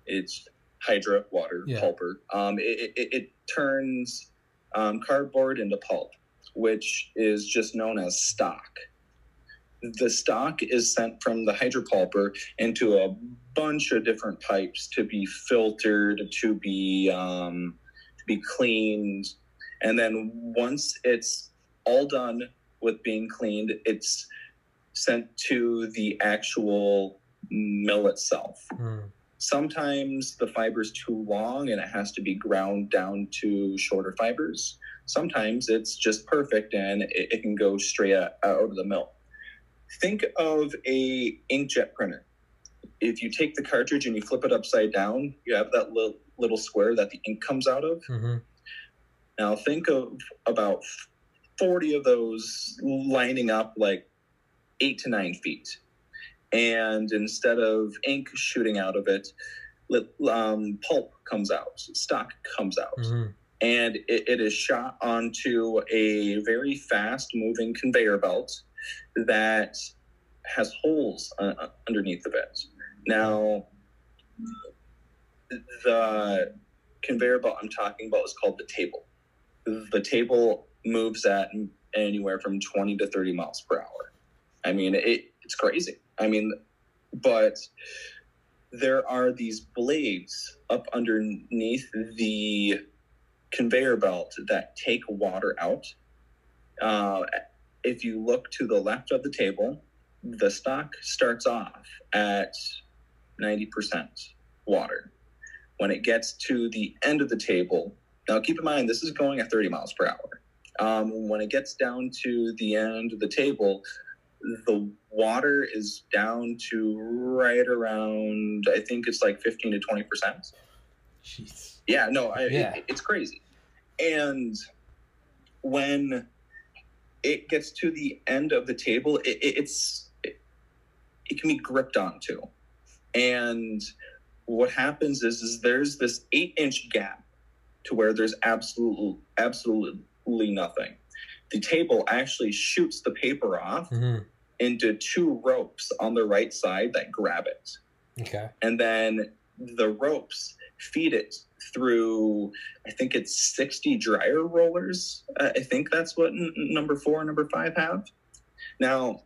It's 0.05 0.47
hydra 0.85 1.25
water 1.31 1.63
Yeah. 1.67 1.79
pulper. 1.81 2.15
Um, 2.33 2.59
it, 2.59 2.93
it, 2.95 3.07
it 3.11 3.31
turns 3.53 4.31
um, 4.75 4.99
cardboard 5.05 5.59
into 5.59 5.77
pulp, 5.77 6.11
which 6.53 7.11
is 7.15 7.47
just 7.47 7.75
known 7.75 7.97
as 7.99 8.21
stock. 8.21 8.69
The 9.99 10.09
stock 10.09 10.63
is 10.63 10.93
sent 10.93 11.21
from 11.21 11.45
the 11.45 11.53
hydra 11.53 11.83
pulper 11.83 12.35
into 12.57 12.97
a 12.97 13.15
bunch 13.55 13.91
of 13.91 14.03
different 14.03 14.39
pipes 14.41 14.87
to 14.95 15.03
be 15.03 15.25
filtered, 15.25 16.21
to 16.41 16.55
be 16.55 17.11
um, 17.13 17.75
to 18.17 18.23
be 18.25 18.41
cleaned, 18.57 19.25
and 19.81 19.97
then 19.99 20.31
once 20.33 20.97
it's 21.03 21.51
all 21.85 22.07
done 22.07 22.41
with 22.81 23.01
being 23.03 23.29
cleaned, 23.29 23.73
it's 23.85 24.27
sent 24.93 25.25
to 25.37 25.87
the 25.91 26.19
actual 26.21 27.19
mill 27.51 28.07
itself. 28.07 28.65
Mm. 28.73 29.11
Sometimes 29.47 30.35
the 30.37 30.47
fiber's 30.47 30.91
too 30.91 31.23
long 31.29 31.69
and 31.69 31.79
it 31.79 31.87
has 31.87 32.11
to 32.13 32.21
be 32.21 32.33
ground 32.33 32.89
down 32.89 33.27
to 33.41 33.77
shorter 33.77 34.15
fibers. 34.17 34.79
Sometimes 35.05 35.69
it's 35.69 35.95
just 35.95 36.25
perfect 36.25 36.73
and 36.73 37.03
it, 37.03 37.27
it 37.29 37.41
can 37.43 37.53
go 37.53 37.77
straight 37.77 38.15
out, 38.15 38.31
out 38.43 38.63
of 38.63 38.75
the 38.75 38.83
mill. 38.83 39.11
Think 40.01 40.25
of 40.37 40.73
a 40.87 41.37
inkjet 41.51 41.93
printer. 41.93 42.25
If 43.01 43.21
you 43.21 43.29
take 43.29 43.53
the 43.53 43.61
cartridge 43.61 44.07
and 44.07 44.15
you 44.15 44.23
flip 44.23 44.43
it 44.45 44.51
upside 44.51 44.91
down, 44.91 45.35
you 45.45 45.53
have 45.53 45.71
that 45.73 45.91
little, 45.91 46.17
little 46.39 46.57
square 46.57 46.95
that 46.95 47.11
the 47.11 47.21
ink 47.27 47.43
comes 47.45 47.67
out 47.67 47.83
of. 47.83 48.03
hmm 48.07 48.37
Now 49.37 49.55
think 49.55 49.89
of 49.89 50.17
about 50.47 50.81
40 51.59 51.93
of 51.93 52.03
those 52.03 52.79
lining 52.81 53.51
up 53.51 53.75
like 53.77 54.09
eight 54.79 54.97
to 54.99 55.09
nine 55.09 55.35
feet. 55.35 55.77
And 56.55 57.11
instead 57.11 57.59
of 57.59 57.93
ink 58.07 58.29
shooting 58.33 58.77
out 58.77 58.95
of 58.95 59.07
it, 59.07 59.27
um, 60.29 60.79
pulp 60.87 61.11
comes 61.29 61.51
out, 61.51 61.77
stock 61.77 62.31
comes 62.57 62.77
out. 62.77 62.97
hmm 62.97 63.25
And 63.61 63.97
it, 64.07 64.23
it 64.27 64.39
is 64.41 64.53
shot 64.53 64.97
onto 65.01 65.81
a 65.91 66.41
very 66.43 66.75
fast 66.75 67.31
moving 67.33 67.73
conveyor 67.73 68.17
belt 68.17 68.51
that 69.27 69.75
has 70.45 70.73
holes 70.81 71.33
uh, 71.39 71.53
underneath 71.87 72.25
of 72.25 72.33
it. 72.33 72.57
Now, 73.07 73.67
the 75.83 76.55
conveyor 77.03 77.39
belt 77.39 77.57
I'm 77.61 77.69
talking 77.69 78.07
about 78.07 78.25
is 78.25 78.33
called 78.41 78.57
the 78.57 78.67
table. 78.73 79.05
The 79.65 80.01
table 80.01 80.67
moves 80.85 81.25
at 81.25 81.49
anywhere 81.95 82.39
from 82.39 82.59
20 82.59 82.97
to 82.97 83.07
30 83.07 83.33
miles 83.33 83.63
per 83.67 83.79
hour. 83.79 84.13
I 84.63 84.73
mean, 84.73 84.95
it, 84.95 85.33
it's 85.43 85.55
crazy. 85.55 85.97
I 86.19 86.27
mean, 86.27 86.53
but 87.13 87.57
there 88.71 89.07
are 89.07 89.31
these 89.31 89.59
blades 89.59 90.57
up 90.69 90.87
underneath 90.93 91.89
the 92.15 92.79
conveyor 93.51 93.97
belt 93.97 94.33
that 94.47 94.75
take 94.75 95.01
water 95.07 95.55
out. 95.59 95.85
Uh, 96.81 97.23
if 97.83 98.03
you 98.03 98.23
look 98.23 98.51
to 98.51 98.67
the 98.67 98.79
left 98.79 99.11
of 99.11 99.23
the 99.23 99.31
table, 99.31 99.81
the 100.23 100.49
stock 100.49 100.93
starts 101.01 101.45
off 101.45 101.85
at 102.13 102.53
90% 103.41 104.07
water. 104.65 105.11
When 105.77 105.91
it 105.91 106.03
gets 106.03 106.33
to 106.47 106.69
the 106.71 106.95
end 107.03 107.21
of 107.21 107.29
the 107.29 107.37
table, 107.37 107.95
now 108.27 108.39
keep 108.39 108.57
in 108.57 108.65
mind 108.65 108.89
this 108.89 109.03
is 109.03 109.11
going 109.11 109.39
at 109.39 109.51
30 109.51 109.69
miles 109.69 109.93
per 109.93 110.07
hour. 110.07 110.41
Um, 110.79 111.29
when 111.29 111.41
it 111.41 111.49
gets 111.49 111.75
down 111.75 112.11
to 112.23 112.53
the 112.57 112.75
end 112.75 113.13
of 113.13 113.19
the 113.19 113.29
table, 113.29 113.81
the 114.41 114.89
water 115.09 115.67
is 115.73 116.03
down 116.11 116.57
to 116.69 116.99
right 116.99 117.67
around, 117.67 118.65
I 118.73 118.79
think 118.79 119.07
it's 119.07 119.21
like 119.21 119.41
15 119.41 119.71
to 119.71 119.79
20%. 119.79 120.51
Jeez. 121.23 121.77
Yeah, 121.87 122.07
no, 122.09 122.29
I, 122.29 122.47
Yeah. 122.47 122.75
It, 122.75 122.85
it's 122.87 123.01
crazy. 123.01 123.41
And 123.99 124.55
when 125.61 126.27
it 127.23 127.49
gets 127.49 127.71
to 127.71 127.91
the 127.91 128.21
end 128.27 128.51
of 128.51 128.67
the 128.67 128.73
table, 128.73 129.17
it, 129.17 129.37
it, 129.41 129.57
it's 129.57 130.09
it, 130.23 130.39
it 131.25 131.41
can 131.41 131.49
be 131.49 131.57
gripped 131.57 131.97
onto, 131.97 132.41
and 133.15 133.81
what 134.45 134.69
happens 134.69 135.23
is 135.23 135.41
is 135.41 135.61
there's 135.61 135.97
this 135.97 136.25
eight 136.33 136.53
inch 136.57 136.89
gap 136.91 137.23
to 137.85 137.95
where 137.95 138.13
there's 138.13 138.35
absolutely 138.43 139.17
absolutely 139.37 140.51
nothing. 140.51 140.95
The 141.51 141.59
table 141.59 142.03
actually 142.07 142.51
shoots 142.51 143.01
the 143.01 143.11
paper 143.11 143.59
off 143.59 143.89
hmm 143.89 144.17
into 144.59 144.93
two 144.93 145.41
ropes 145.43 145.91
on 145.99 146.13
the 146.13 146.23
right 146.23 146.53
side 146.53 146.93
that 146.93 147.11
grab 147.11 147.43
it. 147.45 147.69
Okay. 148.21 148.47
and 148.61 148.79
then 148.79 149.33
the 149.57 149.89
ropes 149.89 150.55
feed 150.79 151.13
it 151.13 151.35
through 151.73 152.49
i 152.87 152.91
think 152.91 153.15
it's 153.15 153.53
60 153.57 153.97
dryer 153.97 154.47
rollers. 154.47 155.25
Uh, 155.37 155.49
i 155.57 155.59
think 155.59 155.91
that's 155.91 156.15
what 156.15 156.27
n- 156.27 156.53
number 156.55 156.95
four 156.95 157.19
and 157.19 157.27
number 157.27 157.49
five 157.53 157.75
have. 157.75 158.05
Now 158.79 159.23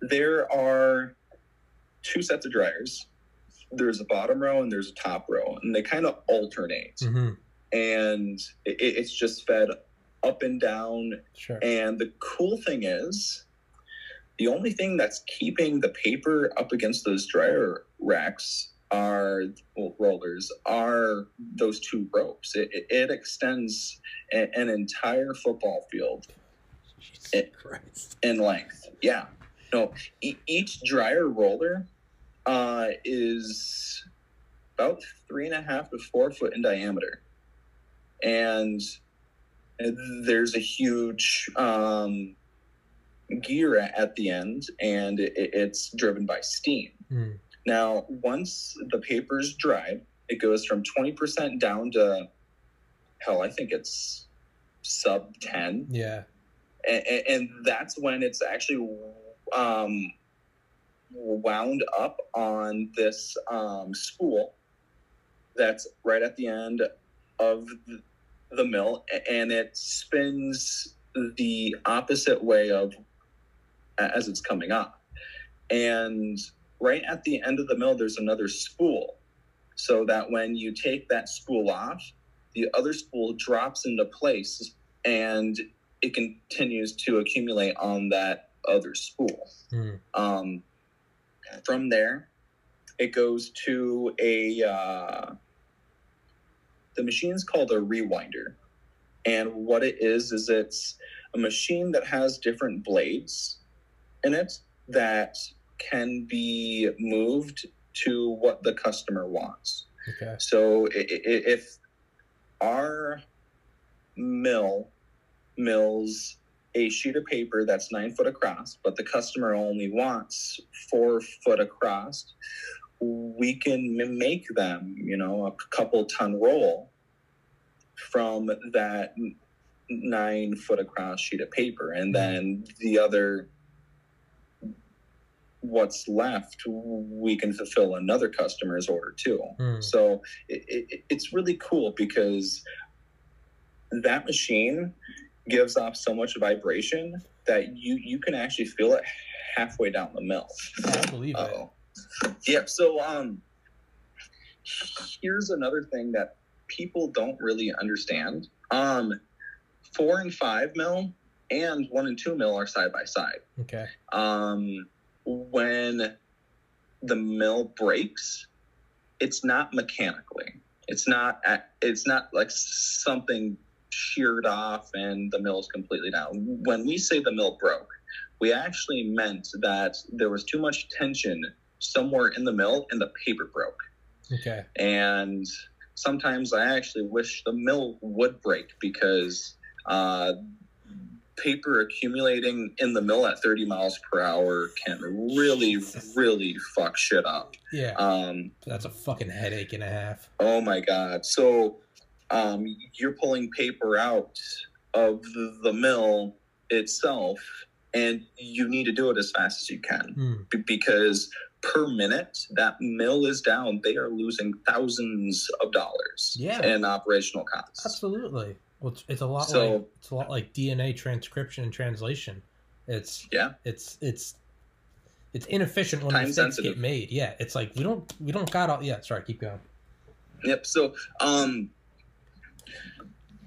there 0.00 0.50
are 0.52 1.16
two 2.02 2.22
sets 2.22 2.46
of 2.46 2.52
dryers. 2.52 3.06
There's 3.72 4.00
a 4.00 4.04
bottom 4.04 4.40
row 4.40 4.62
and 4.62 4.70
there's 4.70 4.90
a 4.90 4.94
top 4.94 5.26
row 5.28 5.58
and 5.62 5.74
they 5.74 5.82
kind 5.82 6.06
of 6.06 6.20
alternate. 6.28 7.00
Hmm 7.02 7.30
and 7.72 8.38
it, 8.64 8.76
it's 8.80 9.12
just 9.12 9.44
fed 9.48 9.68
up 10.24 10.42
and 10.42 10.60
down 10.60 11.12
Sure. 11.36 11.58
and 11.62 11.98
the 11.98 12.12
cool 12.18 12.56
thing 12.58 12.82
is, 12.84 13.44
the 14.38 14.48
only 14.48 14.72
thing 14.72 14.96
that's 14.96 15.22
keeping 15.38 15.80
the 15.80 15.90
paper 15.90 16.52
up 16.56 16.72
against 16.72 17.04
those 17.04 17.26
dryer 17.26 17.84
racks 18.00 18.72
are 18.90 19.42
well, 19.76 19.94
rollers 19.98 20.50
are 20.66 21.26
those 21.56 21.80
two 21.80 22.08
ropes. 22.12 22.54
It, 22.56 22.68
it, 22.72 22.86
it 22.90 23.10
extends 23.10 24.00
a, 24.32 24.48
an 24.58 24.68
entire 24.68 25.34
football 25.34 25.86
field 25.90 26.26
Christ. 27.52 28.16
in 28.22 28.38
length. 28.38 28.88
Yeah, 29.02 29.26
no, 29.72 29.92
e- 30.20 30.36
each 30.46 30.80
dryer 30.84 31.28
roller 31.28 31.86
uh, 32.46 32.88
is 33.04 34.04
about 34.78 35.00
three 35.28 35.46
and 35.46 35.54
a 35.54 35.62
half 35.62 35.90
to 35.90 35.98
four 36.12 36.30
foot 36.30 36.54
in 36.54 36.62
diameter, 36.62 37.22
and 38.22 38.80
there's 39.78 40.54
a 40.54 40.60
huge 40.60 41.48
um, 41.56 42.34
gear 43.42 43.78
at 43.78 44.14
the 44.16 44.30
end, 44.30 44.66
and 44.80 45.20
it, 45.20 45.32
it's 45.36 45.90
driven 45.96 46.26
by 46.26 46.40
steam. 46.40 46.90
Mm. 47.10 47.38
Now, 47.66 48.04
once 48.08 48.76
the 48.90 48.98
paper's 48.98 49.54
dried, 49.54 50.02
it 50.28 50.40
goes 50.40 50.64
from 50.64 50.82
20% 50.82 51.58
down 51.58 51.90
to 51.92 52.28
hell, 53.20 53.42
I 53.42 53.48
think 53.50 53.72
it's 53.72 54.26
sub 54.82 55.34
10 55.40 55.86
Yeah. 55.88 56.24
and, 56.88 57.02
and 57.26 57.48
that's 57.64 57.98
when 57.98 58.22
it's 58.22 58.42
actually 58.42 58.86
um, 59.54 60.12
wound 61.10 61.82
up 61.98 62.18
on 62.34 62.90
this 62.96 63.34
um, 63.50 63.94
spool 63.94 64.54
that's 65.56 65.86
right 66.02 66.22
at 66.22 66.36
the 66.36 66.48
end 66.48 66.82
of 67.38 67.66
the 68.56 68.64
mill 68.64 69.04
and 69.30 69.52
it 69.52 69.76
spins 69.76 70.94
the 71.36 71.74
opposite 71.86 72.42
way 72.42 72.70
of 72.70 72.94
as 73.98 74.28
it's 74.28 74.40
coming 74.40 74.72
up 74.72 75.02
and 75.70 76.38
right 76.80 77.02
at 77.08 77.22
the 77.24 77.40
end 77.42 77.60
of 77.60 77.66
the 77.68 77.76
mill 77.76 77.96
there's 77.96 78.18
another 78.18 78.48
spool 78.48 79.16
so 79.76 80.04
that 80.04 80.30
when 80.30 80.56
you 80.56 80.72
take 80.72 81.08
that 81.08 81.28
spool 81.28 81.70
off 81.70 82.02
the 82.54 82.68
other 82.74 82.92
spool 82.92 83.34
drops 83.34 83.86
into 83.86 84.04
place 84.06 84.74
and 85.04 85.58
it 86.02 86.14
continues 86.14 86.92
to 86.92 87.18
accumulate 87.18 87.74
on 87.76 88.08
that 88.10 88.50
other 88.68 88.94
spool. 88.94 89.48
Mm. 89.72 90.00
Um, 90.14 90.62
from 91.64 91.88
there, 91.88 92.28
it 92.98 93.12
goes 93.12 93.50
to 93.66 94.14
a 94.20 94.62
uh, 94.62 95.34
the 96.96 97.02
machine's 97.02 97.44
called 97.44 97.70
a 97.70 97.80
rewinder, 97.80 98.54
and 99.24 99.52
what 99.52 99.82
it 99.82 99.96
is 100.00 100.32
is 100.32 100.48
it's 100.48 100.96
a 101.34 101.38
machine 101.38 101.90
that 101.92 102.06
has 102.06 102.38
different 102.38 102.84
blades 102.84 103.58
in 104.22 104.34
it 104.34 104.52
that 104.88 105.36
can 105.78 106.24
be 106.24 106.90
moved 106.98 107.66
to 107.94 108.30
what 108.30 108.62
the 108.62 108.74
customer 108.74 109.26
wants. 109.26 109.86
Okay. 110.08 110.36
So 110.38 110.88
if 110.92 111.78
our 112.60 113.20
mill 114.16 114.88
mills 115.56 116.36
a 116.74 116.88
sheet 116.88 117.16
of 117.16 117.24
paper 117.26 117.64
that's 117.64 117.92
nine 117.92 118.14
foot 118.14 118.26
across, 118.26 118.78
but 118.82 118.96
the 118.96 119.04
customer 119.04 119.54
only 119.54 119.90
wants 119.90 120.60
four 120.90 121.20
foot 121.20 121.60
across, 121.60 122.34
we 123.00 123.56
can 123.56 123.96
make 124.18 124.46
them, 124.54 124.94
you 124.98 125.16
know, 125.16 125.46
a 125.46 125.52
couple 125.74 126.04
ton 126.06 126.40
roll 126.40 126.90
from 128.10 128.46
that 128.72 129.14
nine 129.90 130.56
foot 130.56 130.78
across 130.78 131.20
sheet 131.20 131.40
of 131.40 131.50
paper. 131.50 131.92
And 131.92 132.14
then 132.14 132.64
the 132.78 132.98
other, 132.98 133.48
what's 135.60 136.08
left, 136.08 136.62
we 136.66 137.36
can 137.36 137.52
fulfill 137.52 137.96
another 137.96 138.28
customer's 138.28 138.88
order 138.88 139.14
too. 139.16 139.40
Mm. 139.58 139.82
So 139.82 140.22
it, 140.48 140.64
it, 140.68 141.04
it's 141.10 141.32
really 141.32 141.54
cool 141.54 141.92
because 141.96 142.62
that 144.02 144.26
machine 144.26 144.92
gives 145.48 145.76
off 145.76 145.96
so 145.96 146.14
much 146.14 146.36
vibration 146.38 147.20
that 147.46 147.76
you 147.76 147.98
you 148.02 148.18
can 148.18 148.34
actually 148.34 148.64
feel 148.64 148.94
it 148.94 149.04
halfway 149.54 149.90
down 149.90 150.10
the 150.14 150.22
mill. 150.22 150.48
I 150.86 151.06
believe 151.10 151.34
it. 151.38 151.68
Yeah. 152.46 152.64
So 152.66 153.00
um, 153.00 153.40
here's 155.20 155.50
another 155.50 155.82
thing 155.92 156.12
that 156.12 156.36
people 156.66 157.08
don't 157.08 157.36
really 157.40 157.72
understand. 157.80 158.48
Um, 158.70 159.20
four 159.94 160.20
and 160.20 160.32
five 160.32 160.72
mil 160.74 161.12
and 161.50 161.86
one 161.90 162.06
and 162.06 162.18
two 162.18 162.36
mill 162.36 162.56
are 162.56 162.66
side 162.66 162.92
by 162.92 163.04
side. 163.04 163.40
Okay. 163.60 163.86
Um, 164.12 164.86
when 165.24 166.16
the 167.02 167.16
mill 167.16 167.72
breaks, 167.78 168.46
it's 169.20 169.44
not 169.44 169.72
mechanically. 169.74 170.54
It's 170.88 171.06
not. 171.08 171.40
at- 171.44 171.70
It's 171.82 172.06
not 172.06 172.28
like 172.32 172.50
something 172.50 173.56
sheared 173.90 174.44
off 174.46 174.90
and 174.94 175.30
the 175.30 175.38
mill 175.40 175.60
is 175.60 175.68
completely 175.68 176.10
down. 176.10 176.30
When 176.64 176.84
we 176.86 176.98
say 176.98 177.20
the 177.20 177.30
mill 177.32 177.56
broke, 177.60 177.88
we 178.40 178.52
actually 178.52 179.04
meant 179.04 179.48
that 179.60 179.96
there 180.12 180.30
was 180.30 180.44
too 180.44 180.58
much 180.58 180.88
tension 180.88 181.40
somewhere 181.84 182.28
in 182.28 182.44
the 182.44 182.52
mill 182.52 182.86
and 182.90 183.00
the 183.00 183.10
paper 183.26 183.50
broke. 183.52 183.78
Okay. 184.32 184.64
And 184.76 185.44
sometimes 185.94 186.52
I 186.52 186.76
actually 186.76 187.06
wish 187.06 187.42
the 187.44 187.52
mill 187.52 187.98
would 188.00 188.40
break 188.40 188.70
because 188.80 189.56
uh, 189.86 190.32
paper 191.36 191.80
accumulating 191.80 192.74
in 192.78 192.92
the 192.94 193.02
mill 193.02 193.26
at 193.26 193.42
30 193.42 193.66
miles 193.66 193.98
per 194.10 194.20
hour 194.20 194.70
can 194.86 194.98
really, 195.36 195.76
really 196.16 196.56
fuck 196.74 196.96
shit 196.96 197.26
up. 197.26 197.54
Yeah. 197.72 197.92
Um, 197.96 198.52
That's 198.66 198.84
a 198.84 198.90
fucking 198.90 199.30
headache 199.30 199.72
and 199.72 199.82
a 199.82 199.88
half. 199.88 200.30
oh 200.40 200.60
my 200.60 200.80
God. 200.80 201.24
So 201.26 201.78
um, 202.30 202.64
you're 202.94 203.12
pulling 203.20 203.50
paper 203.50 203.96
out 203.98 204.38
of 204.94 205.22
the, 205.62 205.72
mill 205.72 206.36
itself, 206.70 207.38
and 207.92 208.22
you 208.38 208.68
need 208.68 208.84
to 208.84 208.92
do 208.92 209.10
it 209.10 209.18
as 209.18 209.30
fast 209.32 209.62
as 209.62 209.68
you 209.70 209.80
can 209.80 210.14
Hmm. 210.14 210.34
b- 210.50 210.62
because 210.66 211.28
per 211.72 211.86
minute 211.88 212.46
that 212.50 212.76
mill 212.80 213.26
is 213.26 213.40
down 213.40 213.80
they 213.82 213.96
are 213.96 214.08
losing 214.10 214.52
thousands 214.68 215.48
of 215.62 215.72
dollars 215.72 216.36
Yeah. 216.38 216.64
in 216.64 216.84
operational 216.84 217.44
costs 217.44 217.84
Absolutely. 217.86 218.56
Well, 218.80 218.94
it's, 219.08 219.20
a 219.22 219.26
lot 219.26 219.48
So- 219.48 219.72
like 219.72 219.82
it's 219.98 220.10
a 220.10 220.14
lot 220.14 220.28
like 220.30 220.52
DNA 220.52 220.94
transcription 220.96 221.64
and 221.64 221.72
translation. 221.72 222.42
It's 222.86 223.26
yeah 223.32 223.52
it's 223.64 223.96
it's 224.02 224.34
it's 225.32 225.46
inefficient 225.46 226.02
when 226.02 226.12
Time 226.12 226.24
mistakes 226.28 226.36
sensitive. 226.56 226.74
get 226.74 226.80
made. 226.80 227.10
Yeah, 227.10 227.32
it's 227.40 227.54
like 227.54 227.72
we 227.76 227.82
don't 227.82 228.12
we 228.20 228.30
don't 228.30 228.50
got 228.50 228.68
all. 228.70 228.82
Yeah, 228.82 229.00
sorry, 229.00 229.22
keep 229.26 229.40
going. 229.40 229.58
yep 230.44 230.66
so 230.66 230.94
um 231.20 231.70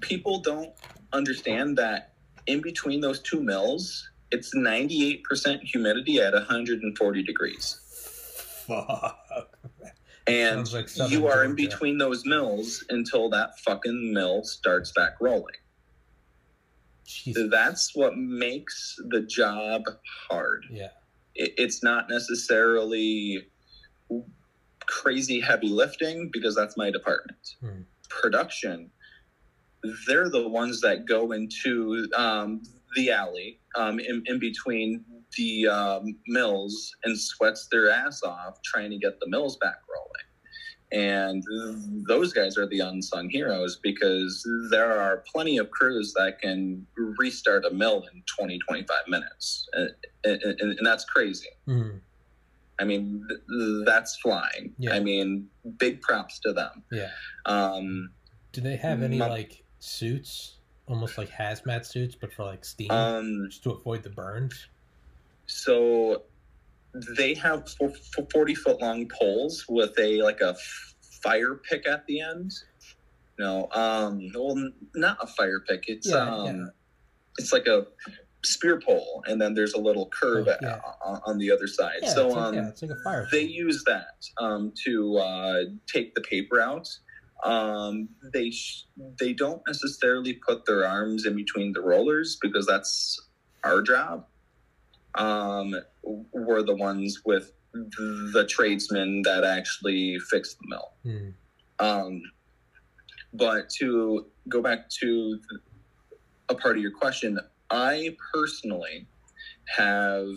people 0.00 0.40
don't 0.40 0.72
understand 1.12 1.76
that 1.78 2.12
in 2.46 2.60
between 2.60 3.00
those 3.00 3.20
two 3.20 3.40
mills 3.40 4.10
it's 4.30 4.54
98% 4.54 5.22
humidity 5.62 6.20
at 6.20 6.34
140 6.34 7.22
degrees 7.22 7.80
Fuck. 8.68 9.18
and 10.28 10.70
like 10.72 10.88
you 11.10 11.26
are 11.26 11.42
in 11.44 11.56
Georgia. 11.56 11.68
between 11.70 11.98
those 11.98 12.24
mills 12.26 12.84
until 12.90 13.30
that 13.30 13.58
fucking 13.60 14.12
mill 14.12 14.44
starts 14.44 14.92
back 14.92 15.12
rolling 15.20 15.54
Jesus. 17.06 17.48
that's 17.50 17.96
what 17.96 18.16
makes 18.18 18.96
the 19.08 19.22
job 19.22 19.82
hard 20.28 20.64
Yeah. 20.70 20.88
it, 21.34 21.54
it's 21.56 21.82
not 21.82 22.10
necessarily 22.10 23.48
crazy 24.86 25.40
heavy 25.40 25.68
lifting 25.68 26.30
because 26.32 26.54
that's 26.54 26.76
my 26.76 26.90
department. 26.90 27.54
Hmm. 27.60 27.82
Production, 28.08 28.90
they're 30.06 30.30
the 30.30 30.48
ones 30.48 30.80
that 30.80 31.06
go 31.06 31.32
into 31.32 32.08
um, 32.16 32.62
the 32.96 33.10
alley 33.10 33.60
um, 33.76 33.98
in, 34.00 34.22
in 34.26 34.38
between 34.38 35.04
the 35.36 35.68
um, 35.68 36.16
mills 36.26 36.94
and 37.04 37.18
sweats 37.18 37.68
their 37.70 37.90
ass 37.90 38.22
off 38.22 38.58
trying 38.64 38.90
to 38.90 38.98
get 38.98 39.18
the 39.20 39.28
mills 39.28 39.56
back 39.58 39.76
rolling. 39.88 40.04
And 40.90 41.42
those 42.08 42.32
guys 42.32 42.56
are 42.56 42.66
the 42.66 42.80
unsung 42.80 43.28
heroes 43.28 43.78
because 43.82 44.42
there 44.70 44.98
are 44.98 45.22
plenty 45.30 45.58
of 45.58 45.70
crews 45.70 46.14
that 46.16 46.40
can 46.40 46.86
restart 46.96 47.66
a 47.66 47.70
mill 47.70 48.06
in 48.12 48.22
20, 48.38 48.58
25 48.66 48.96
minutes. 49.08 49.68
And, 49.74 49.90
and, 50.24 50.62
and 50.78 50.86
that's 50.86 51.04
crazy. 51.04 51.48
Mhm. 51.68 52.00
I 52.80 52.84
mean, 52.84 53.22
th- 53.28 53.40
that's 53.84 54.16
flying. 54.16 54.72
Yeah. 54.78 54.94
I 54.94 55.00
mean, 55.00 55.48
big 55.78 56.00
props 56.00 56.38
to 56.40 56.52
them. 56.54 56.82
Yeah. 56.92 57.10
Um, 57.44 58.10
Do 58.52 58.60
they 58.62 58.76
have 58.76 59.02
any 59.02 59.18
My- 59.18 59.28
like 59.28 59.64
suits, 59.80 60.57
almost 60.88 61.18
like 61.18 61.30
hazmat 61.30 61.84
suits, 61.86 62.14
but 62.14 62.32
for 62.32 62.44
like 62.44 62.64
steam, 62.64 62.90
um, 62.90 63.46
just 63.50 63.62
to 63.64 63.70
avoid 63.70 64.02
the 64.02 64.10
burns? 64.10 64.66
so 65.50 66.22
they 67.16 67.32
have 67.34 67.66
fo- 67.70 67.92
fo- 68.14 68.26
40 68.30 68.54
foot 68.54 68.80
long 68.82 69.08
poles 69.18 69.64
with 69.68 69.98
a 69.98 70.20
like 70.22 70.40
a 70.42 70.54
fire 71.22 71.54
pick 71.54 71.86
at 71.86 72.06
the 72.06 72.20
end. 72.20 72.52
No, 73.38 73.68
um, 73.72 74.30
well, 74.34 74.56
not 74.94 75.16
a 75.22 75.26
fire 75.26 75.60
pick. 75.66 75.84
It's 75.88 76.08
Yeah, 76.08 76.16
um, 76.16 76.56
yeah. 76.56 76.66
it's 77.38 77.52
like 77.52 77.66
a 77.66 77.86
spear 78.44 78.80
pole, 78.80 79.22
and 79.26 79.40
then 79.40 79.54
there's 79.54 79.74
a 79.74 79.80
little 79.80 80.06
curve 80.08 80.48
Oh, 80.48 80.52
a- 80.52 80.58
yeah. 80.60 80.80
on, 81.26 81.38
the 81.38 81.50
other 81.50 81.66
side. 81.66 82.00
Yeah, 82.02 82.08
so 82.14 82.28
like, 82.28 82.56
um, 82.56 82.56
like 82.82 82.90
a 82.90 83.02
fire. 83.04 83.28
they 83.32 83.42
use 83.42 83.84
that 83.86 84.26
um, 84.38 84.72
to 84.84 85.16
uh, 85.18 85.60
take 85.86 86.14
the 86.14 86.20
paper 86.22 86.60
out. 86.60 86.88
Um, 87.44 88.08
they 88.32 88.50
sh- 88.50 88.86
they 89.18 89.32
don't 89.32 89.62
necessarily 89.66 90.34
put 90.34 90.66
their 90.66 90.86
arms 90.86 91.24
in 91.24 91.36
between 91.36 91.72
the 91.72 91.80
rollers 91.80 92.36
because 92.40 92.66
that's 92.66 93.20
our 93.64 93.80
job. 93.82 94.26
Um, 95.14 95.74
we're 96.02 96.62
the 96.62 96.74
ones 96.74 97.22
with 97.24 97.52
the 97.72 98.46
tradesmen 98.48 99.22
that 99.22 99.44
actually 99.44 100.18
fix 100.30 100.54
the 100.54 100.68
mill. 100.68 100.92
Hmm. 101.04 101.28
Um, 101.78 102.22
but 103.32 103.70
to 103.78 104.26
go 104.48 104.62
back 104.62 104.88
to 105.00 105.38
a 106.48 106.54
part 106.54 106.76
of 106.76 106.82
your 106.82 106.92
question, 106.92 107.38
I 107.70 108.16
personally 108.32 109.06
have 109.76 110.28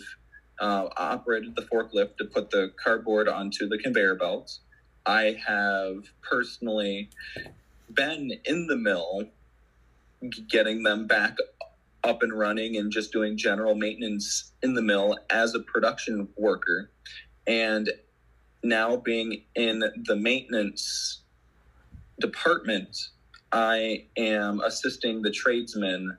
uh, 0.60 0.90
operated 0.98 1.56
the 1.56 1.64
forklift 1.64 2.18
to 2.18 2.26
put 2.26 2.52
the 2.52 2.72
cardboard 2.82 3.28
onto 3.28 3.68
the 3.68 3.78
conveyor 3.78 4.16
belt. 4.16 4.60
I 5.06 5.38
have 5.46 6.06
personally 6.22 7.10
been 7.94 8.32
in 8.46 8.68
the 8.68 8.78
mill 8.78 9.24
getting 10.48 10.84
them 10.84 11.08
back 11.08 11.36
up 12.04 12.24
and 12.24 12.38
running 12.38 12.78
and 12.78 12.92
just 12.92 13.12
doing 13.12 13.38
general 13.38 13.76
maintenance 13.76 14.52
in 14.64 14.74
the 14.74 14.82
mill 14.82 15.18
as 15.30 15.56
a 15.56 15.60
production 15.60 16.28
worker. 16.38 16.90
And 17.48 17.90
now 18.64 18.98
being 18.98 19.44
in 19.56 19.84
the 20.06 20.16
maintenance 20.16 21.22
department, 22.20 23.10
I 23.52 24.06
am 24.18 24.62
assisting 24.62 25.22
the 25.22 25.32
tradesmen 25.32 26.18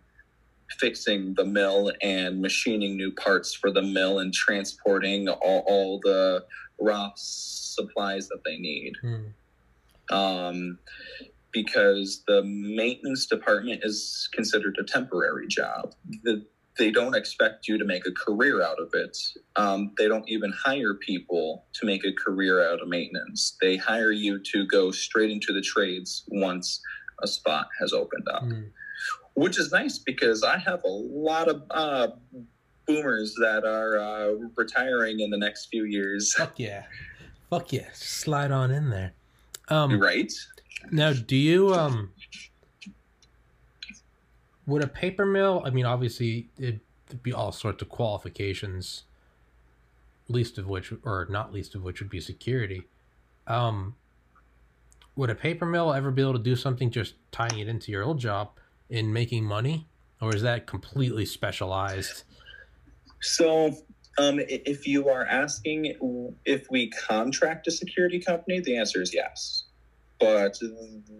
fixing 0.78 1.34
the 1.34 1.44
mill 1.44 1.92
and 2.02 2.40
machining 2.40 2.96
new 2.96 3.12
parts 3.12 3.54
for 3.54 3.70
the 3.70 3.82
mill 3.82 4.18
and 4.18 4.32
transporting 4.32 5.28
all, 5.28 5.64
all 5.66 6.00
the 6.00 6.44
raw 6.82 7.10
supplies 7.16 8.28
that 8.28 8.40
they 8.44 8.56
need. 8.58 8.92
Hmm. 9.00 10.14
Um, 10.14 10.78
because 11.52 12.22
the 12.26 12.42
maintenance 12.44 13.26
department 13.26 13.80
is 13.84 14.28
considered 14.32 14.76
a 14.80 14.84
temporary 14.84 15.46
job. 15.46 15.94
The, 16.24 16.44
they 16.78 16.90
don't 16.90 17.14
expect 17.14 17.68
you 17.68 17.76
to 17.76 17.84
make 17.84 18.06
a 18.06 18.12
career 18.12 18.62
out 18.62 18.80
of 18.80 18.88
it. 18.94 19.16
Um, 19.56 19.92
they 19.98 20.08
don't 20.08 20.26
even 20.28 20.52
hire 20.64 20.94
people 20.94 21.66
to 21.74 21.86
make 21.86 22.04
a 22.06 22.12
career 22.12 22.66
out 22.66 22.80
of 22.80 22.88
maintenance. 22.88 23.56
They 23.60 23.76
hire 23.76 24.12
you 24.12 24.40
to 24.52 24.66
go 24.66 24.90
straight 24.90 25.30
into 25.30 25.52
the 25.52 25.60
trades 25.60 26.24
once 26.28 26.80
a 27.22 27.26
spot 27.26 27.68
has 27.80 27.92
opened 27.92 28.26
up, 28.32 28.42
Hmm. 28.42 28.62
which 29.34 29.58
is 29.58 29.70
nice 29.70 29.98
because 29.98 30.42
I 30.42 30.56
have 30.56 30.82
a 30.84 30.88
lot 30.88 31.48
of 31.48 31.62
uh, 31.70 32.08
boomers 32.86 33.34
that 33.40 33.64
are 33.64 33.98
uh, 33.98 34.34
retiring 34.56 35.20
in 35.20 35.30
the 35.30 35.38
next 35.38 35.66
few 35.66 35.84
years. 35.84 36.34
Fuck 36.38 36.58
yeah. 36.58 36.84
Fuck 37.50 37.72
yeah. 37.72 37.88
Slide 37.92 38.50
on 38.50 38.70
in 38.70 38.90
there. 38.90 39.12
Um, 39.68 40.00
Right? 40.00 40.32
Now, 40.90 41.12
do 41.12 41.36
you 41.36 41.72
um 41.74 42.10
would 44.66 44.82
a 44.82 44.88
paper 44.88 45.26
mill? 45.26 45.62
I 45.64 45.70
mean, 45.70 45.86
obviously, 45.86 46.48
it'd 46.58 46.80
be 47.22 47.32
all 47.32 47.52
sorts 47.52 47.82
of 47.82 47.88
qualifications, 47.88 49.04
least 50.28 50.58
of 50.58 50.66
which, 50.66 50.92
or 51.04 51.26
not 51.30 51.52
least 51.52 51.74
of 51.74 51.82
which, 51.82 52.00
would 52.00 52.10
be 52.10 52.20
security. 52.20 52.82
Um, 53.46 53.94
would 55.14 55.30
a 55.30 55.34
paper 55.34 55.66
mill 55.66 55.92
ever 55.92 56.10
be 56.10 56.22
able 56.22 56.32
to 56.34 56.38
do 56.38 56.56
something 56.56 56.90
just 56.90 57.14
tying 57.30 57.58
it 57.58 57.68
into 57.68 57.92
your 57.92 58.02
old 58.02 58.18
job 58.18 58.50
in 58.88 59.12
making 59.12 59.44
money, 59.44 59.86
or 60.20 60.34
is 60.34 60.42
that 60.42 60.66
completely 60.66 61.26
specialized? 61.26 62.24
So, 63.32 63.74
um, 64.18 64.40
if 64.48 64.86
you 64.86 65.08
are 65.08 65.24
asking 65.24 66.36
if 66.44 66.66
we 66.70 66.90
contract 66.90 67.66
a 67.68 67.70
security 67.70 68.18
company, 68.20 68.60
the 68.60 68.76
answer 68.76 69.00
is 69.00 69.14
yes. 69.14 69.64
But 70.20 70.58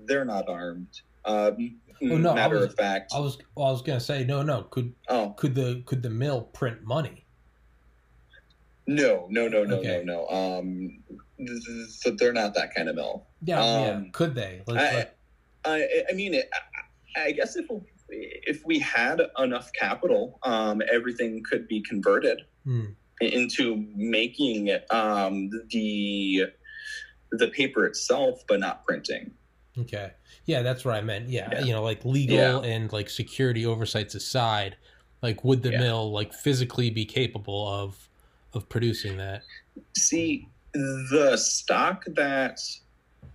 they're 0.06 0.24
not 0.24 0.48
armed. 0.48 1.00
Um, 1.24 1.78
Oh, 2.04 2.16
no, 2.18 2.34
matter 2.34 2.56
was- 2.56 2.64
of 2.64 2.74
fact. 2.74 3.12
I 3.14 3.20
was, 3.20 3.38
well, 3.54 3.68
I 3.68 3.70
was 3.70 3.80
gonna 3.80 4.00
say, 4.00 4.24
no, 4.24 4.42
no. 4.42 4.64
Could 4.64 4.92
oh 5.06 5.30
could 5.36 5.54
the 5.54 5.82
could 5.86 6.02
the 6.02 6.10
mill 6.10 6.42
print 6.42 6.82
money? 6.82 7.24
no, 8.88 9.28
no, 9.30 9.46
no, 9.46 9.62
no, 9.62 9.76
Okay. 9.76 10.02
no, 10.04 10.26
no. 10.26 10.58
Um, 10.58 10.98
th- 11.38 12.00
th- 12.02 12.16
they're 12.18 12.32
not 12.32 12.54
that 12.54 12.74
kind 12.74 12.88
of 12.88 12.96
mill. 12.96 13.24
Yeah, 13.44 13.60
yeah. 13.84 13.90
Um, 13.92 14.10
Could 14.10 14.34
they? 14.34 14.62
Like, 14.66 14.80
I, 14.80 15.06
I, 15.64 15.88
I 16.10 16.12
mean, 16.14 16.34
it, 16.34 16.50
I, 17.16 17.26
I 17.26 17.30
guess 17.30 17.54
if 17.54 17.66
if 18.12 18.62
we 18.64 18.78
had 18.78 19.20
enough 19.38 19.70
capital, 19.72 20.38
um, 20.42 20.82
everything 20.92 21.42
could 21.48 21.66
be 21.68 21.80
converted 21.82 22.42
Hmm. 22.64 22.84
into 23.20 23.84
making 23.96 24.70
um, 24.90 25.50
the 25.70 26.46
the 27.32 27.48
paper 27.48 27.86
itself, 27.86 28.42
but 28.46 28.60
not 28.60 28.84
printing. 28.84 29.32
Okay. 29.78 30.12
Yeah, 30.44 30.60
that's 30.60 30.84
what 30.84 30.94
I 30.94 31.00
meant. 31.00 31.30
Yeah, 31.30 31.48
Yeah. 31.52 31.60
you 31.64 31.72
know, 31.72 31.82
like 31.82 32.04
legal 32.04 32.36
Yeah. 32.36 32.60
and 32.60 32.92
like 32.92 33.08
security 33.08 33.64
oversights 33.64 34.14
aside, 34.14 34.76
like 35.22 35.42
would 35.42 35.62
the 35.62 35.70
Yeah. 35.70 35.80
mill 35.80 36.12
like 36.12 36.34
physically 36.34 36.90
be 36.90 37.04
capable 37.06 37.66
of 37.66 38.08
of 38.52 38.68
producing 38.68 39.16
that? 39.16 39.42
See, 39.96 40.46
the 40.74 41.36
stock 41.38 42.04
that 42.14 42.60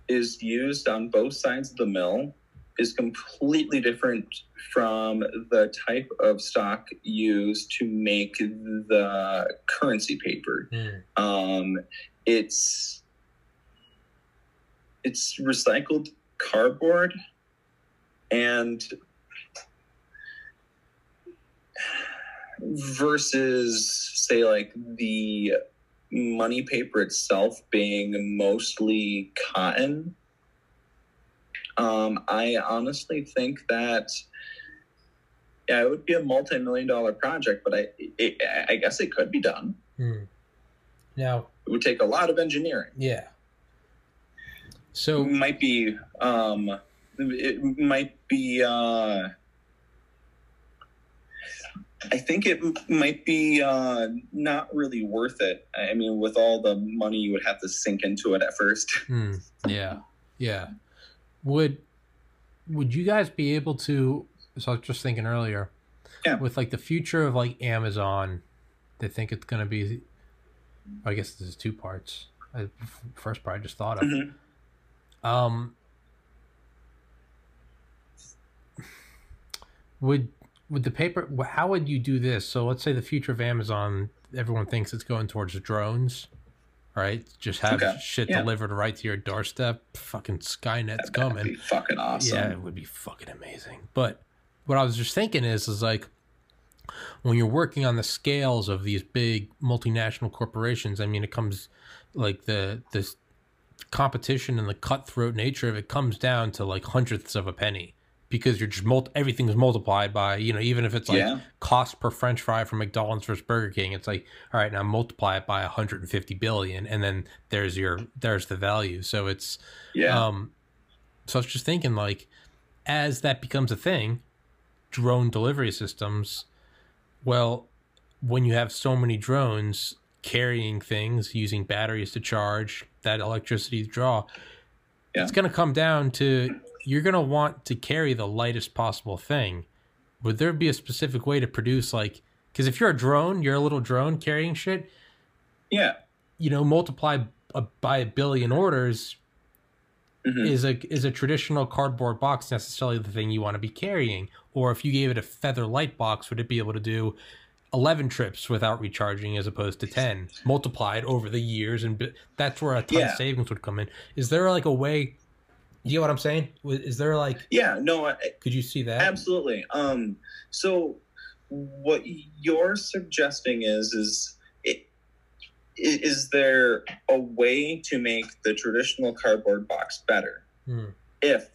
is 0.08 0.40
used 0.40 0.86
on 0.88 1.08
both 1.08 1.34
sides 1.34 1.72
of 1.72 1.76
the 1.76 1.86
mill 1.86 2.36
is 2.78 2.92
completely 2.92 3.80
different 3.80 4.26
from 4.72 5.20
the 5.50 5.72
type 5.86 6.10
of 6.20 6.40
stock 6.40 6.88
used 7.02 7.70
to 7.78 7.86
make 7.86 8.36
the 8.38 9.56
currency 9.66 10.18
paper. 10.24 10.68
Hmm. 10.72 11.22
Um, 11.22 11.78
it's 12.26 13.02
it's 15.04 15.40
recycled 15.40 16.08
cardboard 16.38 17.14
and 18.30 18.82
versus 22.60 24.12
say 24.14 24.44
like 24.44 24.72
the 24.74 25.54
money 26.10 26.62
paper 26.62 27.00
itself 27.00 27.62
being 27.70 28.36
mostly 28.36 29.32
cotton 29.54 30.14
um, 31.76 32.18
i 32.28 32.56
honestly 32.68 33.24
think 33.24 33.60
that 33.68 34.10
yeah 35.68 35.82
it 35.82 35.90
would 35.90 36.04
be 36.04 36.14
a 36.14 36.22
multi-million 36.22 36.86
dollar 36.86 37.12
project 37.12 37.62
but 37.64 37.74
i 37.74 37.88
it, 38.18 38.40
i 38.68 38.76
guess 38.76 39.00
it 39.00 39.12
could 39.12 39.30
be 39.30 39.40
done 39.40 39.74
Hmm. 39.98 40.24
Now, 41.16 41.48
it 41.66 41.70
would 41.70 41.82
take 41.82 42.00
a 42.00 42.04
lot 42.04 42.30
of 42.30 42.38
engineering 42.38 42.92
yeah. 42.96 43.24
So 44.92 45.22
it 45.22 45.30
might 45.30 45.60
be 45.60 45.96
um 46.20 46.78
it 47.18 47.78
might 47.78 48.14
be 48.28 48.62
uh 48.62 49.28
I 52.12 52.18
think 52.18 52.46
it 52.46 52.60
might 52.88 53.24
be 53.24 53.60
uh, 53.60 54.08
not 54.32 54.72
really 54.72 55.02
worth 55.02 55.40
it. 55.40 55.66
I 55.76 55.94
mean, 55.94 56.20
with 56.20 56.36
all 56.36 56.62
the 56.62 56.76
money 56.76 57.16
you 57.16 57.32
would 57.32 57.44
have 57.44 57.60
to 57.60 57.68
sink 57.68 58.04
into 58.04 58.34
it 58.34 58.42
at 58.42 58.56
first. 58.56 58.88
Hmm. 59.08 59.34
Yeah. 59.66 59.98
Yeah. 60.38 60.68
Would 61.42 61.78
would 62.68 62.94
you 62.94 63.04
guys 63.04 63.30
be 63.30 63.56
able 63.56 63.74
to 63.74 64.26
so 64.58 64.72
I 64.72 64.76
was 64.76 64.84
just 64.86 65.02
thinking 65.02 65.26
earlier. 65.26 65.70
Yeah. 66.26 66.36
With 66.36 66.56
like 66.56 66.70
the 66.70 66.78
future 66.78 67.24
of 67.26 67.34
like 67.34 67.60
Amazon, 67.62 68.42
they 68.98 69.08
think 69.08 69.32
it's 69.32 69.44
gonna 69.44 69.66
be 69.66 70.00
I 71.04 71.14
guess 71.14 71.32
this 71.32 71.48
is 71.48 71.56
two 71.56 71.72
parts. 71.72 72.26
I, 72.54 72.68
first 73.14 73.42
part 73.44 73.56
I 73.60 73.62
just 73.62 73.76
thought 73.76 74.02
of. 74.02 74.08
Mhm. 74.08 74.32
Um 75.22 75.74
would 80.00 80.28
would 80.70 80.82
the 80.84 80.90
paper 80.90 81.28
how 81.44 81.68
would 81.68 81.88
you 81.88 81.98
do 81.98 82.18
this? 82.18 82.46
So 82.46 82.66
let's 82.66 82.82
say 82.82 82.92
the 82.92 83.02
future 83.02 83.32
of 83.32 83.40
Amazon, 83.40 84.10
everyone 84.36 84.66
thinks 84.66 84.92
it's 84.92 85.04
going 85.04 85.26
towards 85.26 85.58
drones. 85.60 86.28
Right? 86.94 87.24
Just 87.38 87.60
have 87.60 87.74
Okay. 87.80 87.96
shit 88.02 88.28
Yeah. 88.28 88.40
delivered 88.40 88.72
right 88.72 88.94
to 88.96 89.06
your 89.06 89.16
doorstep. 89.16 89.82
Fucking 89.96 90.38
Skynet's 90.38 90.96
That'd 91.10 91.14
coming. 91.14 91.44
be 91.44 91.54
fucking 91.54 91.96
awesome. 91.96 92.36
Yeah, 92.36 92.50
it 92.50 92.60
would 92.60 92.74
be 92.74 92.82
fucking 92.84 93.28
amazing. 93.28 93.86
But 93.94 94.20
what 94.68 94.78
I 94.78 94.82
was 94.84 94.96
just 94.96 95.14
thinking 95.14 95.44
is, 95.44 95.66
is 95.66 95.82
like 95.82 96.06
when 97.22 97.36
you're 97.36 97.46
working 97.46 97.84
on 97.84 97.96
the 97.96 98.02
scales 98.02 98.68
of 98.68 98.84
these 98.84 99.02
big 99.02 99.48
multinational 99.62 100.30
corporations. 100.30 101.00
I 101.00 101.06
mean, 101.06 101.24
it 101.24 101.30
comes 101.30 101.68
like 102.14 102.44
the 102.44 102.82
the 102.92 103.08
competition 103.90 104.58
and 104.58 104.68
the 104.68 104.74
cutthroat 104.74 105.34
nature 105.34 105.68
of 105.68 105.76
it 105.76 105.88
comes 105.88 106.18
down 106.18 106.50
to 106.52 106.64
like 106.64 106.84
hundredths 106.84 107.34
of 107.34 107.46
a 107.46 107.52
penny 107.52 107.94
because 108.28 108.60
you're 108.60 108.68
just 108.68 108.84
multi- 108.84 109.10
everything's 109.14 109.56
multiplied 109.56 110.12
by 110.12 110.36
you 110.36 110.52
know 110.52 110.60
even 110.60 110.84
if 110.84 110.94
it's 110.94 111.08
like 111.08 111.18
Yeah. 111.18 111.38
cost 111.60 111.98
per 111.98 112.10
French 112.10 112.42
fry 112.42 112.64
from 112.64 112.80
McDonald's 112.80 113.24
versus 113.24 113.42
Burger 113.42 113.70
King, 113.70 113.92
it's 113.92 114.06
like 114.06 114.26
all 114.52 114.60
right 114.60 114.72
now 114.72 114.82
multiply 114.82 115.38
it 115.38 115.46
by 115.46 115.62
150 115.62 116.34
billion, 116.34 116.86
and 116.86 117.02
then 117.02 117.26
there's 117.48 117.76
your 117.78 118.00
there's 118.18 118.46
the 118.46 118.56
value. 118.56 119.00
So 119.02 119.26
it's 119.28 119.58
yeah. 119.94 120.26
um, 120.26 120.50
so 121.26 121.38
I 121.38 121.40
was 121.40 121.46
just 121.46 121.64
thinking, 121.66 121.94
like, 121.94 122.26
as 122.86 123.20
that 123.20 123.40
becomes 123.40 123.70
a 123.70 123.76
thing, 123.76 124.22
drone 124.90 125.30
delivery 125.30 125.70
systems. 125.70 126.44
Well, 127.24 127.66
when 128.20 128.44
you 128.44 128.54
have 128.54 128.72
so 128.72 128.96
many 128.96 129.16
drones 129.16 129.96
carrying 130.22 130.80
things 130.80 131.34
using 131.34 131.64
batteries 131.64 132.12
to 132.12 132.20
charge 132.20 132.84
that 133.02 133.20
electricity 133.20 133.84
draw, 133.86 134.24
Yeah. 135.14 135.22
it's 135.22 135.32
going 135.32 135.48
to 135.48 135.54
come 135.54 135.72
down 135.72 136.10
to 136.12 136.60
you're 136.84 137.02
going 137.02 137.14
to 137.14 137.20
want 137.20 137.64
to 137.66 137.74
carry 137.74 138.14
the 138.14 138.26
lightest 138.26 138.74
possible 138.74 139.16
thing. 139.16 139.66
Would 140.22 140.38
there 140.38 140.52
be 140.52 140.68
a 140.68 140.72
specific 140.72 141.26
way 141.26 141.38
to 141.40 141.46
produce 141.46 141.92
like? 141.92 142.22
Because 142.52 142.66
if 142.66 142.80
you're 142.80 142.90
a 142.90 142.96
drone, 142.96 143.42
you're 143.42 143.54
a 143.54 143.60
little 143.60 143.80
drone 143.80 144.18
carrying 144.18 144.54
shit 144.54 144.90
yeah. 145.70 145.92
you 146.38 146.50
know 146.50 146.64
multiply 146.64 147.18
a, 147.54 147.62
by 147.80 147.98
a 147.98 148.06
billion 148.06 148.50
orders 148.50 149.16
Mhm. 150.26 150.46
is 150.48 150.64
a 150.64 150.92
is 150.92 151.04
a 151.04 151.10
traditional 151.10 151.64
cardboard 151.64 152.18
box 152.18 152.50
necessarily 152.50 152.98
the 152.98 153.10
thing 153.10 153.30
you 153.30 153.40
want 153.40 153.54
to 153.54 153.58
be 153.58 153.68
carrying 153.68 154.28
or 154.52 154.70
if 154.72 154.84
you 154.84 154.90
gave 154.92 155.10
it 155.10 155.18
a 155.18 155.22
feather 155.22 155.64
light 155.66 155.96
box 155.96 156.28
would 156.30 156.40
it 156.40 156.48
be 156.48 156.58
able 156.58 156.72
to 156.72 156.80
do 156.80 157.14
11 157.72 158.08
trips 158.08 158.48
without 158.50 158.80
recharging 158.80 159.36
as 159.38 159.46
opposed 159.46 159.78
to 159.80 159.86
10 159.86 160.28
multiplied 160.44 161.04
over 161.04 161.28
the 161.30 161.40
years 161.40 161.84
and 161.84 162.12
that's 162.36 162.60
where 162.60 162.74
a 162.74 162.82
ton 162.82 162.98
Yeah. 162.98 163.10
of 163.12 163.16
savings 163.16 163.48
would 163.48 163.62
come 163.62 163.78
in 163.78 163.88
is 164.16 164.28
there 164.28 164.50
like 164.50 164.64
a 164.64 164.72
way 164.72 165.14
Do 165.84 165.92
you 165.92 165.98
know 165.98 166.00
what 166.02 166.10
i'm 166.10 166.18
saying 166.18 166.48
is 166.64 166.98
there 166.98 167.16
like 167.16 167.46
Yeah. 167.50 167.78
No, 167.80 168.06
I, 168.06 168.16
could 168.40 168.52
you 168.52 168.62
see 168.62 168.82
that 168.82 169.00
Absolutely. 169.02 169.64
Um, 169.70 170.16
so 170.50 170.96
what 171.48 172.02
you're 172.04 172.74
suggesting 172.76 173.62
is 173.62 173.92
is 173.94 174.34
is 175.78 176.28
there 176.30 176.84
a 177.08 177.18
way 177.18 177.80
to 177.84 177.98
make 177.98 178.26
the 178.42 178.54
traditional 178.54 179.12
cardboard 179.14 179.66
box 179.68 180.02
better 180.06 180.42
Hmm. 180.66 180.86
if 181.22 181.48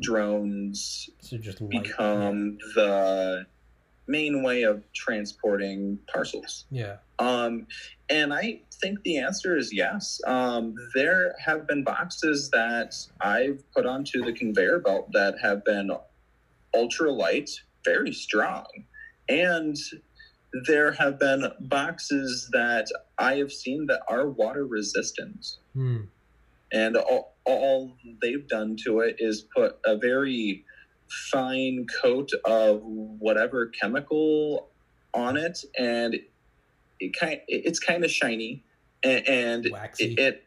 drones 0.00 1.08
so 1.20 1.36
become 1.68 2.58
the 2.74 3.46
main 4.06 4.42
way 4.42 4.62
of 4.62 4.82
transporting 4.92 5.98
parcels? 6.12 6.64
yeah 6.70 6.96
Um, 7.18 7.66
and 8.08 8.32
I 8.34 8.60
think 8.80 9.02
the 9.02 9.18
answer 9.18 9.56
is 9.56 9.72
yes. 9.72 10.20
Um, 10.26 10.74
there 10.94 11.34
have 11.38 11.66
been 11.68 11.84
boxes 11.84 12.50
that 12.50 12.94
I've 13.20 13.62
put 13.72 13.86
onto 13.86 14.24
the 14.24 14.32
conveyor 14.32 14.80
belt 14.80 15.12
that 15.12 15.38
have 15.40 15.64
been 15.64 15.90
ultra 16.74 17.12
light, 17.12 17.50
very 17.84 18.12
strong. 18.12 18.66
And 19.28 19.76
there 20.66 20.92
have 20.92 21.18
been 21.18 21.44
boxes 21.60 22.48
that 22.52 22.86
I 23.18 23.36
have 23.36 23.52
seen 23.52 23.86
that 23.86 24.02
are 24.08 24.28
water 24.28 24.66
resistant. 24.66 25.56
Hmm. 25.74 26.02
And 26.72 26.96
all, 26.96 27.34
all 27.44 27.96
they've 28.22 28.46
done 28.46 28.76
to 28.84 29.00
it 29.00 29.16
is 29.18 29.44
put 29.56 29.78
a 29.84 29.96
very 29.96 30.64
fine 31.32 31.86
coat 32.02 32.30
of 32.44 32.80
whatever 32.84 33.66
chemical 33.66 34.68
on 35.12 35.36
it, 35.36 35.64
and 35.76 36.14
it 37.00 37.12
kind 37.18 37.40
it's 37.48 37.80
kind 37.80 38.04
of 38.04 38.10
shiny, 38.12 38.62
and, 39.02 39.28
and 39.28 39.68
Waxy. 39.72 40.14
it, 40.14 40.44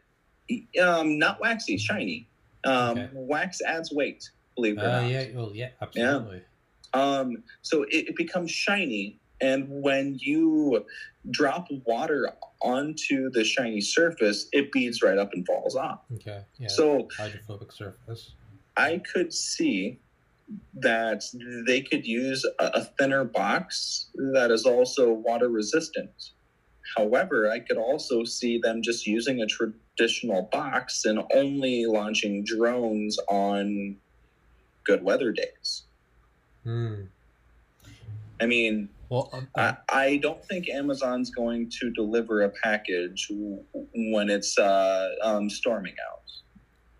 it 0.48 0.80
um 0.80 1.18
not 1.18 1.40
waxy, 1.40 1.76
shiny. 1.76 2.26
Um, 2.64 2.96
Okay. 2.96 3.10
Wax 3.12 3.60
adds 3.60 3.92
weight, 3.92 4.30
believe 4.56 4.78
it 4.78 4.82
or 4.82 4.88
uh, 4.88 5.02
not. 5.02 5.10
yeah 5.10 5.26
well 5.34 5.50
yeah 5.54 5.68
absolutely 5.82 6.40
Um, 6.94 7.42
so 7.60 7.82
it, 7.82 8.08
it 8.08 8.16
becomes 8.16 8.50
shiny, 8.50 9.18
and 9.40 9.66
when 9.68 10.16
you 10.20 10.84
drop 11.30 11.68
water 11.86 12.30
onto 12.62 13.30
the 13.30 13.44
shiny 13.44 13.80
surface, 13.80 14.48
it 14.52 14.72
beads 14.72 15.02
right 15.02 15.18
up 15.18 15.32
and 15.32 15.46
falls 15.46 15.76
off. 15.76 16.00
okay 16.14 16.42
yeah 16.58 16.68
So 16.68 17.08
hydrophobic 17.16 17.72
surface 17.72 18.32
I 18.76 19.00
could 19.12 19.32
see 19.32 20.00
that 20.74 21.24
they 21.66 21.80
could 21.80 22.06
use 22.06 22.44
a, 22.58 22.84
thinner 22.98 23.24
box 23.24 24.08
that 24.32 24.50
is 24.50 24.66
also 24.66 25.12
water 25.12 25.48
resistant. 25.48 26.30
However, 26.96 27.50
I 27.50 27.60
could 27.60 27.78
also 27.78 28.24
see 28.24 28.58
them 28.58 28.82
just 28.82 29.06
using 29.06 29.40
a 29.40 29.46
traditional 29.46 30.42
box 30.52 31.04
and 31.06 31.20
only 31.34 31.86
launching 31.86 32.44
drones 32.44 33.18
on 33.28 33.96
good 34.84 35.02
weather 35.02 35.32
days. 35.32 35.84
Hmm. 36.62 37.04
I 38.40 38.46
mean, 38.46 38.88
well 39.08 39.30
um, 39.32 39.48
I, 39.56 39.76
I 39.88 40.16
don't 40.18 40.44
think 40.46 40.68
Amazon's 40.68 41.30
going 41.30 41.70
to 41.80 41.90
deliver 41.90 42.42
a 42.42 42.50
package 42.62 43.30
when 43.32 44.30
it's 44.30 44.58
uh, 44.58 45.08
um, 45.22 45.48
storming 45.50 45.94
out 46.10 46.22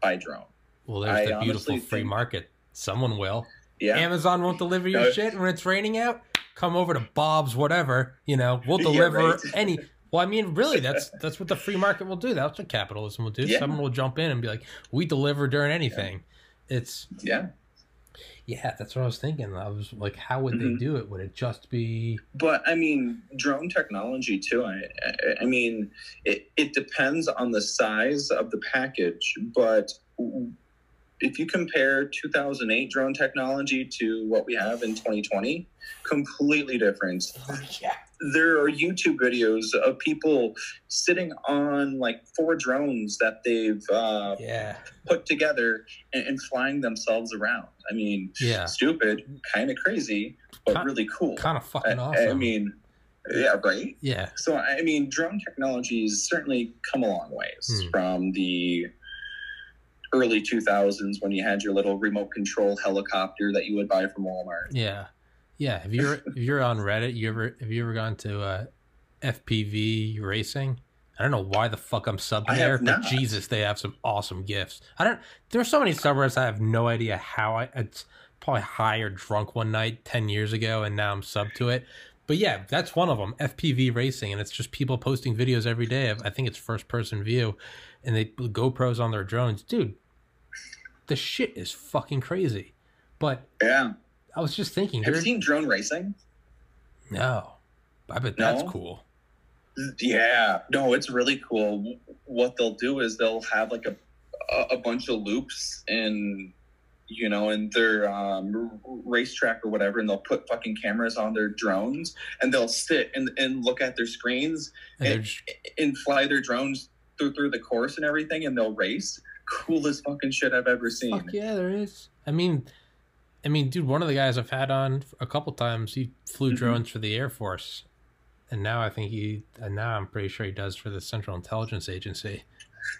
by 0.02 0.16
drone. 0.16 0.44
Well, 0.86 1.00
there's 1.00 1.30
I 1.30 1.34
the 1.34 1.40
beautiful 1.40 1.76
free 1.78 1.80
think- 2.00 2.07
market. 2.07 2.50
Someone 2.72 3.16
will. 3.18 3.46
Yeah. 3.80 3.96
Amazon 3.98 4.42
won't 4.42 4.59
deliver 4.59 4.88
your 4.88 5.02
No. 5.02 5.11
shit 5.12 5.34
when 5.38 5.48
it's 5.48 5.64
raining 5.64 5.96
out. 5.98 6.20
Come 6.55 6.76
over 6.76 6.94
to 6.94 7.09
Bob's, 7.14 7.55
whatever. 7.57 8.18
You 8.26 8.36
know, 8.36 8.61
we'll 8.66 8.78
Yeah, 8.82 8.92
deliver 8.92 9.18
right. 9.18 9.40
any. 9.55 9.78
Well, 10.12 10.22
I 10.22 10.26
mean, 10.26 10.55
really, 10.55 10.78
that's 10.78 11.11
that's 11.20 11.40
what 11.40 11.48
the 11.48 11.57
free 11.57 11.74
market 11.74 12.07
will 12.07 12.14
do. 12.14 12.34
That's 12.34 12.57
what 12.57 12.68
capitalism 12.68 13.24
will 13.24 13.32
do. 13.32 13.42
Yeah. 13.46 13.59
Someone 13.59 13.80
will 13.80 13.88
jump 13.90 14.16
in 14.20 14.30
and 14.30 14.40
be 14.40 14.46
like, 14.46 14.62
"We 14.92 15.07
deliver 15.07 15.48
during 15.48 15.72
anything." 15.72 16.22
It's 16.68 17.09
yeah. 17.20 17.46
Yeah, 18.46 18.74
that's 18.78 18.94
what 18.94 19.02
I 19.02 19.06
was 19.06 19.18
thinking. 19.18 19.54
I 19.54 19.68
was 19.68 19.92
like, 19.92 20.16
how 20.16 20.40
would 20.40 20.58
they 20.58 20.66
Mhm. 20.66 20.78
do 20.78 20.96
it? 20.96 21.08
Would 21.10 21.20
it 21.20 21.34
just 21.34 21.68
be? 21.70 22.18
But 22.34 22.62
I 22.66 22.74
mean, 22.74 23.22
drone 23.36 23.68
technology 23.68 24.38
too. 24.38 24.64
I, 24.64 24.82
I, 25.06 25.14
I 25.42 25.44
mean, 25.44 25.90
it, 26.24 26.50
it 26.56 26.74
depends 26.74 27.28
on 27.28 27.50
the 27.52 27.62
size 27.62 28.30
of 28.30 28.50
the 28.50 28.60
package. 28.72 29.34
But 29.54 29.90
if 31.20 31.38
you 31.38 31.46
compare 31.46 32.04
2008 32.06 32.90
drone 32.90 33.14
technology 33.14 33.84
to 34.00 34.26
what 34.28 34.44
we 34.46 34.54
have 34.54 34.82
in 34.82 34.94
2020, 34.94 35.68
completely 36.02 36.76
different. 36.78 37.24
Yeah, 37.80 37.92
There 38.32 38.58
are 38.60 38.68
YouTube 38.70 39.16
videos 39.22 39.72
of 39.74 39.98
people 39.98 40.54
sitting 40.88 41.32
on 41.48 41.98
like 41.98 42.22
four 42.36 42.56
drones 42.56 43.18
that 43.18 43.42
they've 43.44 43.82
uh, 43.90 44.36
yeah, 44.38 44.76
put 45.06 45.24
together 45.26 45.86
and, 46.12 46.26
and 46.26 46.42
flying 46.42 46.80
themselves 46.80 47.32
around. 47.34 47.68
I 47.90 47.94
mean, 47.94 48.32
yeah. 48.40 48.66
stupid, 48.66 49.22
kind 49.54 49.70
of 49.70 49.76
crazy, 49.76 50.36
but 50.66 50.76
Ki- 50.76 50.82
really 50.84 51.08
cool. 51.16 51.36
Kind 51.36 51.56
of 51.58 51.64
I, 51.64 51.66
fucking 51.66 51.98
awesome. 51.98 52.30
I 52.30 52.34
mean, 52.34 52.72
yeah, 53.34 53.54
right. 53.64 53.96
yeah, 54.00 54.28
So 54.36 54.56
I 54.56 54.82
mean, 54.82 55.08
drone 55.10 55.40
technology's 55.46 56.26
certainly 56.28 56.74
come 56.92 57.02
a 57.04 57.08
long 57.08 57.30
ways 57.30 57.80
Hmm. 57.82 57.88
from 57.90 58.32
the 58.32 58.86
early 60.14 60.40
2000s 60.40 61.20
when 61.20 61.32
you 61.32 61.42
had 61.42 61.62
your 61.62 61.74
little 61.74 61.98
remote 61.98 62.30
control 62.30 62.76
helicopter 62.76 63.52
that 63.52 63.66
you 63.66 63.76
would 63.76 63.88
buy 63.88 64.06
from 64.06 64.24
Walmart. 64.24 64.68
yeah, 64.70 65.06
yeah. 65.58 65.80
Have 65.80 65.92
you 65.92 66.02
ever, 66.02 66.22
if 66.26 66.36
you're 66.36 66.62
on 66.62 66.78
Reddit, 66.78 67.14
you 67.14 67.28
ever 67.28 67.56
have 67.60 67.70
you 67.70 67.82
ever 67.82 67.94
gone 67.94 68.16
to 68.16 68.40
uh, 68.40 68.64
FPV 69.22 70.20
racing? 70.22 70.80
I 71.18 71.22
don't 71.22 71.30
know 71.30 71.44
why 71.44 71.68
the 71.68 71.76
fuck 71.76 72.06
I'm 72.06 72.16
subbed 72.16 72.46
I 72.48 72.56
there, 72.56 72.78
but. 72.78 73.02
Jesus, 73.02 73.46
they 73.46 73.60
have 73.60 73.78
some 73.78 73.94
awesome 74.02 74.44
gifts. 74.44 74.80
I 74.98 75.04
don't. 75.04 75.20
There's 75.50 75.68
so 75.68 75.78
many 75.78 75.92
subreddits 75.92 76.36
I 76.36 76.44
have 76.44 76.60
no 76.60 76.88
idea 76.88 77.16
how 77.16 77.56
I. 77.56 77.68
It's 77.74 78.04
probably 78.40 78.62
high 78.62 78.98
or 78.98 79.10
drunk 79.10 79.54
one 79.54 79.70
night 79.70 80.04
ten 80.04 80.28
years 80.28 80.52
ago, 80.52 80.82
and 80.82 80.96
now 80.96 81.12
I'm 81.12 81.22
subbed 81.22 81.54
to 81.54 81.68
it. 81.68 81.84
But 82.26 82.38
yeah, 82.38 82.62
that's 82.68 82.96
one 82.96 83.10
of 83.10 83.18
them. 83.18 83.34
FPV 83.38 83.94
racing, 83.94 84.32
and 84.32 84.40
it's 84.40 84.50
just 84.50 84.70
people 84.70 84.98
posting 84.98 85.36
videos 85.36 85.66
every 85.66 85.86
day. 85.86 86.08
Of, 86.08 86.22
I 86.24 86.30
think 86.30 86.48
it's 86.48 86.56
first 86.56 86.88
person 86.88 87.22
view, 87.22 87.56
and 88.02 88.16
they 88.16 88.26
GoPros 88.26 88.98
on 88.98 89.10
their 89.10 89.24
drones, 89.24 89.62
dude. 89.62 89.94
The 91.07 91.16
shit 91.16 91.57
is 91.57 91.70
fucking 91.70 92.20
crazy. 92.20 92.72
But 93.18 93.42
Yeah. 93.62 93.92
I 94.36 94.40
was 94.40 94.55
just 94.57 94.74
thinking, 94.74 95.02
Have 95.05 95.14
you 95.14 95.20
seen 95.20 95.40
drone 95.40 95.66
racing? 95.66 96.14
no, 97.11 97.52
I 98.11 98.18
bet 98.18 98.36
that's 98.36 98.62
cool. 98.64 99.05
Yeah. 99.98 100.61
No, 100.70 100.94
it's 100.94 101.11
really 101.11 101.36
cool. 101.48 101.98
What 102.24 102.57
they'll 102.57 102.74
do 102.74 103.00
is 103.00 103.16
they'll 103.16 103.42
have 103.42 103.70
like 103.70 103.86
a 103.86 103.96
a, 104.70 104.76
bunch 104.76 105.09
of 105.09 105.22
loops 105.22 105.84
in 105.88 106.52
you 107.09 107.28
know 107.28 107.50
in 107.50 107.70
their 107.70 108.11
um, 108.11 108.70
racetrack 109.05 109.64
or 109.64 109.70
whatever 109.70 109.98
and 109.98 110.09
they'll 110.09 110.18
put 110.18 110.48
fucking 110.48 110.76
cameras 110.76 111.16
on 111.16 111.34
their 111.34 111.48
drones 111.48 112.14
and 112.40 112.52
they'll 112.52 112.68
sit 112.68 113.11
and, 113.14 113.30
and 113.36 113.64
look 113.64 113.80
at 113.80 113.96
their 113.96 114.07
screens 114.07 114.72
And 115.00 115.09
and, 115.09 115.28
and 115.78 115.98
fly 115.98 116.26
their 116.26 116.40
drones 116.40 116.88
through 117.18 117.34
through 117.34 117.50
the 117.50 117.59
course 117.59 117.96
and 117.96 118.05
everything 118.05 118.46
and 118.46 118.57
they'll 118.57 118.74
race 118.74 119.20
coolest 119.51 120.05
fucking 120.05 120.30
shit 120.30 120.53
i've 120.53 120.66
ever 120.66 120.90
seen 120.90 121.11
fuck 121.18 121.26
yeah, 121.32 121.55
there 121.55 121.70
is. 121.70 122.09
I 122.26 122.30
mean, 122.30 122.66
I 123.45 123.49
mean, 123.49 123.68
dude, 123.68 123.86
one 123.86 124.01
of 124.03 124.09
the 124.09 124.14
guys 124.14 124.38
I've 124.38 124.49
had 124.51 124.70
on 124.70 125.03
a 125.20 125.26
couple 125.26 125.53
times, 125.53 125.95
he 125.95 126.11
flew 126.26 126.53
Mhm. 126.53 126.57
drones 126.57 126.88
for 126.88 126.99
the 126.99 127.14
Air 127.14 127.28
Force, 127.28 127.84
and 128.51 128.62
now 128.62 128.80
I 128.80 128.88
think 128.88 129.11
he, 129.11 129.42
and 129.61 129.74
now 129.74 129.97
I'm 129.97 130.07
pretty 130.07 130.28
sure 130.28 130.47
he 130.47 130.53
does 130.53 130.76
for 130.76 130.88
the 130.88 131.01
Central 131.01 131.36
Intelligence 131.36 131.88
Agency. 131.88 132.45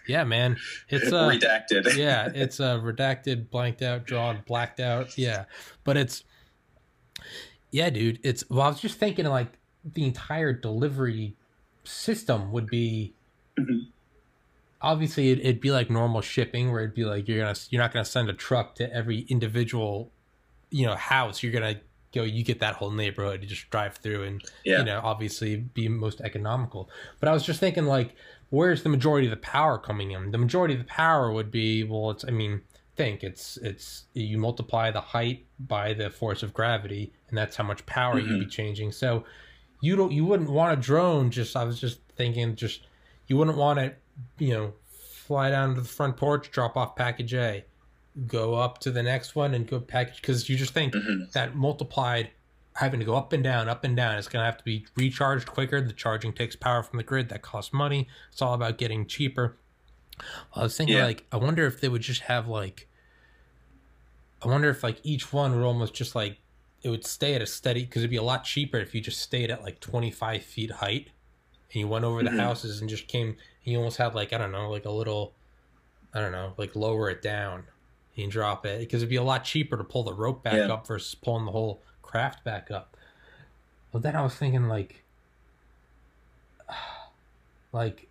Yeah, 0.07 0.23
man, 0.23 0.57
it's 0.89 1.11
uh, 1.11 1.29
redacted 1.29 1.95
yeah, 1.97 2.29
it's 2.33 2.59
uh, 2.59 2.79
redacted, 2.79 3.49
blanked 3.49 3.81
out, 3.81 4.05
drawn, 4.05 4.43
blacked 4.47 4.79
out. 4.79 5.17
Yeah, 5.17 5.45
but 5.83 5.97
it's 5.97 6.23
yeah, 7.71 7.89
dude. 7.89 8.19
It's 8.23 8.47
well, 8.49 8.61
I 8.61 8.67
was 8.69 8.79
just 8.79 8.97
thinking 8.99 9.25
like 9.25 9.47
the 9.83 10.03
entire 10.03 10.53
delivery 10.53 11.35
system 11.83 12.51
would 12.51 12.67
be 12.67 13.13
Mhm. 13.59 13.87
Obviously 14.81 15.31
it, 15.31 15.39
it'd 15.39 15.61
be 15.61 15.71
like 15.71 15.89
normal 15.89 16.21
shipping 16.21 16.71
where 16.71 16.81
it'd 16.81 16.95
be 16.95 17.05
like 17.05 17.27
you're 17.27 17.39
gonna 17.39 17.55
you're 17.69 17.81
not 17.81 17.93
gonna 17.93 18.05
send 18.05 18.29
a 18.29 18.33
truck 18.33 18.75
to 18.75 18.93
every 18.93 19.19
individual 19.29 20.11
you 20.69 20.85
know 20.85 20.95
house. 20.95 21.41
You're 21.43 21.53
gonna 21.53 21.79
go 22.13 22.23
you 22.23 22.43
get 22.43 22.59
that 22.59 22.75
whole 22.75 22.91
neighborhood. 22.91 23.41
You 23.41 23.47
just 23.47 23.69
drive 23.69 23.97
through 23.97 24.23
and 24.23 24.43
yeah 24.63 24.79
you 24.79 24.85
know 24.85 25.01
obviously 25.03 25.57
be 25.57 25.87
most 25.87 26.21
economical 26.21 26.89
but 27.19 27.29
i 27.29 27.33
was 27.33 27.43
just 27.43 27.59
thinking 27.59 27.85
like 27.85 28.15
where's 28.49 28.83
the 28.83 28.89
majority 28.89 29.27
of 29.27 29.31
the 29.31 29.37
power 29.37 29.77
coming 29.77 30.11
in 30.11 30.31
the 30.31 30.37
majority 30.37 30.73
of 30.73 30.79
the 30.79 30.85
power 30.85 31.31
would 31.31 31.51
be 31.51 31.83
well 31.83 32.11
it's 32.11 32.25
i 32.25 32.31
mean 32.31 32.61
think 32.95 33.23
it's 33.23 33.57
it's 33.57 34.05
you 34.13 34.37
multiply 34.37 34.89
the 34.89 35.01
height 35.01 35.45
by 35.59 35.93
the 35.93 36.09
force 36.09 36.43
of 36.43 36.53
gravity 36.53 37.11
and 37.29 37.37
that's 37.37 37.55
how 37.55 37.63
much 37.63 37.85
power 37.85 38.19
you'd 38.19 38.27
be 38.27 38.35
mm-hmm. 38.39 38.49
changing 38.49 38.91
so 38.91 39.23
you 39.81 39.95
don't 39.95 40.11
you 40.11 40.23
wouldn't 40.23 40.49
want 40.49 40.77
a 40.77 40.81
drone 40.81 41.29
just 41.29 41.55
i 41.55 41.63
was 41.63 41.79
just 41.79 41.99
thinking 42.15 42.55
just 42.55 42.87
you 43.27 43.37
wouldn't 43.37 43.57
want 43.57 43.79
to 43.79 43.93
you 44.37 44.53
know 44.53 44.73
fly 44.87 45.49
down 45.49 45.75
to 45.75 45.81
the 45.81 45.87
front 45.87 46.15
porch 46.17 46.51
drop 46.51 46.77
off 46.77 46.95
package 46.95 47.33
a 47.33 47.65
go 48.27 48.53
up 48.55 48.77
to 48.79 48.91
the 48.91 49.03
next 49.03 49.35
one 49.35 49.53
and 49.53 49.67
go 49.67 49.79
package 49.79 50.21
because 50.21 50.47
you 50.47 50.55
just 50.55 50.73
think 50.73 50.93
Mhm. 50.93 51.31
that 51.33 51.55
multiplied 51.55 52.29
having 52.75 52.99
to 52.99 53.05
go 53.05 53.15
up 53.15 53.31
and 53.31 53.41
down, 53.43 53.69
up 53.69 53.83
and 53.85 53.95
down. 53.95 54.17
It's 54.17 54.27
going 54.27 54.41
to 54.41 54.45
have 54.45 54.57
to 54.57 54.63
be 54.65 54.85
recharged 54.97 55.47
quicker. 55.47 55.79
The 55.79 55.93
charging 55.93 56.33
takes 56.33 56.57
power 56.57 56.83
from 56.83 56.97
the 56.97 57.03
grid. 57.03 57.29
That 57.29 57.41
costs 57.41 57.71
money. 57.73 58.07
It's 58.33 58.41
all 58.41 58.53
about 58.53 58.77
getting 58.77 59.05
cheaper. 59.07 59.55
I 60.53 60.63
was 60.63 60.75
thinking, 60.75 60.97
Yeah. 60.97 61.05
like, 61.05 61.25
I 61.31 61.37
wonder 61.37 61.65
if 61.65 61.79
they 61.79 61.87
would 61.87 62.01
just 62.01 62.21
have, 62.23 62.49
like, 62.49 62.89
I 64.41 64.47
wonder 64.47 64.69
if, 64.69 64.83
like, 64.83 64.99
each 65.03 65.31
one 65.33 65.55
would 65.55 65.65
almost 65.65 65.93
just, 65.93 66.15
like, 66.15 66.37
it 66.83 66.89
would 66.89 67.05
stay 67.05 67.33
at 67.33 67.41
a 67.41 67.45
steady, 67.45 67.85
because 67.85 68.01
it'd 68.01 68.11
be 68.11 68.17
a 68.17 68.23
lot 68.23 68.43
cheaper 68.43 68.77
if 68.77 68.93
you 68.93 69.01
just 69.01 69.19
stayed 69.21 69.49
at, 69.49 69.63
like, 69.63 69.79
25 69.79 70.43
feet 70.43 70.71
height 70.71 71.09
and 71.71 71.75
you 71.81 71.87
went 71.87 72.05
over 72.05 72.23
the 72.23 72.29
Mhm. 72.29 72.39
houses 72.39 72.79
and 72.81 72.89
just 72.89 73.07
came, 73.07 73.29
and 73.29 73.37
you 73.63 73.77
almost 73.77 73.97
had, 73.97 74.15
like, 74.15 74.33
I 74.33 74.37
don't 74.37 74.51
know, 74.51 74.69
like 74.69 74.85
a 74.85 74.91
little, 74.91 75.33
I 76.13 76.19
don't 76.21 76.31
know, 76.31 76.53
like 76.57 76.75
lower 76.75 77.09
it 77.09 77.21
down 77.21 77.65
and 78.17 78.31
drop 78.31 78.65
it 78.65 78.79
because 78.79 79.01
it'd 79.01 79.09
be 79.09 79.15
a 79.17 79.23
lot 79.23 79.43
cheaper 79.43 79.75
to 79.77 79.83
pull 79.83 80.03
the 80.03 80.13
rope 80.13 80.43
back 80.43 80.53
Yeah. 80.67 80.73
up 80.73 80.87
versus 80.87 81.13
pulling 81.15 81.45
the 81.45 81.51
whole 81.51 81.81
craft 82.01 82.43
back 82.43 82.71
up. 82.71 82.95
But 83.91 84.01
then 84.03 84.15
I 84.15 84.21
was 84.21 84.35
thinking 84.35 84.67
like 84.69 85.03
like 87.73 88.07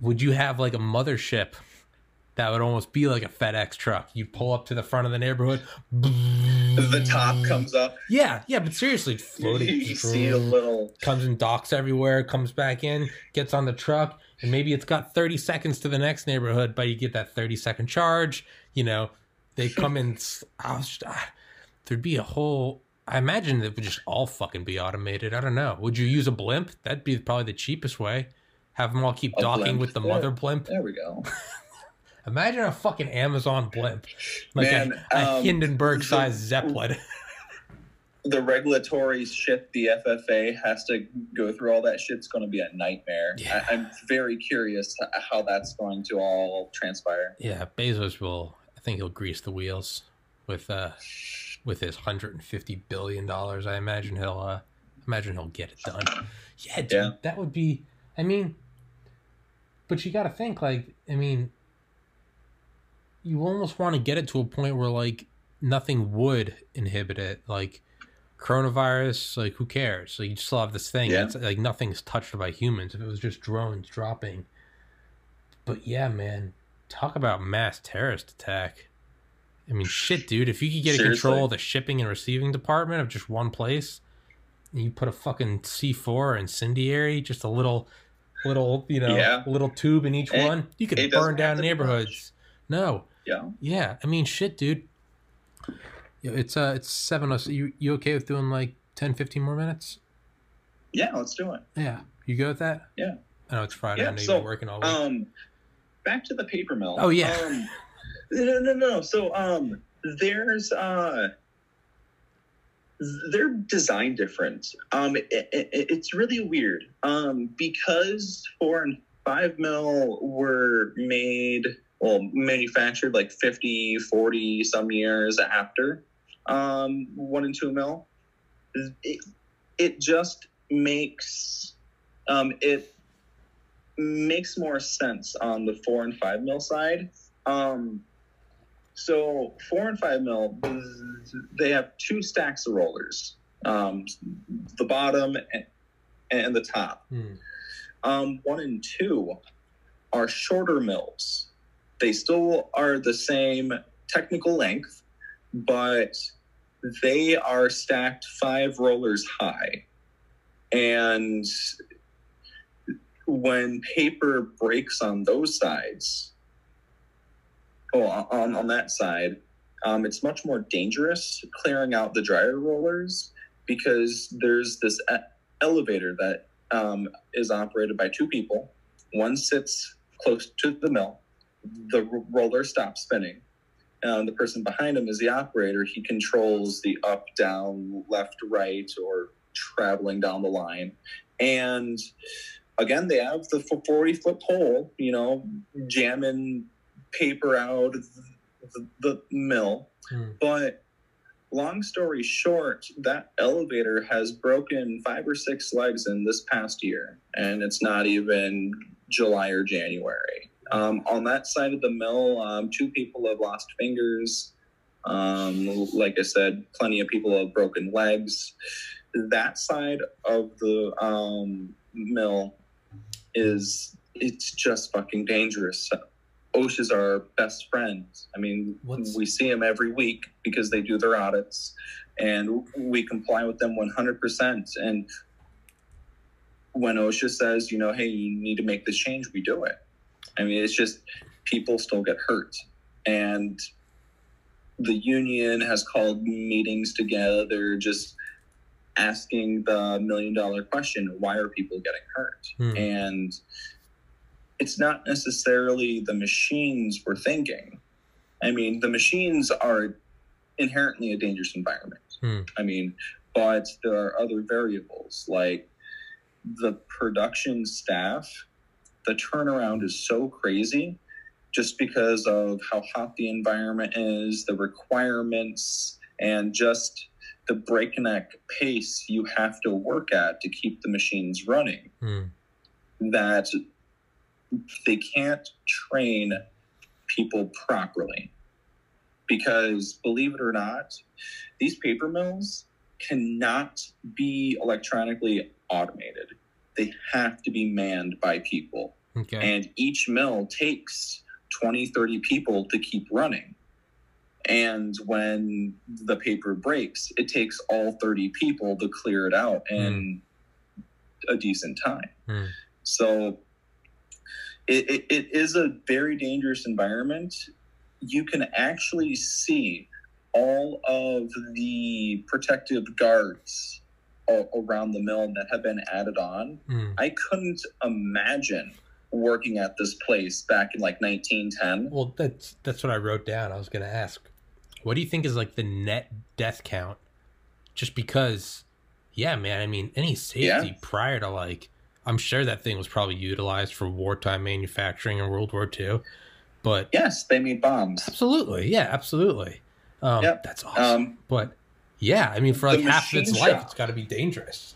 would 0.00 0.22
you 0.22 0.32
have 0.32 0.58
like 0.58 0.74
a 0.74 0.78
mothership 0.78 1.54
that 2.38 2.50
would 2.50 2.60
almost 2.62 2.92
be 2.92 3.06
like 3.06 3.22
a 3.22 3.28
FedEx 3.28 3.76
truck? 3.76 4.08
You'd 4.14 4.32
pull 4.32 4.52
up 4.52 4.64
to 4.66 4.74
the 4.74 4.82
front 4.82 5.06
of 5.06 5.12
the 5.12 5.18
neighborhood. 5.18 5.60
the 5.92 7.04
top 7.08 7.44
comes 7.44 7.74
up 7.74 7.96
Yeah, 8.08 8.42
yeah, 8.46 8.58
but 8.60 8.72
seriously, 8.72 9.16
floating 9.16 9.68
you 9.68 9.94
see 9.94 10.28
a 10.28 10.36
little 10.38 10.94
comes 11.02 11.24
and 11.24 11.38
docks 11.38 11.72
everywhere, 11.72 12.24
comes 12.24 12.52
back 12.52 12.82
in, 12.84 13.08
gets 13.32 13.52
on 13.54 13.64
the 13.64 13.72
truck, 13.72 14.20
and 14.42 14.50
maybe 14.50 14.72
it's 14.72 14.84
got 14.84 15.14
30 15.14 15.36
seconds 15.36 15.78
to 15.80 15.88
the 15.88 15.98
next 15.98 16.26
neighborhood, 16.26 16.74
but 16.74 16.88
you 16.88 16.94
get 16.94 17.12
that 17.12 17.34
30 17.34 17.56
second 17.56 17.86
charge. 17.88 18.46
You 18.74 18.84
know, 18.84 19.10
they 19.56 19.68
come 19.68 19.96
in. 19.96 20.14
s- 20.14 20.44
I 20.60 20.78
just, 20.78 21.02
ah, 21.06 21.32
there'd 21.86 22.02
be 22.02 22.16
a 22.16 22.22
whole. 22.22 22.82
I 23.08 23.18
imagine 23.18 23.62
it 23.62 23.74
would 23.74 23.84
just 23.84 24.00
all 24.06 24.26
fucking 24.26 24.64
be 24.64 24.78
automated. 24.78 25.32
I 25.34 25.40
don't 25.40 25.54
know. 25.54 25.76
Would 25.80 25.96
you 25.98 26.06
use 26.06 26.26
a 26.28 26.30
blimp? 26.32 26.70
That'd 26.84 27.04
be 27.04 27.18
probably 27.18 27.44
the 27.44 27.54
cheapest 27.54 27.98
way. 27.98 28.28
Have 28.74 28.92
them 28.92 29.02
all 29.04 29.14
keep 29.14 29.32
A 29.38 29.40
docking 29.40 29.64
blimp. 29.64 29.80
with 29.80 29.92
the 29.94 30.00
mother 30.00 30.30
blimp. 30.30 30.66
there 30.66 30.82
we 30.82 30.92
go 30.92 31.24
Imagine 32.28 32.60
a 32.60 32.72
fucking 32.72 33.08
Amazon 33.08 33.68
blimp, 33.70 34.06
like 34.54 34.70
Man, 34.70 34.92
a, 35.12 35.16
a 35.16 35.38
um, 35.38 35.44
Hindenburg 35.44 36.02
sized 36.04 36.38
Zeppelin. 36.38 36.96
the 38.24 38.42
regulatory 38.42 39.24
shit 39.24 39.72
the 39.72 39.88
FAA 40.04 40.60
has 40.68 40.84
to 40.84 41.06
go 41.36 41.52
through 41.52 41.72
all 41.72 41.82
that 41.82 41.98
shit's 42.00 42.28
going 42.28 42.42
to 42.42 42.48
be 42.48 42.60
a 42.60 42.68
nightmare. 42.74 43.34
Yeah. 43.38 43.64
I, 43.68 43.74
I'm 43.74 43.90
very 44.06 44.36
curious 44.36 44.94
how 45.30 45.42
that's 45.42 45.74
going 45.74 46.04
to 46.10 46.18
all 46.18 46.70
transpire. 46.74 47.36
Yeah, 47.40 47.66
Bezos 47.76 48.20
will. 48.20 48.56
I 48.76 48.80
think 48.80 48.98
he'll 48.98 49.08
grease 49.08 49.40
the 49.40 49.50
wheels 49.50 50.02
with 50.46 50.70
uh 50.70 50.90
with 51.64 51.80
his 51.80 51.96
hundred 51.96 52.34
and 52.34 52.44
fifty 52.44 52.76
billion 52.88 53.26
dollars. 53.26 53.66
I 53.66 53.76
imagine 53.76 54.16
he'll 54.16 54.38
uh 54.38 54.60
imagine 55.06 55.34
he'll 55.34 55.46
get 55.48 55.70
it 55.72 55.80
done. 55.84 56.02
Yeah, 56.58 56.80
dude, 56.82 56.92
Yeah. 56.92 57.10
that 57.22 57.38
would 57.38 57.52
be. 57.52 57.84
I 58.16 58.22
mean, 58.24 58.56
but 59.88 60.04
you 60.04 60.12
got 60.12 60.24
to 60.24 60.30
think 60.30 60.60
like 60.60 60.94
I 61.08 61.14
mean, 61.14 61.50
you 63.22 63.42
almost 63.42 63.78
want 63.78 63.94
to 63.94 64.00
get 64.00 64.18
it 64.18 64.28
to 64.28 64.40
a 64.40 64.44
point 64.44 64.76
where 64.76 64.88
like 64.88 65.26
nothing 65.60 66.12
would 66.12 66.56
inhibit 66.74 67.18
it, 67.18 67.42
like. 67.46 67.82
Coronavirus, 68.40 69.36
like 69.36 69.54
who 69.54 69.66
cares? 69.66 70.16
Like 70.16 70.30
you 70.30 70.36
still 70.36 70.60
have 70.60 70.72
this 70.72 70.92
thing. 70.92 71.10
Yeah. 71.10 71.24
It's 71.24 71.34
like 71.34 71.58
nothing's 71.58 72.00
touched 72.02 72.38
by 72.38 72.52
humans. 72.52 72.94
If 72.94 73.00
it 73.00 73.06
was 73.08 73.18
just 73.18 73.40
drones 73.40 73.88
dropping, 73.88 74.46
but 75.64 75.84
yeah, 75.88 76.06
man, 76.06 76.52
talk 76.88 77.16
about 77.16 77.42
mass 77.42 77.80
terrorist 77.82 78.30
attack. 78.30 78.90
I 79.68 79.72
mean, 79.72 79.88
shit, 79.88 80.28
dude. 80.28 80.48
If 80.48 80.62
you 80.62 80.70
could 80.70 80.84
get 80.84 80.94
Seriously. 80.96 81.20
control 81.20 81.46
of 81.46 81.50
the 81.50 81.58
shipping 81.58 82.00
and 82.00 82.08
receiving 82.08 82.52
department 82.52 83.00
of 83.00 83.08
just 83.08 83.28
one 83.28 83.50
place, 83.50 84.00
and 84.72 84.82
you 84.82 84.92
put 84.92 85.08
a 85.08 85.12
fucking 85.12 85.64
C 85.64 85.92
four 85.92 86.36
incendiary, 86.36 87.20
just 87.20 87.42
a 87.42 87.48
little, 87.48 87.88
little, 88.44 88.86
you 88.88 89.00
know, 89.00 89.16
Yeah. 89.16 89.42
little 89.48 89.68
tube 89.68 90.06
in 90.06 90.14
each 90.14 90.32
It- 90.32 90.46
one, 90.46 90.68
you 90.78 90.86
could 90.86 91.10
burn 91.10 91.34
down 91.34 91.58
neighborhoods. 91.58 92.30
No, 92.68 93.04
Yeah. 93.26 93.48
yeah. 93.60 93.96
I 94.02 94.06
mean, 94.06 94.24
shit, 94.24 94.56
dude. 94.58 94.86
Yeah, 96.20 96.32
It's 96.32 96.56
uh, 96.56 96.72
it's 96.76 96.90
seven. 96.90 97.30
oh- 97.32 97.38
You 97.46 97.72
you 97.78 97.94
okay 97.94 98.14
with 98.14 98.26
doing 98.26 98.50
like 98.50 98.74
10, 98.96 99.14
15 99.14 99.42
more 99.42 99.56
minutes? 99.56 99.98
Yeah, 100.92 101.12
let's 101.14 101.34
do 101.34 101.52
it. 101.52 101.60
Yeah, 101.76 102.00
you 102.26 102.36
go 102.36 102.48
with 102.48 102.58
that? 102.58 102.88
Yeah. 102.96 103.14
I 103.50 103.54
know 103.56 103.62
it's 103.62 103.74
Friday. 103.74 104.02
I 104.02 104.04
Yeah, 104.06 104.10
know 104.10 104.16
you've 104.16 104.26
so, 104.26 104.34
been 104.38 104.44
working 104.44 104.68
all 104.68 104.80
week. 104.80 104.86
Um, 104.90 105.26
back 106.04 106.24
to 106.24 106.34
the 106.34 106.44
paper 106.44 106.74
mill. 106.74 106.96
Oh, 106.98 107.08
yeah. 107.10 107.32
Um, 107.44 107.68
no, 108.32 108.58
no, 108.60 108.72
no. 108.74 109.00
So, 109.00 109.34
um, 109.34 109.80
there's 110.18 110.72
uh, 110.72 111.28
they're 113.30 113.50
designed 113.54 114.16
different. 114.16 114.74
Um, 114.92 115.16
it, 115.16 115.28
it, 115.30 115.68
it's 115.72 116.12
really 116.14 116.40
weird. 116.40 116.84
Um, 117.04 117.50
because 117.56 118.42
four 118.58 118.82
and 118.82 118.98
five 119.24 119.58
mil 119.58 120.18
were 120.20 120.92
made, 120.96 121.64
well, 122.00 122.20
manufactured 122.32 123.14
like 123.14 123.32
50, 123.32 123.98
40 123.98 124.64
some 124.64 124.90
years 124.90 125.38
after 125.38 126.04
um, 126.46 127.06
one 127.14 127.44
and 127.44 127.54
two 127.54 127.72
mil. 127.72 128.06
It, 129.02 129.20
it 129.76 130.00
just 130.00 130.48
makes 130.70 131.74
um, 132.28 132.52
it 132.60 132.94
makes 133.96 134.58
more 134.58 134.80
sense 134.80 135.34
on 135.36 135.64
the 135.64 135.74
four 135.84 136.04
and 136.04 136.16
five 136.16 136.42
mil 136.42 136.60
side. 136.60 137.10
Um, 137.46 138.00
so 138.94 139.54
four 139.68 139.88
and 139.88 139.98
five 139.98 140.22
mil, 140.22 140.58
they 141.58 141.70
have 141.70 141.96
two 141.98 142.22
stacks 142.22 142.66
of 142.66 142.74
rollers, 142.74 143.36
um, 143.64 144.04
the 144.76 144.84
bottom 144.84 145.36
and, 145.52 145.66
and 146.30 146.56
the 146.56 146.62
top. 146.62 147.06
Hmm. 147.08 147.34
Um, 148.04 148.40
one 148.44 148.60
and 148.60 148.84
two 148.84 149.36
are 150.12 150.28
shorter 150.28 150.80
mills. 150.80 151.47
They 152.00 152.12
still 152.12 152.70
are 152.74 152.98
the 152.98 153.14
same 153.14 153.72
technical 154.08 154.56
length, 154.56 155.02
but 155.52 156.16
they 157.02 157.36
are 157.36 157.68
stacked 157.68 158.24
five 158.40 158.78
rollers 158.78 159.26
high. 159.40 159.84
And 160.72 161.44
when 163.26 163.80
paper 163.94 164.48
breaks 164.60 165.00
on 165.00 165.24
those 165.24 165.58
sides, 165.58 166.32
oh, 167.94 168.04
on, 168.04 168.54
on 168.54 168.66
that 168.68 168.90
side, 168.90 169.36
um, 169.84 170.04
it's 170.04 170.22
much 170.22 170.44
more 170.44 170.60
dangerous 170.70 171.44
clearing 171.54 171.94
out 171.94 172.14
the 172.14 172.22
dryer 172.22 172.58
rollers 172.58 173.32
because 173.66 174.34
there's 174.40 174.78
this 174.80 174.98
elevator 175.60 176.16
that 176.18 176.46
um, 176.70 177.08
is 177.34 177.50
operated 177.50 177.96
by 177.96 178.08
two 178.08 178.26
people. 178.28 178.72
One 179.12 179.36
sits 179.36 179.96
close 180.22 180.50
to 180.58 180.72
the 180.80 180.90
mill. 180.90 181.20
The 181.88 182.08
r- 182.12 182.24
roller 182.30 182.64
stops 182.64 183.02
spinning. 183.02 183.40
And 184.02 184.28
the 184.28 184.32
person 184.32 184.62
behind 184.62 184.96
him 184.96 185.08
is 185.08 185.18
the 185.18 185.28
operator. 185.28 185.84
He 185.84 186.02
controls 186.02 186.80
the 186.82 186.96
up, 187.02 187.24
down, 187.36 188.04
left, 188.08 188.36
right, 188.48 188.90
or 189.02 189.30
traveling 189.54 190.20
down 190.20 190.42
the 190.42 190.48
line. 190.48 190.92
And 191.40 191.98
again, 192.78 193.08
they 193.08 193.16
have 193.16 193.48
the 193.48 193.60
40 193.60 194.14
foot 194.14 194.40
pole, 194.40 194.92
you 194.98 195.12
know, 195.12 195.48
jamming 195.88 196.66
paper 197.12 197.56
out 197.56 197.96
of 197.96 198.04
the, 198.72 198.86
the 199.00 199.22
mill. 199.30 199.88
Hmm. 200.10 200.30
But 200.40 200.84
long 201.50 201.82
story 201.82 202.22
short, 202.22 202.86
that 202.98 203.32
elevator 203.38 204.06
has 204.10 204.32
broken 204.32 205.00
five 205.04 205.26
or 205.26 205.34
six 205.34 205.72
legs 205.72 206.06
in 206.06 206.24
this 206.24 206.44
past 206.50 206.84
year, 206.84 207.18
and 207.34 207.62
it's 207.62 207.82
not 207.82 208.06
even 208.06 208.72
July 209.08 209.50
or 209.50 209.64
January. 209.64 210.47
Um, 210.70 211.02
on 211.06 211.24
that 211.24 211.46
side 211.46 211.72
of 211.72 211.80
the 211.80 211.90
mill, 211.90 212.40
um, 212.40 212.70
two 212.70 212.88
people 212.90 213.26
have 213.28 213.40
lost 213.40 213.66
fingers. 213.78 214.52
Um, 215.04 215.86
like 215.94 216.16
I 216.18 216.22
said, 216.22 216.64
plenty 216.74 217.00
of 217.00 217.08
people 217.08 217.36
have 217.38 217.54
broken 217.54 217.90
legs. 217.92 218.54
That 219.14 219.58
side 219.58 220.00
of 220.24 220.50
the 220.58 220.92
um, 221.02 221.74
mill 221.94 222.54
is 223.34 223.96
it's 224.14 224.50
just 224.52 224.92
fucking 224.92 225.24
dangerous. 225.24 225.88
OSHA's 226.54 226.90
our 226.90 227.20
best 227.36 227.68
friends. 227.70 228.28
I 228.36 228.40
mean, 228.40 228.78
What's- 228.82 229.16
we 229.16 229.26
see 229.26 229.48
them 229.48 229.62
every 229.62 229.92
week 229.92 230.24
because 230.42 230.70
they 230.70 230.80
do 230.80 230.98
their 230.98 231.16
audits, 231.16 231.74
and 232.18 232.66
we 232.76 233.06
comply 233.06 233.44
with 233.44 233.58
them 233.58 233.76
100%. 233.76 234.70
And 234.76 235.08
when 236.72 236.96
OSHA 236.96 237.30
says, 237.30 237.70
you 237.70 237.78
know, 237.78 237.92
hey, 237.92 238.06
you 238.06 238.38
need 238.40 238.56
to 238.56 238.62
make 238.62 238.84
this 238.84 238.96
change, 238.96 239.30
we 239.32 239.40
do 239.42 239.64
it. 239.64 239.76
I 240.38 240.44
mean, 240.44 240.62
it's 240.62 240.74
just 240.74 241.00
people 241.44 241.78
still 241.78 242.02
get 242.02 242.16
hurt. 242.26 242.54
And 243.06 243.58
the 244.78 244.94
union 244.94 245.60
has 245.60 245.82
called 245.82 246.22
meetings 246.22 246.94
together, 246.94 247.76
just 247.76 248.14
asking 248.96 249.62
the 249.64 249.98
million 250.00 250.34
dollar 250.34 250.62
question 250.64 251.14
why 251.18 251.36
are 251.36 251.48
people 251.48 251.78
getting 251.78 252.00
hurt? 252.14 252.46
Hmm. 252.58 252.76
And 252.76 253.32
it's 254.58 254.78
not 254.78 255.06
necessarily 255.06 256.00
the 256.00 256.14
machines 256.14 257.02
we're 257.06 257.16
thinking. 257.16 257.80
I 258.42 258.50
mean, 258.50 258.80
the 258.80 258.88
machines 258.88 259.50
are 259.50 259.96
inherently 260.58 261.12
a 261.12 261.16
dangerous 261.16 261.54
environment. 261.54 262.02
Hmm. 262.20 262.40
I 262.56 262.62
mean, 262.62 262.94
but 263.34 263.66
there 263.84 263.94
are 263.94 264.20
other 264.20 264.42
variables 264.42 265.24
like 265.28 265.68
the 266.56 266.72
production 266.88 267.64
staff, 267.66 268.28
the 269.08 269.14
turnaround 269.14 269.82
is 269.82 270.06
so 270.06 270.28
crazy 270.28 270.98
just 271.50 271.78
because 271.78 272.26
of 272.26 272.60
how 272.70 272.82
hot 272.94 273.16
the 273.16 273.30
environment 273.30 273.94
is, 273.96 274.44
the 274.44 274.54
requirements, 274.54 275.98
and 276.20 276.52
just 276.52 277.08
the 277.48 277.54
breakneck 277.54 278.32
pace 278.60 279.06
you 279.08 279.24
have 279.34 279.58
to 279.62 279.70
work 279.70 280.12
at 280.12 280.42
to 280.42 280.50
keep 280.50 280.82
the 280.82 280.90
machines 280.90 281.46
running. 281.48 281.88
Hmm. 282.02 282.24
That 283.00 283.48
they 284.84 284.96
can't 284.96 285.48
train 285.66 286.34
people 287.06 287.50
properly. 287.66 288.30
Because 289.26 289.94
believe 290.02 290.34
it 290.34 290.40
or 290.40 290.52
not, 290.52 290.92
these 291.58 291.76
paper 291.78 292.08
mills 292.08 292.66
cannot 292.98 293.80
be 294.14 294.58
electronically 294.60 295.50
automated. 295.70 296.34
They 296.78 296.92
have 297.12 297.42
to 297.42 297.50
be 297.50 297.70
manned 297.70 298.18
by 298.20 298.38
people. 298.38 298.96
Okay. 299.16 299.36
And 299.36 299.68
each 299.76 300.08
mill 300.08 300.46
takes 300.46 301.22
20, 301.60 301.86
30 301.86 302.20
people 302.20 302.64
to 302.66 302.78
keep 302.78 303.06
running. 303.10 303.54
And 304.46 304.94
when 305.04 305.74
the 306.04 306.16
paper 306.16 306.54
breaks, 306.54 307.12
it 307.16 307.28
takes 307.28 307.60
all 307.68 307.98
30 308.00 308.30
people 308.30 308.76
to 308.76 308.88
clear 308.88 309.26
it 309.26 309.34
out 309.34 309.62
in 309.68 310.22
a 311.28 311.36
decent 311.36 311.78
time. 311.84 312.08
Hmm. 312.26 312.44
So 312.84 313.40
it, 314.66 314.88
it, 314.88 315.06
it 315.10 315.34
is 315.34 315.56
a 315.56 315.76
very 315.86 316.16
dangerous 316.16 316.66
environment. 316.66 317.34
You 318.00 318.24
can 318.24 318.46
actually 318.54 319.16
see 319.16 319.88
all 320.32 320.80
of 320.86 321.28
the 321.54 322.24
protective 322.28 322.84
guards 322.96 323.82
around 324.54 324.92
the 324.92 325.00
mill 325.00 325.28
that 325.34 325.46
have 325.50 325.62
been 325.62 325.80
added 325.92 326.18
on. 326.18 326.58
Hmm. 326.68 326.92
I 326.98 327.10
couldn't 327.10 327.60
imagine 327.82 328.72
working 329.10 329.58
at 329.58 329.74
this 329.78 329.94
place 330.06 330.42
back 330.42 330.70
in 330.74 330.80
like 330.80 331.00
1910. 331.00 331.90
Well, 331.90 332.14
that's 332.16 332.56
that's 332.62 332.82
what 332.82 332.92
I 332.92 332.96
wrote 332.96 333.24
down. 333.24 333.52
I 333.52 333.56
was 333.56 333.68
going 333.68 333.82
to 333.82 333.88
ask, 333.92 334.20
what 334.82 334.94
do 334.94 335.00
you 335.00 335.06
think 335.06 335.24
is 335.24 335.36
like 335.36 335.54
the 335.56 335.62
net 335.62 336.12
death 336.36 336.62
count? 336.64 336.98
Just 337.74 337.94
because, 337.94 338.64
yeah, 339.14 339.36
man. 339.36 339.60
I 339.60 339.66
mean, 339.66 339.92
any 339.96 340.14
safety 340.14 340.44
Yeah. 340.68 340.72
prior 340.82 341.20
to 341.20 341.28
like, 341.28 341.68
I'm 342.04 342.18
sure 342.18 342.44
that 342.44 342.62
thing 342.62 342.76
was 342.76 342.88
probably 342.88 343.14
utilized 343.14 343.74
for 343.74 343.88
wartime 343.88 344.42
manufacturing 344.42 345.18
in 345.18 345.28
World 345.28 345.52
War 345.52 345.68
II. 345.78 346.00
But 346.62 346.88
Yes, 346.92 347.24
they 347.24 347.38
made 347.38 347.60
bombs. 347.60 348.02
absolutely, 348.08 348.68
yeah, 348.70 348.88
absolutely. 348.90 349.60
Um, 350.02 350.22
Yep. 350.24 350.42
That's 350.42 350.64
awesome. 350.64 350.84
Um, 351.02 351.18
but 351.28 351.52
yeah, 351.98 352.32
I 352.34 352.40
mean, 352.40 352.54
for 352.54 352.68
like 352.68 352.80
half 352.80 353.12
of 353.12 353.18
its 353.20 353.30
machine 353.32 353.54
life, 353.54 353.62
it's 353.64 353.74
got 353.74 353.86
to 353.86 353.92
be 353.92 354.02
dangerous. 354.02 354.74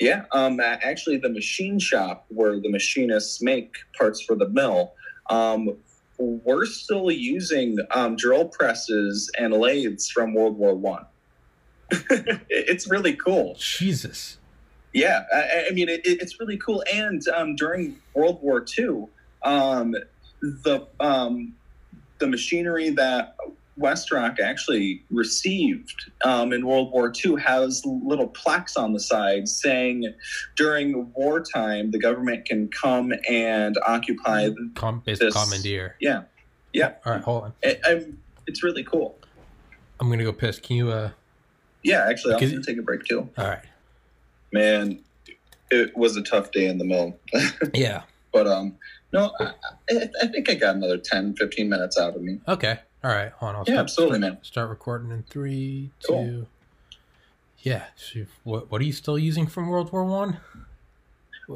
Yeah, 0.00 0.24
um, 0.32 0.58
actually, 0.60 1.18
the 1.18 1.28
machine 1.28 1.78
shop 1.78 2.24
where 2.28 2.58
the 2.58 2.68
machinists 2.68 3.40
make 3.40 3.76
parts 3.96 4.20
for 4.20 4.34
the 4.34 4.48
mill, 4.48 4.92
um, 5.30 5.76
we're 6.18 6.66
still 6.66 7.10
using 7.10 7.78
um, 7.92 8.16
drill 8.16 8.46
presses 8.46 9.30
and 9.38 9.52
lathes 9.54 10.10
from 10.10 10.34
World 10.34 10.56
War 10.56 10.74
One. 10.74 11.06
it's 11.90 12.88
really 12.90 13.14
cool. 13.14 13.54
Jesus. 13.58 14.38
Yeah, 14.92 15.24
I, 15.32 15.66
I 15.70 15.72
mean, 15.72 15.88
it, 15.88 16.04
it- 16.06 16.20
it's 16.20 16.38
really 16.40 16.58
cool. 16.58 16.82
And 16.92 17.26
um, 17.28 17.54
during 17.56 17.96
World 18.14 18.40
War 18.42 18.64
II, 18.78 19.06
um, 19.42 19.94
the 20.40 20.86
um, 21.00 21.54
the 22.18 22.26
machinery 22.26 22.90
that 22.90 23.36
WestRock 23.80 24.38
actually 24.38 25.02
received 25.10 26.10
um, 26.24 26.52
in 26.52 26.66
World 26.66 26.92
War 26.92 27.10
II 27.24 27.36
has 27.40 27.82
little 27.86 28.28
plaques 28.28 28.76
on 28.76 28.92
the 28.92 29.00
side 29.00 29.48
saying 29.48 30.12
during 30.56 31.10
wartime 31.14 31.90
the 31.90 31.98
government 31.98 32.44
can 32.44 32.68
come 32.68 33.12
and 33.30 33.76
occupy. 33.86 34.50
Com- 34.74 35.02
This- 35.06 35.32
commandeer. 35.32 35.96
Yeah, 36.00 36.22
yeah, 36.72 36.92
All 37.06 37.12
right, 37.12 37.22
hold 37.22 37.44
on. 37.44 37.52
it, 37.62 37.80
I'm, 37.84 38.18
it's 38.46 38.62
really 38.62 38.84
cool. 38.84 39.18
I'm 40.00 40.10
gonna 40.10 40.24
go 40.24 40.32
piss. 40.32 40.58
Can 40.58 40.76
you? 40.76 40.90
uh 40.90 41.10
Yeah, 41.82 42.06
actually, 42.08 42.34
I'm 42.34 42.40
gonna 42.40 42.62
take 42.62 42.78
a 42.78 42.82
break 42.82 43.04
too. 43.04 43.28
All 43.38 43.46
right. 43.48 43.62
Man, 44.52 44.98
it 45.70 45.96
was 45.96 46.16
a 46.16 46.22
tough 46.22 46.50
day 46.52 46.66
in 46.66 46.76
the 46.76 46.84
mill, 46.84 47.16
Yeah. 47.74 48.02
but 48.34 48.46
um, 48.46 48.76
no, 49.14 49.32
I, 49.40 49.52
I, 49.90 50.08
I 50.22 50.26
think 50.26 50.50
I 50.50 50.54
got 50.54 50.76
another 50.76 50.98
10, 50.98 51.36
15 51.36 51.68
minutes 51.70 51.96
out 51.98 52.14
of 52.14 52.20
me. 52.22 52.38
Okay. 52.46 52.80
All 53.04 53.10
right. 53.10 53.32
Hold 53.32 53.50
on. 53.50 53.56
I'll 53.56 53.60
Yeah, 53.62 53.72
start, 53.74 53.84
absolutely, 53.84 54.18
start, 54.18 54.32
man. 54.34 54.44
Start 54.44 54.70
recording 54.70 55.10
in 55.10 55.22
three, 55.24 55.90
two. 56.00 56.12
Cool. 56.12 56.46
Yeah. 57.58 57.84
So 57.96 58.24
what 58.44 58.70
What 58.70 58.80
are 58.80 58.84
you 58.84 58.92
still 58.92 59.18
using 59.18 59.46
from 59.46 59.68
World 59.68 59.92
War 59.92 60.04
One? 60.04 60.38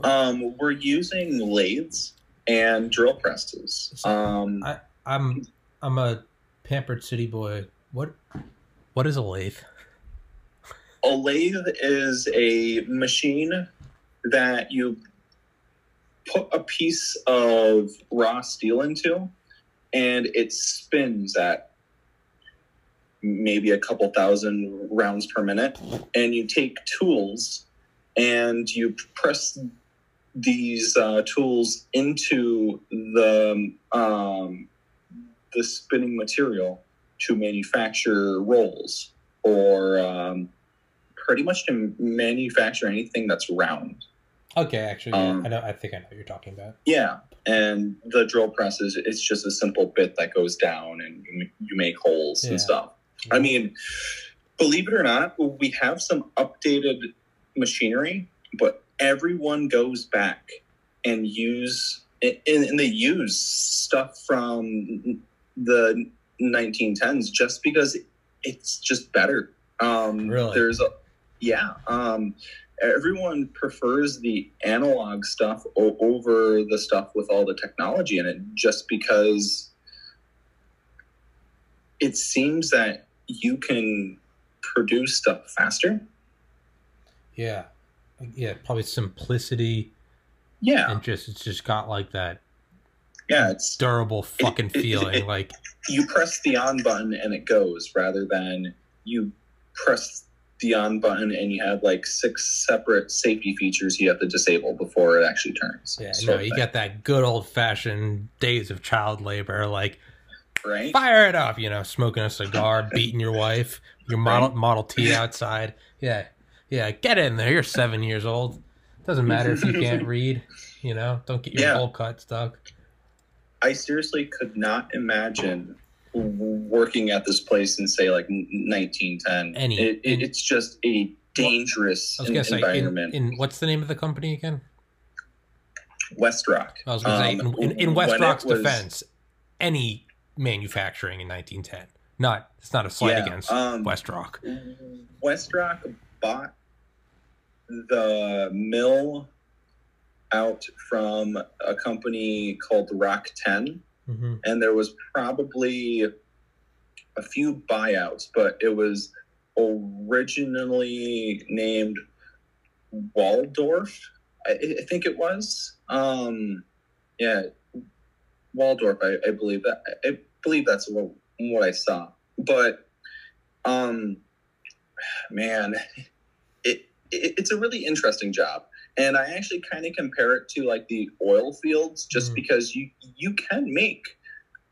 Um, 0.03 0.57
we're 0.59 0.73
using 0.73 1.39
lathes 1.39 2.15
and 2.49 2.91
drill 2.91 3.15
presses. 3.15 4.03
Um, 4.05 4.63
I, 4.65 4.79
I'm 5.07 5.47
I'm 5.83 5.99
a 5.99 6.25
pampered 6.65 7.05
city 7.05 7.27
boy. 7.27 7.67
What 7.93 8.15
What 8.95 9.07
is 9.07 9.17
a 9.17 9.23
lathe? 9.23 9.57
a 11.05 11.09
lathe 11.11 11.55
is 11.81 12.29
a 12.35 12.81
machine 12.89 13.69
that 14.25 14.73
you 14.73 14.97
put 16.27 16.49
a 16.53 16.59
piece 16.59 17.15
of 17.29 17.91
raw 18.11 18.41
steel 18.41 18.81
into 18.81 19.29
and 19.97 20.27
it 20.35 20.53
spins 20.53 21.37
at 21.37 21.71
maybe 23.23 23.71
a 23.71 23.79
couple 23.79 24.07
thousand 24.11 24.89
rounds 24.93 25.27
per 25.27 25.43
minute 25.43 25.79
and 26.15 26.35
you 26.35 26.47
take 26.47 26.77
tools 26.85 27.65
and 28.15 28.69
you 28.69 28.95
press 29.15 29.59
these 30.35 30.97
uh, 30.99 31.23
tools 31.27 31.87
into 31.95 32.79
the 32.91 33.73
um, 33.93 34.69
the 35.55 35.65
spinning 35.65 36.15
material 36.15 36.83
to 37.19 37.35
manufacture 37.35 38.43
rolls 38.43 39.13
or 39.43 39.99
um, 39.99 40.51
pretty 41.17 41.43
much 41.43 41.65
to 41.65 41.95
manufacture 41.99 42.87
anything 42.87 43.27
that's 43.27 43.49
round. 43.49 44.05
Okay, 44.57 44.79
actually, 44.79 45.13
yeah, 45.13 45.31
Um, 45.31 45.45
I 45.45 45.49
know. 45.51 45.61
I 45.61 45.73
think 45.73 45.93
I 45.95 45.99
know 45.99 46.05
what 46.09 46.17
you're 46.17 46.25
talking 46.25 46.55
about. 46.55 46.77
Yeah, 46.87 47.19
and 47.45 47.97
the 48.07 48.25
drill 48.27 48.49
press 48.49 48.81
is 48.81 48.97
it's 48.97 49.21
just 49.21 49.45
a 49.47 49.51
simple 49.51 49.87
bit 49.95 50.17
that 50.17 50.33
goes 50.35 50.57
down 50.57 51.01
and 51.01 51.25
you, 51.61 51.77
make 51.77 51.97
holes 51.99 52.43
Yeah. 52.45 52.53
and 52.53 52.61
stuff. 52.61 52.93
I 53.31 53.39
mean, 53.39 53.75
believe 54.59 54.89
it 54.89 54.95
or 54.95 55.03
not, 55.03 55.35
we 55.39 55.75
have 55.81 56.01
some 56.01 56.31
updated 56.39 57.01
machinery, 57.57 58.29
but 58.59 58.83
everyone 58.99 59.69
goes 59.69 60.07
back 60.07 60.51
and 61.05 61.27
use 61.27 62.01
and, 62.23 62.39
and 62.47 62.79
they 62.81 62.85
use 62.87 63.39
stuff 63.39 64.19
from 64.27 65.21
the 65.57 66.07
1910s 66.41 67.31
just 67.31 67.63
because 67.63 67.97
it's 68.43 68.79
just 68.79 69.13
better. 69.13 69.53
Um, 69.81 70.29
Really? 70.29 70.55
There's 70.55 70.81
a 70.81 70.89
yeah. 71.41 71.75
Um, 71.87 72.35
everyone 72.83 73.49
prefers 73.49 74.19
the 74.21 74.51
analog 74.65 75.25
stuff 75.25 75.65
o- 75.77 75.97
over 76.01 76.63
the 76.65 76.79
stuff 76.79 77.11
with 77.15 77.29
all 77.31 77.45
the 77.45 77.55
technology 77.55 78.19
in 78.19 78.27
it, 78.27 78.39
just 78.55 78.87
because 78.89 79.71
it 82.01 82.17
seems 82.17 82.71
that 82.71 83.07
you 83.27 83.57
can 83.57 84.19
produce 84.63 85.17
stuff 85.17 85.51
faster. 85.57 86.01
Yeah, 87.35 87.65
yeah. 88.35 88.55
Probably 88.65 88.83
simplicity 88.83 89.91
Yeah, 90.61 90.91
and 90.91 91.03
just 91.03 91.29
it's 91.29 91.45
just 91.45 91.65
got 91.65 91.89
like 91.89 92.13
that 92.13 92.41
yeah. 93.29 93.51
It's 93.51 93.77
durable 93.77 94.23
fucking 94.23 94.67
it- 94.67 94.77
it- 94.77 94.83
feeling. 94.83 95.15
it- 95.15 95.27
like 95.27 95.51
you 95.89 96.07
press 96.07 96.41
the 96.43 96.57
on 96.57 96.83
button 96.83 97.13
and 97.15 97.35
it 97.35 97.45
goes, 97.45 97.93
rather 97.95 98.25
than 98.25 98.73
you 99.05 99.33
press 99.75 100.25
the 100.61 100.73
on 100.75 101.01
button 101.01 101.33
and 101.33 101.53
you 101.53 101.63
have 101.63 101.83
like 101.83 102.07
six 102.07 102.65
separate 102.67 103.11
safety 103.11 103.55
features 103.57 104.01
you 104.01 104.09
have 104.09 104.19
to 104.21 104.27
disable 104.27 104.73
before 104.73 105.21
it 105.21 105.25
actually 105.27 105.53
turns. 105.55 105.99
yeah, 106.01 106.13
no, 106.25 106.39
you 106.41 106.55
got 106.57 106.73
that 106.73 107.05
good 107.05 107.25
old 107.25 107.47
fashioned 107.49 108.29
days 108.41 108.71
of 108.71 108.83
child 108.83 109.21
labor. 109.21 109.67
Like 109.67 109.99
right. 110.65 110.93
fire 110.93 111.27
it 111.29 111.35
up, 111.35 111.59
you 111.59 111.69
know, 111.69 111.83
smoking 111.83 112.23
a 112.23 112.31
cigar, 112.31 112.89
beating 112.95 113.21
your 113.21 113.33
wife, 113.33 113.81
your 114.09 114.19
model 114.19 114.51
Model 114.57 114.85
T 114.85 115.13
outside. 115.15 115.75
Yeah, 116.01 116.27
yeah, 116.71 116.91
get 116.91 117.19
in 117.19 117.37
there. 117.37 117.53
You're 117.53 117.63
seven 117.63 118.03
years 118.03 118.25
old. 118.25 118.63
Doesn't 119.07 119.27
matter 119.27 119.53
if 119.53 119.65
you 119.65 119.73
can't 119.75 120.07
read. 120.07 120.43
You 120.81 120.95
know, 120.95 121.21
don't 121.27 121.43
get 121.43 121.53
your 121.55 121.63
Yeah. 121.63 121.75
bowl 121.79 121.91
cut 121.91 122.21
stuck. 122.21 122.59
I 123.63 123.73
seriously 123.73 124.27
could 124.27 124.57
not 124.57 124.95
imagine 124.95 125.77
working 126.23 127.11
at 127.11 127.25
this 127.25 127.41
place 127.41 127.79
in 127.79 127.87
say 127.87 128.11
like 128.11 128.27
1910. 128.29 129.55
Any- 129.57 129.79
it, 129.81 130.01
it, 130.05 130.23
it's 130.23 130.43
just 130.43 130.79
a 130.85 131.13
dangerous 131.35 132.19
I 132.19 132.23
was 132.23 132.31
gonna 132.31 132.45
say, 132.45 132.57
in, 132.59 132.65
environment. 132.65 133.15
in 133.15 133.37
what's 133.37 133.59
the 133.59 133.67
name 133.67 133.83
of 133.83 133.89
the 133.89 133.95
company 133.95 134.33
again? 134.35 134.61
WestRock. 136.19 136.71
I 136.87 136.95
was 136.95 137.03
gonna 137.03 137.25
say, 137.25 137.39
Um, 137.39 137.55
in, 137.59 137.73
in, 137.73 137.79
in 137.91 137.95
WestRock's 137.95 138.45
was- 138.45 138.59
defense, 138.61 139.03
any 139.61 140.07
manufacturing 140.37 141.21
in 141.21 141.29
1910, 141.29 141.89
not 142.19 142.51
it's 142.59 142.73
not 142.73 142.87
a 142.87 142.91
slight 142.91 143.13
Yeah, 143.19 143.25
against 143.27 143.51
um, 143.51 143.85
WestRock. 143.85 144.37
West 145.23 145.53
Rock 145.55 145.85
bought 146.21 146.55
the 147.69 148.51
mill 148.53 149.29
out 150.33 150.65
from 150.89 151.37
a 151.61 151.75
company 151.75 152.55
called 152.57 152.91
Rock 152.93 153.29
10 153.45 153.83
hmm 154.07 154.35
and 154.45 154.63
there 154.63 154.75
was 154.75 154.95
probably 155.15 156.07
a 157.17 157.23
few 157.23 157.63
buyouts, 157.69 158.29
but 158.35 158.57
it 158.61 158.75
was 158.75 159.11
originally 159.59 161.43
named 161.49 161.97
Waldorf. 163.15 163.99
I, 164.47 164.53
I 164.53 164.83
think 164.89 165.07
it 165.07 165.17
was. 165.17 165.77
Um, 165.89 166.63
yeah, 167.19 167.43
Waldorf. 168.55 168.99
I, 169.03 169.17
I 169.27 169.31
believe 169.31 169.63
that. 169.63 169.79
I 170.05 170.19
believe 170.43 170.65
that's 170.67 170.89
what, 170.89 171.11
what 171.41 171.65
I 171.65 171.71
saw. 171.71 172.09
But, 172.39 172.89
um, 173.65 174.19
man, 175.31 175.75
it, 176.65 176.81
it 177.11 177.35
it's 177.37 177.51
a 177.51 177.57
really 177.57 177.85
interesting 177.85 178.33
job. 178.33 178.63
And 178.99 179.17
I 179.17 179.25
actually 179.35 179.63
kind 179.71 179.85
of 179.87 179.95
compare 179.97 180.35
it 180.35 180.49
to 180.51 180.63
like 180.65 180.89
the 180.89 181.11
oil 181.27 181.53
fields, 181.55 182.07
just 182.07 182.33
Mm. 182.33 182.37
because 182.37 182.75
you 182.75 182.91
you 183.17 183.35
can 183.35 183.73
make 183.73 184.05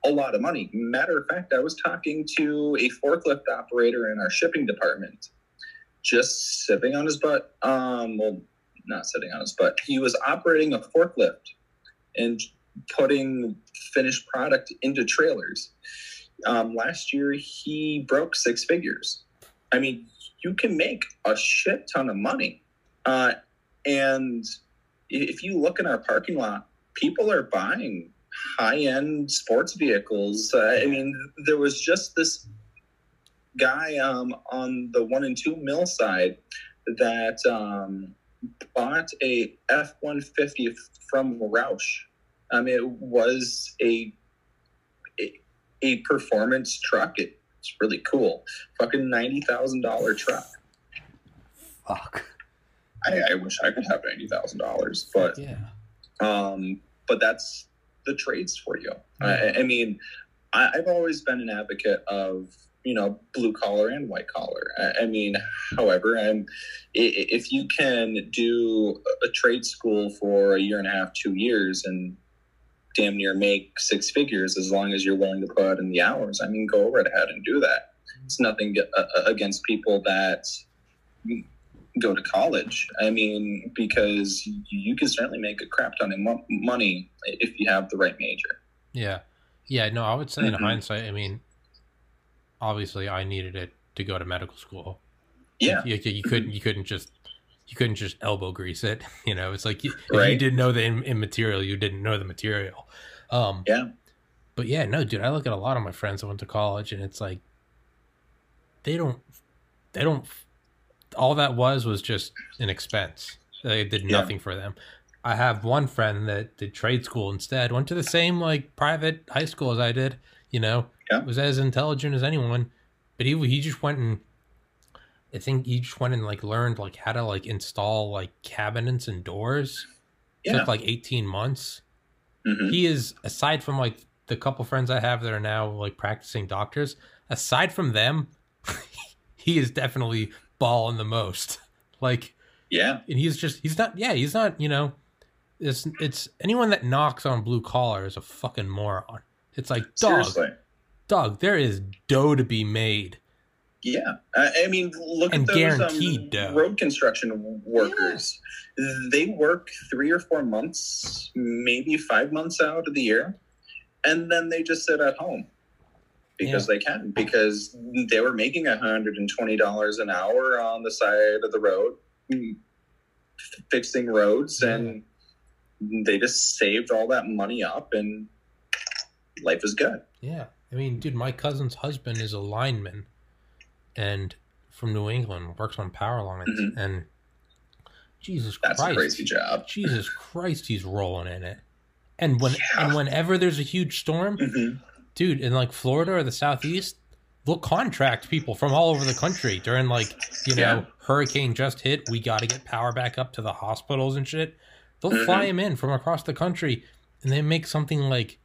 a 0.05 0.11
lot 0.11 0.35
of 0.35 0.41
money. 0.41 0.71
Matter 0.73 1.19
of 1.19 1.27
fact, 1.29 1.53
I 1.53 1.61
was 1.61 1.77
talking 1.77 2.27
to 2.39 2.77
a 2.79 2.91
forklift 3.05 3.43
operator 3.51 4.11
in 4.13 4.19
our 4.19 4.31
shipping 4.31 4.67
department, 4.67 5.29
just 6.03 6.65
sitting 6.67 6.95
on 6.95 7.07
his 7.07 7.19
butt. 7.19 7.57
Um, 7.63 8.19
well, 8.19 8.43
not 8.87 9.07
sitting 9.07 9.31
on 9.33 9.41
his 9.41 9.55
butt. 9.55 9.79
He 9.87 9.99
was 9.99 10.15
operating 10.27 10.75
a 10.75 10.79
forklift 10.79 11.55
and 12.17 12.41
putting 12.95 13.57
finished 13.95 14.27
product 14.29 14.73
into 14.83 15.05
trailers. 15.05 15.71
Um, 16.45 16.75
last 16.75 17.13
year, 17.13 17.33
he 17.33 18.05
broke 18.07 18.35
six 18.35 18.65
figures. 18.65 19.23
I 19.73 19.79
mean, 19.79 20.07
you 20.45 20.55
can 20.55 20.77
make 20.77 21.05
a 21.25 21.35
shit 21.37 21.89
ton 21.95 22.11
of 22.11 22.17
money. 22.17 22.63
Uh, 23.07 23.35
and 23.87 24.45
if 25.11 25.43
you 25.43 25.59
look 25.59 25.79
in 25.79 25.87
our 25.87 25.99
parking 25.99 26.37
lot, 26.37 26.69
people 26.95 27.31
are 27.31 27.43
buying 27.43 28.11
high 28.59 28.79
end 28.79 29.31
sports 29.31 29.75
vehicles. 29.75 30.53
Uh, 30.55 30.79
I 30.83 30.87
mean, 30.87 31.15
there 31.47 31.59
was 31.59 31.81
just 31.81 32.15
this 32.17 32.47
guy 33.59 33.97
um, 33.99 34.35
on 34.51 34.91
the 34.93 35.05
one 35.05 35.25
and 35.25 35.37
two 35.37 35.57
mil 35.57 35.87
side 35.87 36.39
that 36.99 37.39
um, 37.49 38.15
bought 38.75 39.09
a 39.23 39.57
F 39.69 39.95
one 40.01 40.21
fifty 40.21 40.75
from 41.09 41.39
Roush. 41.39 42.01
I 42.53 42.61
mean, 42.61 42.75
it 42.75 42.89
was 42.89 43.75
a, 43.83 44.13
a 45.21 45.41
a 45.83 45.97
performance 45.99 46.79
truck. 46.81 47.19
It, 47.19 47.41
it's 47.59 47.75
really 47.81 47.99
cool. 47.99 48.45
Fucking 48.79 49.09
ninety 49.09 49.41
thousand 49.41 49.83
dollar 49.83 50.15
truck. 50.15 50.47
Fuck. 51.87 52.25
I, 53.07 53.21
I 53.33 53.35
wish 53.35 53.59
I 53.63 53.71
could 53.71 53.85
have 53.91 54.03
ninety 54.07 54.29
thousand 54.29 54.59
dollars, 54.59 55.11
but 55.15 55.39
Yeah. 55.39 55.57
um, 56.21 56.81
but 57.09 57.21
that's 57.21 57.69
the 58.07 58.15
trades 58.15 58.57
for 58.59 58.79
you. 58.79 58.93
I, 59.21 59.55
I 59.59 59.63
mean, 59.63 59.99
I, 60.53 60.71
I've 60.75 60.87
always 60.89 61.23
been 61.23 61.41
an 61.41 61.51
advocate 61.51 62.03
of 62.09 62.49
you 62.85 62.95
know 62.95 63.19
blue 63.35 63.53
collar 63.53 63.89
and 63.89 64.09
white 64.09 64.29
collar. 64.29 64.73
I, 64.79 65.03
I 65.03 65.07
mean, 65.07 65.35
however, 65.77 66.17
I'm 66.19 66.47
if 66.95 67.51
you 67.53 67.67
can 67.79 68.29
do 68.33 69.01
a 69.23 69.29
trade 69.35 69.65
school 69.65 70.11
for 70.21 70.55
a 70.57 70.61
year 70.61 70.79
and 70.79 70.87
a 70.87 70.91
half, 70.91 71.13
two 71.15 71.35
years, 71.35 71.83
and 71.85 72.17
damn 72.97 73.17
near 73.17 73.35
make 73.35 73.73
six 73.79 74.11
figures 74.11 74.57
as 74.57 74.71
long 74.71 74.93
as 74.93 75.05
you're 75.05 75.17
willing 75.17 75.41
to 75.41 75.53
put 75.55 75.79
in 75.79 75.91
the 75.91 76.01
hours. 76.01 76.41
I 76.43 76.47
mean, 76.49 76.67
go 76.67 76.91
right 76.91 77.07
ahead 77.07 77.29
and 77.29 77.45
do 77.45 77.59
that. 77.61 77.89
It's 78.25 78.39
nothing 78.41 78.75
uh, 78.97 79.05
against 79.27 79.63
people 79.65 80.01
that 80.07 80.45
go 82.01 82.15
to 82.15 82.23
college. 82.23 82.89
I 83.01 83.11
mean, 83.11 83.71
because 83.75 84.47
you 84.47 84.97
can 84.97 85.09
certainly 85.09 85.39
make 85.39 85.61
a 85.63 85.67
crap 85.67 85.93
ton 85.99 86.13
of 86.13 86.19
money 86.49 87.11
if 87.25 87.59
you 87.59 87.71
have 87.71 87.89
the 87.91 87.97
right 87.97 88.17
major. 88.19 88.61
Yeah. 88.93 89.21
Yeah. 89.67 89.89
No, 89.91 90.05
I 90.05 90.15
would 90.15 90.31
say 90.31 90.43
mm-hmm. 90.43 90.55
in 90.55 90.61
hindsight, 90.61 91.05
I 91.05 91.13
mean, 91.13 91.41
obviously 92.61 93.09
I 93.09 93.25
needed 93.25 93.55
it 93.57 93.73
to 93.97 94.05
go 94.05 94.19
to 94.19 94.25
medical 94.25 94.57
school. 94.57 95.01
Yeah. 95.61 95.83
You, 95.85 95.97
you, 95.97 96.13
you 96.13 96.23
couldn't, 96.23 96.53
you 96.53 96.61
couldn't 96.61 96.85
just, 96.85 97.13
you 97.69 97.77
couldn't 97.77 97.97
just 97.97 98.17
elbow 98.21 98.53
grease 98.53 98.85
it. 98.85 99.03
You 99.27 99.35
know, 99.35 99.53
it's 99.53 99.65
like 99.65 99.85
you, 99.85 99.95
right. 100.13 100.33
you 100.33 100.39
didn't 100.39 100.57
know 100.57 100.73
the 100.73 100.85
immaterial, 100.85 101.63
you 101.63 101.77
didn't 101.77 102.03
know 102.03 102.19
the 102.19 102.25
material. 102.25 102.89
Um, 103.31 103.65
yeah. 103.67 103.89
But 104.55 104.67
yeah, 104.67 104.85
no, 104.85 105.03
dude, 105.03 105.23
I 105.23 105.31
look 105.31 105.47
at 105.47 105.53
a 105.53 105.57
lot 105.57 105.77
of 105.77 105.83
my 105.83 105.93
friends 105.93 106.21
that 106.21 106.27
went 106.27 106.41
to 106.41 106.47
college 106.47 106.93
and 106.93 107.03
it's 107.03 107.21
like, 107.21 107.41
they 108.83 108.97
don't, 108.97 109.19
they 109.93 110.03
don't 110.03 110.27
all 111.17 111.35
that 111.37 111.55
was 111.55 111.87
was 111.87 112.03
just 112.03 112.33
an 112.59 112.69
expense. 112.69 113.39
They 113.63 113.85
did 113.85 114.05
nothing 114.05 114.37
yeah. 114.37 114.43
for 114.43 114.55
them. 114.55 114.75
I 115.25 115.37
have 115.37 115.65
one 115.65 115.87
friend 115.87 116.29
that 116.29 116.59
did 116.59 116.75
trade 116.75 117.05
school 117.05 117.31
instead, 117.31 117.73
went 117.73 117.89
to 117.89 117.95
the 117.95 118.03
same 118.03 118.41
like 118.41 118.77
private 118.77 119.25
high 119.31 119.47
school 119.47 119.71
as 119.71 119.79
I 119.79 119.91
did, 119.93 120.17
you 120.51 120.61
know, 120.61 120.87
yeah. 121.11 121.25
was 121.25 121.39
as 121.39 121.59
intelligent 121.59 122.15
as 122.15 122.23
anyone, 122.23 122.71
but 123.17 123.27
he 123.27 123.35
he 123.47 123.61
just 123.61 123.83
went 123.83 123.99
and 123.99 124.21
I 125.35 125.39
think 125.39 125.67
he 125.67 125.81
just 125.81 125.99
went 125.99 126.15
and 126.15 126.25
like 126.25 126.45
learned 126.45 126.79
like 126.79 126.97
how 126.97 127.13
to 127.13 127.23
like 127.23 127.47
install 127.47 128.11
like 128.11 128.31
cabinets 128.43 129.09
and 129.09 129.25
doors. 129.25 129.87
Yeah. 130.45 130.59
Took 130.59 130.69
like 130.69 130.83
18 130.83 131.27
months. 131.27 131.81
Mm-hmm. 132.47 132.69
He 132.69 132.85
is 132.85 133.15
aside 133.25 133.65
from 133.65 133.79
like 133.79 134.07
the 134.27 134.37
couple 134.37 134.65
friends 134.65 134.91
I 134.91 135.01
have 135.01 135.23
that 135.23 135.33
are 135.33 135.41
now 135.41 135.71
like 135.71 135.97
practicing 135.97 136.47
doctors, 136.47 136.97
aside 137.31 137.73
from 137.73 137.93
them, 137.93 138.29
he 139.37 139.59
is 139.59 139.71
definitely 139.71 140.31
balling 140.59 140.97
the 140.97 141.05
most. 141.05 141.59
Like, 142.01 142.35
yeah, 142.69 143.01
and 143.09 143.19
he's 143.19 143.39
just 143.39 143.61
he's 143.63 143.79
not 143.79 143.97
yeah 143.97 144.13
he's 144.13 144.35
not 144.35 144.61
you 144.61 144.69
know 144.69 144.93
it's 145.59 145.87
it's 146.01 146.29
anyone 146.41 146.69
that 146.71 146.85
knocks 146.85 147.25
on 147.25 147.41
blue 147.41 147.63
collar 147.63 148.05
is 148.05 148.19
a 148.19 148.21
fucking 148.21 148.69
moron. 148.69 149.21
It's 149.55 149.71
like 149.71 149.85
dog, 149.95 150.25
Seriously. 150.25 150.49
dog. 151.09 151.41
There 151.41 151.57
is 151.57 151.81
dough 152.09 152.35
to 152.35 152.45
be 152.45 152.63
made. 152.63 153.19
Yeah, 153.83 154.17
I 154.37 154.67
mean, 154.69 154.93
look 154.99 155.35
and 155.35 155.49
at 155.49 155.79
those 155.79 156.37
um, 156.37 156.55
road 156.55 156.77
construction 156.77 157.63
workers. 157.65 158.39
Yeah. 158.77 158.87
They 159.13 159.27
work 159.27 159.69
three 159.91 160.11
or 160.11 160.19
four 160.19 160.43
months, 160.43 161.31
maybe 161.35 161.97
five 161.97 162.33
months 162.33 162.61
out 162.61 162.89
of 162.89 162.95
the 162.95 163.03
year, 163.03 163.39
and 164.05 164.31
then 164.31 164.49
they 164.49 164.63
just 164.63 164.85
sit 164.85 165.01
at 165.01 165.17
home 165.17 165.47
because 166.39 166.69
yeah. 166.69 166.75
they 166.75 166.79
can 166.85 167.13
because 167.15 167.77
they 168.11 168.21
were 168.21 168.33
making 168.33 168.65
$120 168.65 170.01
an 170.01 170.11
hour 170.11 170.61
on 170.61 170.83
the 170.83 170.91
side 170.91 171.41
of 171.43 171.53
the 171.53 171.61
road 171.61 171.95
fixing 173.71 174.07
roads 174.07 174.63
and 174.63 175.03
they 175.81 176.19
just 176.19 176.57
saved 176.57 176.91
all 176.91 177.07
that 177.09 177.27
money 177.27 177.63
up 177.63 177.89
and 177.93 178.27
life 179.43 179.61
is 179.63 179.75
good 179.75 180.01
yeah 180.21 180.47
i 180.73 180.75
mean 180.75 180.99
dude 180.99 181.15
my 181.15 181.33
cousin's 181.33 181.75
husband 181.75 182.19
is 182.19 182.33
a 182.33 182.39
lineman 182.39 183.05
and 183.97 184.37
from 184.71 184.93
new 184.95 185.11
england 185.11 185.55
works 185.59 185.79
on 185.79 185.91
power 185.91 186.23
lines 186.23 186.49
mm-hmm. 186.49 186.79
and 186.79 187.05
jesus 188.21 188.57
that's 188.63 188.81
christ 188.81 188.93
a 188.93 188.97
crazy 188.97 189.25
job 189.25 189.67
jesus 189.67 190.09
christ 190.09 190.67
he's 190.67 190.85
rolling 190.85 191.27
in 191.27 191.43
it 191.43 191.59
and 192.19 192.41
when 192.41 192.53
yeah. 192.53 192.87
and 192.87 192.95
whenever 192.95 193.37
there's 193.37 193.59
a 193.59 193.65
huge 193.65 194.01
storm 194.01 194.39
mm-hmm 194.39 194.77
dude, 195.15 195.41
in 195.41 195.53
like 195.53 195.73
Florida 195.73 196.13
or 196.13 196.23
the 196.23 196.33
Southeast, 196.33 196.97
they'll 197.45 197.59
contract 197.59 198.29
people 198.29 198.55
from 198.55 198.73
all 198.73 198.91
over 198.91 199.05
the 199.05 199.15
country 199.15 199.61
during 199.61 199.89
like, 199.89 200.15
you 200.47 200.55
know, 200.55 200.63
yeah. 200.63 200.85
hurricane 200.99 201.55
just 201.55 201.81
hit. 201.81 202.09
We 202.11 202.21
got 202.21 202.41
to 202.41 202.47
get 202.47 202.65
power 202.65 202.93
back 202.93 203.19
up 203.19 203.33
to 203.35 203.43
the 203.43 203.53
hospitals 203.53 204.17
and 204.17 204.27
shit. 204.27 204.57
They'll 205.01 205.11
mm-hmm. 205.11 205.25
fly 205.25 205.47
them 205.47 205.61
in 205.61 205.77
from 205.77 205.91
across 205.91 206.23
the 206.23 206.35
country 206.35 206.85
and 207.23 207.31
they 207.31 207.43
make 207.43 207.67
something 207.67 208.01
like, 208.01 208.39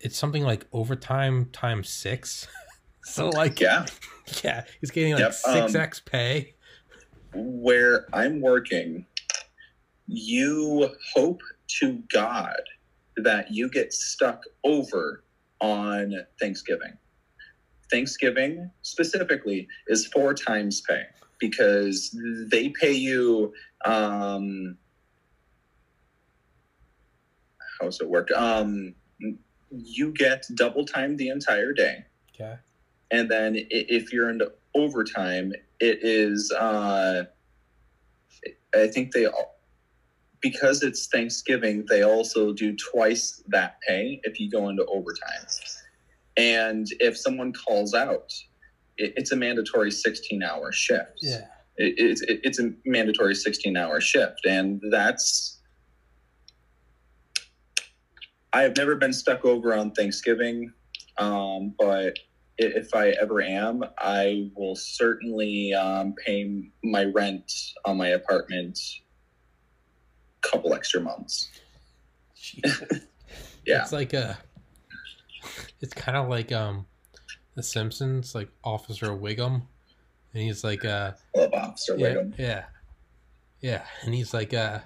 it's 0.00 0.16
something 0.16 0.42
like 0.42 0.66
overtime 0.72 1.46
times 1.52 1.88
six. 1.88 2.46
so 3.04 3.28
like, 3.30 3.60
yeah, 3.60 3.86
yeah, 4.44 4.64
he's 4.80 4.90
getting 4.90 5.12
like 5.14 5.20
yep. 5.20 5.34
six 5.34 5.74
um, 5.74 5.80
X 5.80 6.00
pay. 6.00 6.54
Where 7.34 8.06
I'm 8.14 8.40
working, 8.40 9.06
you 10.06 10.90
hope 11.14 11.40
to 11.80 12.02
God 12.12 12.60
that 13.16 13.50
you 13.50 13.68
get 13.68 13.92
stuck 13.92 14.44
over 14.64 15.24
on 15.60 16.14
Thanksgiving. 16.40 16.92
Thanksgiving 17.90 18.70
specifically 18.82 19.68
is 19.88 20.06
four 20.06 20.34
times 20.34 20.80
pay 20.80 21.02
because 21.38 22.16
they 22.50 22.70
pay 22.70 22.92
you. 22.92 23.52
Um, 23.84 24.76
how 27.78 27.86
does 27.86 28.00
it 28.00 28.08
work? 28.08 28.30
Um, 28.32 28.94
you 29.70 30.12
get 30.12 30.44
double 30.54 30.84
time 30.84 31.16
the 31.16 31.28
entire 31.28 31.72
day. 31.72 32.04
Okay. 32.34 32.56
And 33.10 33.30
then 33.30 33.54
if 33.56 34.12
you're 34.12 34.30
into 34.30 34.52
overtime, 34.74 35.52
it 35.80 35.98
is. 36.02 36.50
Uh, 36.52 37.24
I 38.74 38.88
think 38.88 39.12
they 39.12 39.26
all 39.26 39.55
because 40.50 40.84
it's 40.84 41.08
Thanksgiving, 41.08 41.84
they 41.88 42.02
also 42.02 42.52
do 42.52 42.76
twice 42.76 43.42
that 43.48 43.78
pay 43.86 44.20
if 44.22 44.38
you 44.38 44.48
go 44.48 44.68
into 44.68 44.84
overtime. 44.86 45.44
And 46.36 46.86
if 47.00 47.18
someone 47.18 47.52
calls 47.52 47.94
out, 47.94 48.32
it, 48.96 49.12
it's 49.16 49.32
a 49.32 49.36
mandatory 49.36 49.90
16 49.90 50.44
hour 50.44 50.70
shift. 50.70 51.18
Yeah. 51.20 51.46
It, 51.78 51.94
it's, 51.98 52.22
it, 52.22 52.40
it's 52.44 52.60
a 52.60 52.70
mandatory 52.84 53.34
16 53.34 53.76
hour 53.76 54.00
shift. 54.00 54.46
And 54.46 54.80
that's, 54.92 55.58
I 58.52 58.62
have 58.62 58.76
never 58.76 58.94
been 58.94 59.12
stuck 59.12 59.44
over 59.44 59.74
on 59.74 59.90
Thanksgiving, 59.92 60.72
um, 61.18 61.74
but 61.76 62.16
if 62.56 62.94
I 62.94 63.10
ever 63.20 63.42
am, 63.42 63.82
I 63.98 64.48
will 64.54 64.76
certainly 64.76 65.74
um, 65.74 66.14
pay 66.24 66.70
my 66.84 67.04
rent 67.06 67.52
on 67.84 67.96
my 67.96 68.08
apartment 68.08 68.78
couple 70.40 70.74
extra 70.74 71.00
months. 71.00 71.48
yeah. 72.64 73.82
It's 73.82 73.92
like 73.92 74.12
a 74.12 74.38
it's 75.80 75.94
kind 75.94 76.16
of 76.16 76.28
like 76.28 76.52
um 76.52 76.86
the 77.54 77.62
Simpsons, 77.62 78.34
like 78.34 78.48
Officer 78.64 79.08
Wiggum. 79.08 79.62
And 80.34 80.42
he's 80.42 80.64
like 80.64 80.84
uh 80.84 81.12
Love 81.34 81.52
Officer 81.52 81.96
yeah, 81.96 82.06
Wiggum. 82.08 82.38
Yeah. 82.38 82.64
Yeah. 83.60 83.84
And 84.02 84.14
he's 84.14 84.32
like 84.32 84.54
uh 84.54 84.80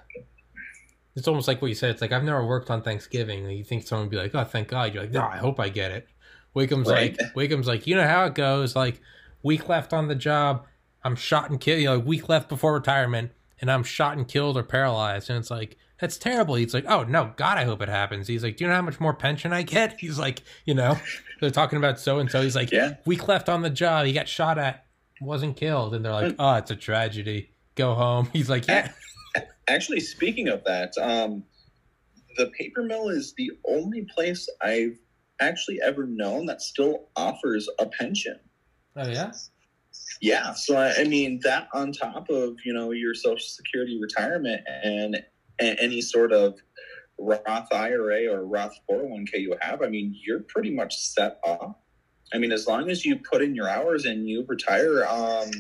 it's 1.17 1.27
almost 1.27 1.49
like 1.49 1.61
what 1.61 1.69
you 1.69 1.75
said. 1.75 1.91
It's 1.91 2.01
like 2.01 2.13
I've 2.13 2.25
never 2.25 2.47
worked 2.47 2.71
on 2.71 2.83
Thanksgiving. 2.83 3.45
And 3.45 3.57
you 3.57 3.65
think 3.65 3.87
someone 3.87 4.07
would 4.07 4.11
be 4.11 4.17
like, 4.17 4.35
"Oh, 4.35 4.45
thank 4.45 4.69
God." 4.69 4.95
You're 4.95 5.03
like, 5.03 5.13
"No, 5.13 5.23
I 5.23 5.39
hope 5.39 5.59
I 5.59 5.69
get 5.69 5.91
it." 5.91 6.07
Wiggum's 6.55 6.89
right. 6.89 7.17
like, 7.19 7.35
Wiggum's 7.35 7.67
like, 7.67 7.87
you 7.87 7.95
know 7.95 8.07
how 8.07 8.25
it 8.25 8.35
goes. 8.35 8.75
Like, 8.75 9.01
week 9.43 9.69
left 9.69 9.93
on 9.93 10.09
the 10.09 10.15
job. 10.15 10.67
I'm 11.05 11.17
shot 11.17 11.51
and 11.51 11.61
killed. 11.61 11.81
You 11.81 11.87
know, 11.87 11.99
week 11.99 12.29
left 12.29 12.49
before 12.49 12.75
retirement 12.75 13.33
and 13.61 13.71
I'm 13.71 13.83
shot 13.83 14.17
and 14.17 14.27
killed 14.27 14.57
or 14.57 14.63
paralyzed. 14.63 15.31
And 15.31 15.39
it's 15.39 15.51
like, 15.51 15.77
that's 16.01 16.17
terrible. 16.17 16.55
He's 16.55 16.73
like, 16.73 16.87
oh, 16.89 17.05
no, 17.05 17.33
God, 17.37 17.59
I 17.59 17.65
hope 17.65 17.83
it 17.83 17.89
happens. 17.89 18.27
He's 18.27 18.43
like, 18.43 18.57
do 18.57 18.65
you 18.65 18.71
know 18.71 18.77
how 18.77 18.83
much 18.83 19.01
more 19.01 19.13
pension 19.13 19.53
I 19.53 19.63
get? 19.63 19.97
He's 20.01 20.19
like, 20.19 20.43
you 20.65 20.75
know, 20.75 20.99
they're 21.41 21.51
talking 21.51 21.77
about 21.77 22.01
so 22.01 22.19
and 22.19 22.31
so. 22.31 22.41
He's 22.41 22.57
like, 22.57 22.73
yeah. 22.73 22.95
week 23.05 23.29
left 23.29 23.49
on 23.49 23.63
the 23.63 23.71
job. 23.71 24.07
He 24.07 24.13
got 24.13 24.29
shot 24.29 24.59
at, 24.59 24.87
wasn't 25.21 25.57
killed. 25.57 25.95
And 25.95 26.05
they're 26.05 26.13
like, 26.13 26.35
oh, 26.39 26.55
it's 26.55 26.71
a 26.71 26.77
tragedy. 26.77 27.51
Go 27.75 27.95
home. 27.95 28.31
He's 28.33 28.49
like, 28.49 28.67
yeah. 28.67 28.93
Actually, 29.69 30.01
speaking 30.01 30.49
of 30.49 30.65
that, 30.65 30.97
um, 30.99 31.45
the 32.37 32.47
paper 32.47 32.83
mill 32.83 33.09
is 33.09 33.35
the 33.37 33.53
only 33.69 34.07
place 34.15 34.49
I've 34.63 34.99
actually 35.41 35.81
ever 35.83 36.07
known 36.07 36.47
that 36.47 36.63
still 36.63 37.09
offers 37.15 37.69
a 37.79 37.87
pension. 37.87 38.39
Oh, 38.97 39.07
yeah? 39.07 39.33
Yeah 40.21 40.53
so 40.53 40.77
I, 40.77 41.01
I, 41.01 41.05
mean 41.05 41.41
that 41.45 41.69
on 41.73 41.93
top 41.93 42.29
of 42.31 42.57
you 42.65 42.73
know 42.73 42.93
your 42.93 43.15
social 43.15 43.39
security 43.39 43.99
retirement 44.01 44.63
and, 44.67 45.17
and 45.59 45.79
any 45.79 46.01
sort 46.01 46.33
of 46.33 46.59
roth 47.19 47.73
ira 47.73 48.27
or 48.33 48.47
roth 48.47 48.79
401k 48.91 49.41
you 49.41 49.57
have 49.61 49.83
i 49.83 49.89
mean 49.89 50.17
you're 50.25 50.41
pretty 50.41 50.71
much 50.71 50.97
set 50.97 51.39
up. 51.47 51.83
I 52.33 52.39
mean 52.39 52.53
as 52.53 52.67
long 52.67 52.91
as 52.91 53.05
you 53.05 53.17
put 53.17 53.43
in 53.43 53.55
your 53.55 53.69
hours 53.69 54.05
and 54.07 54.29
you 54.29 54.45
retire 54.49 55.05
um, 55.07 55.51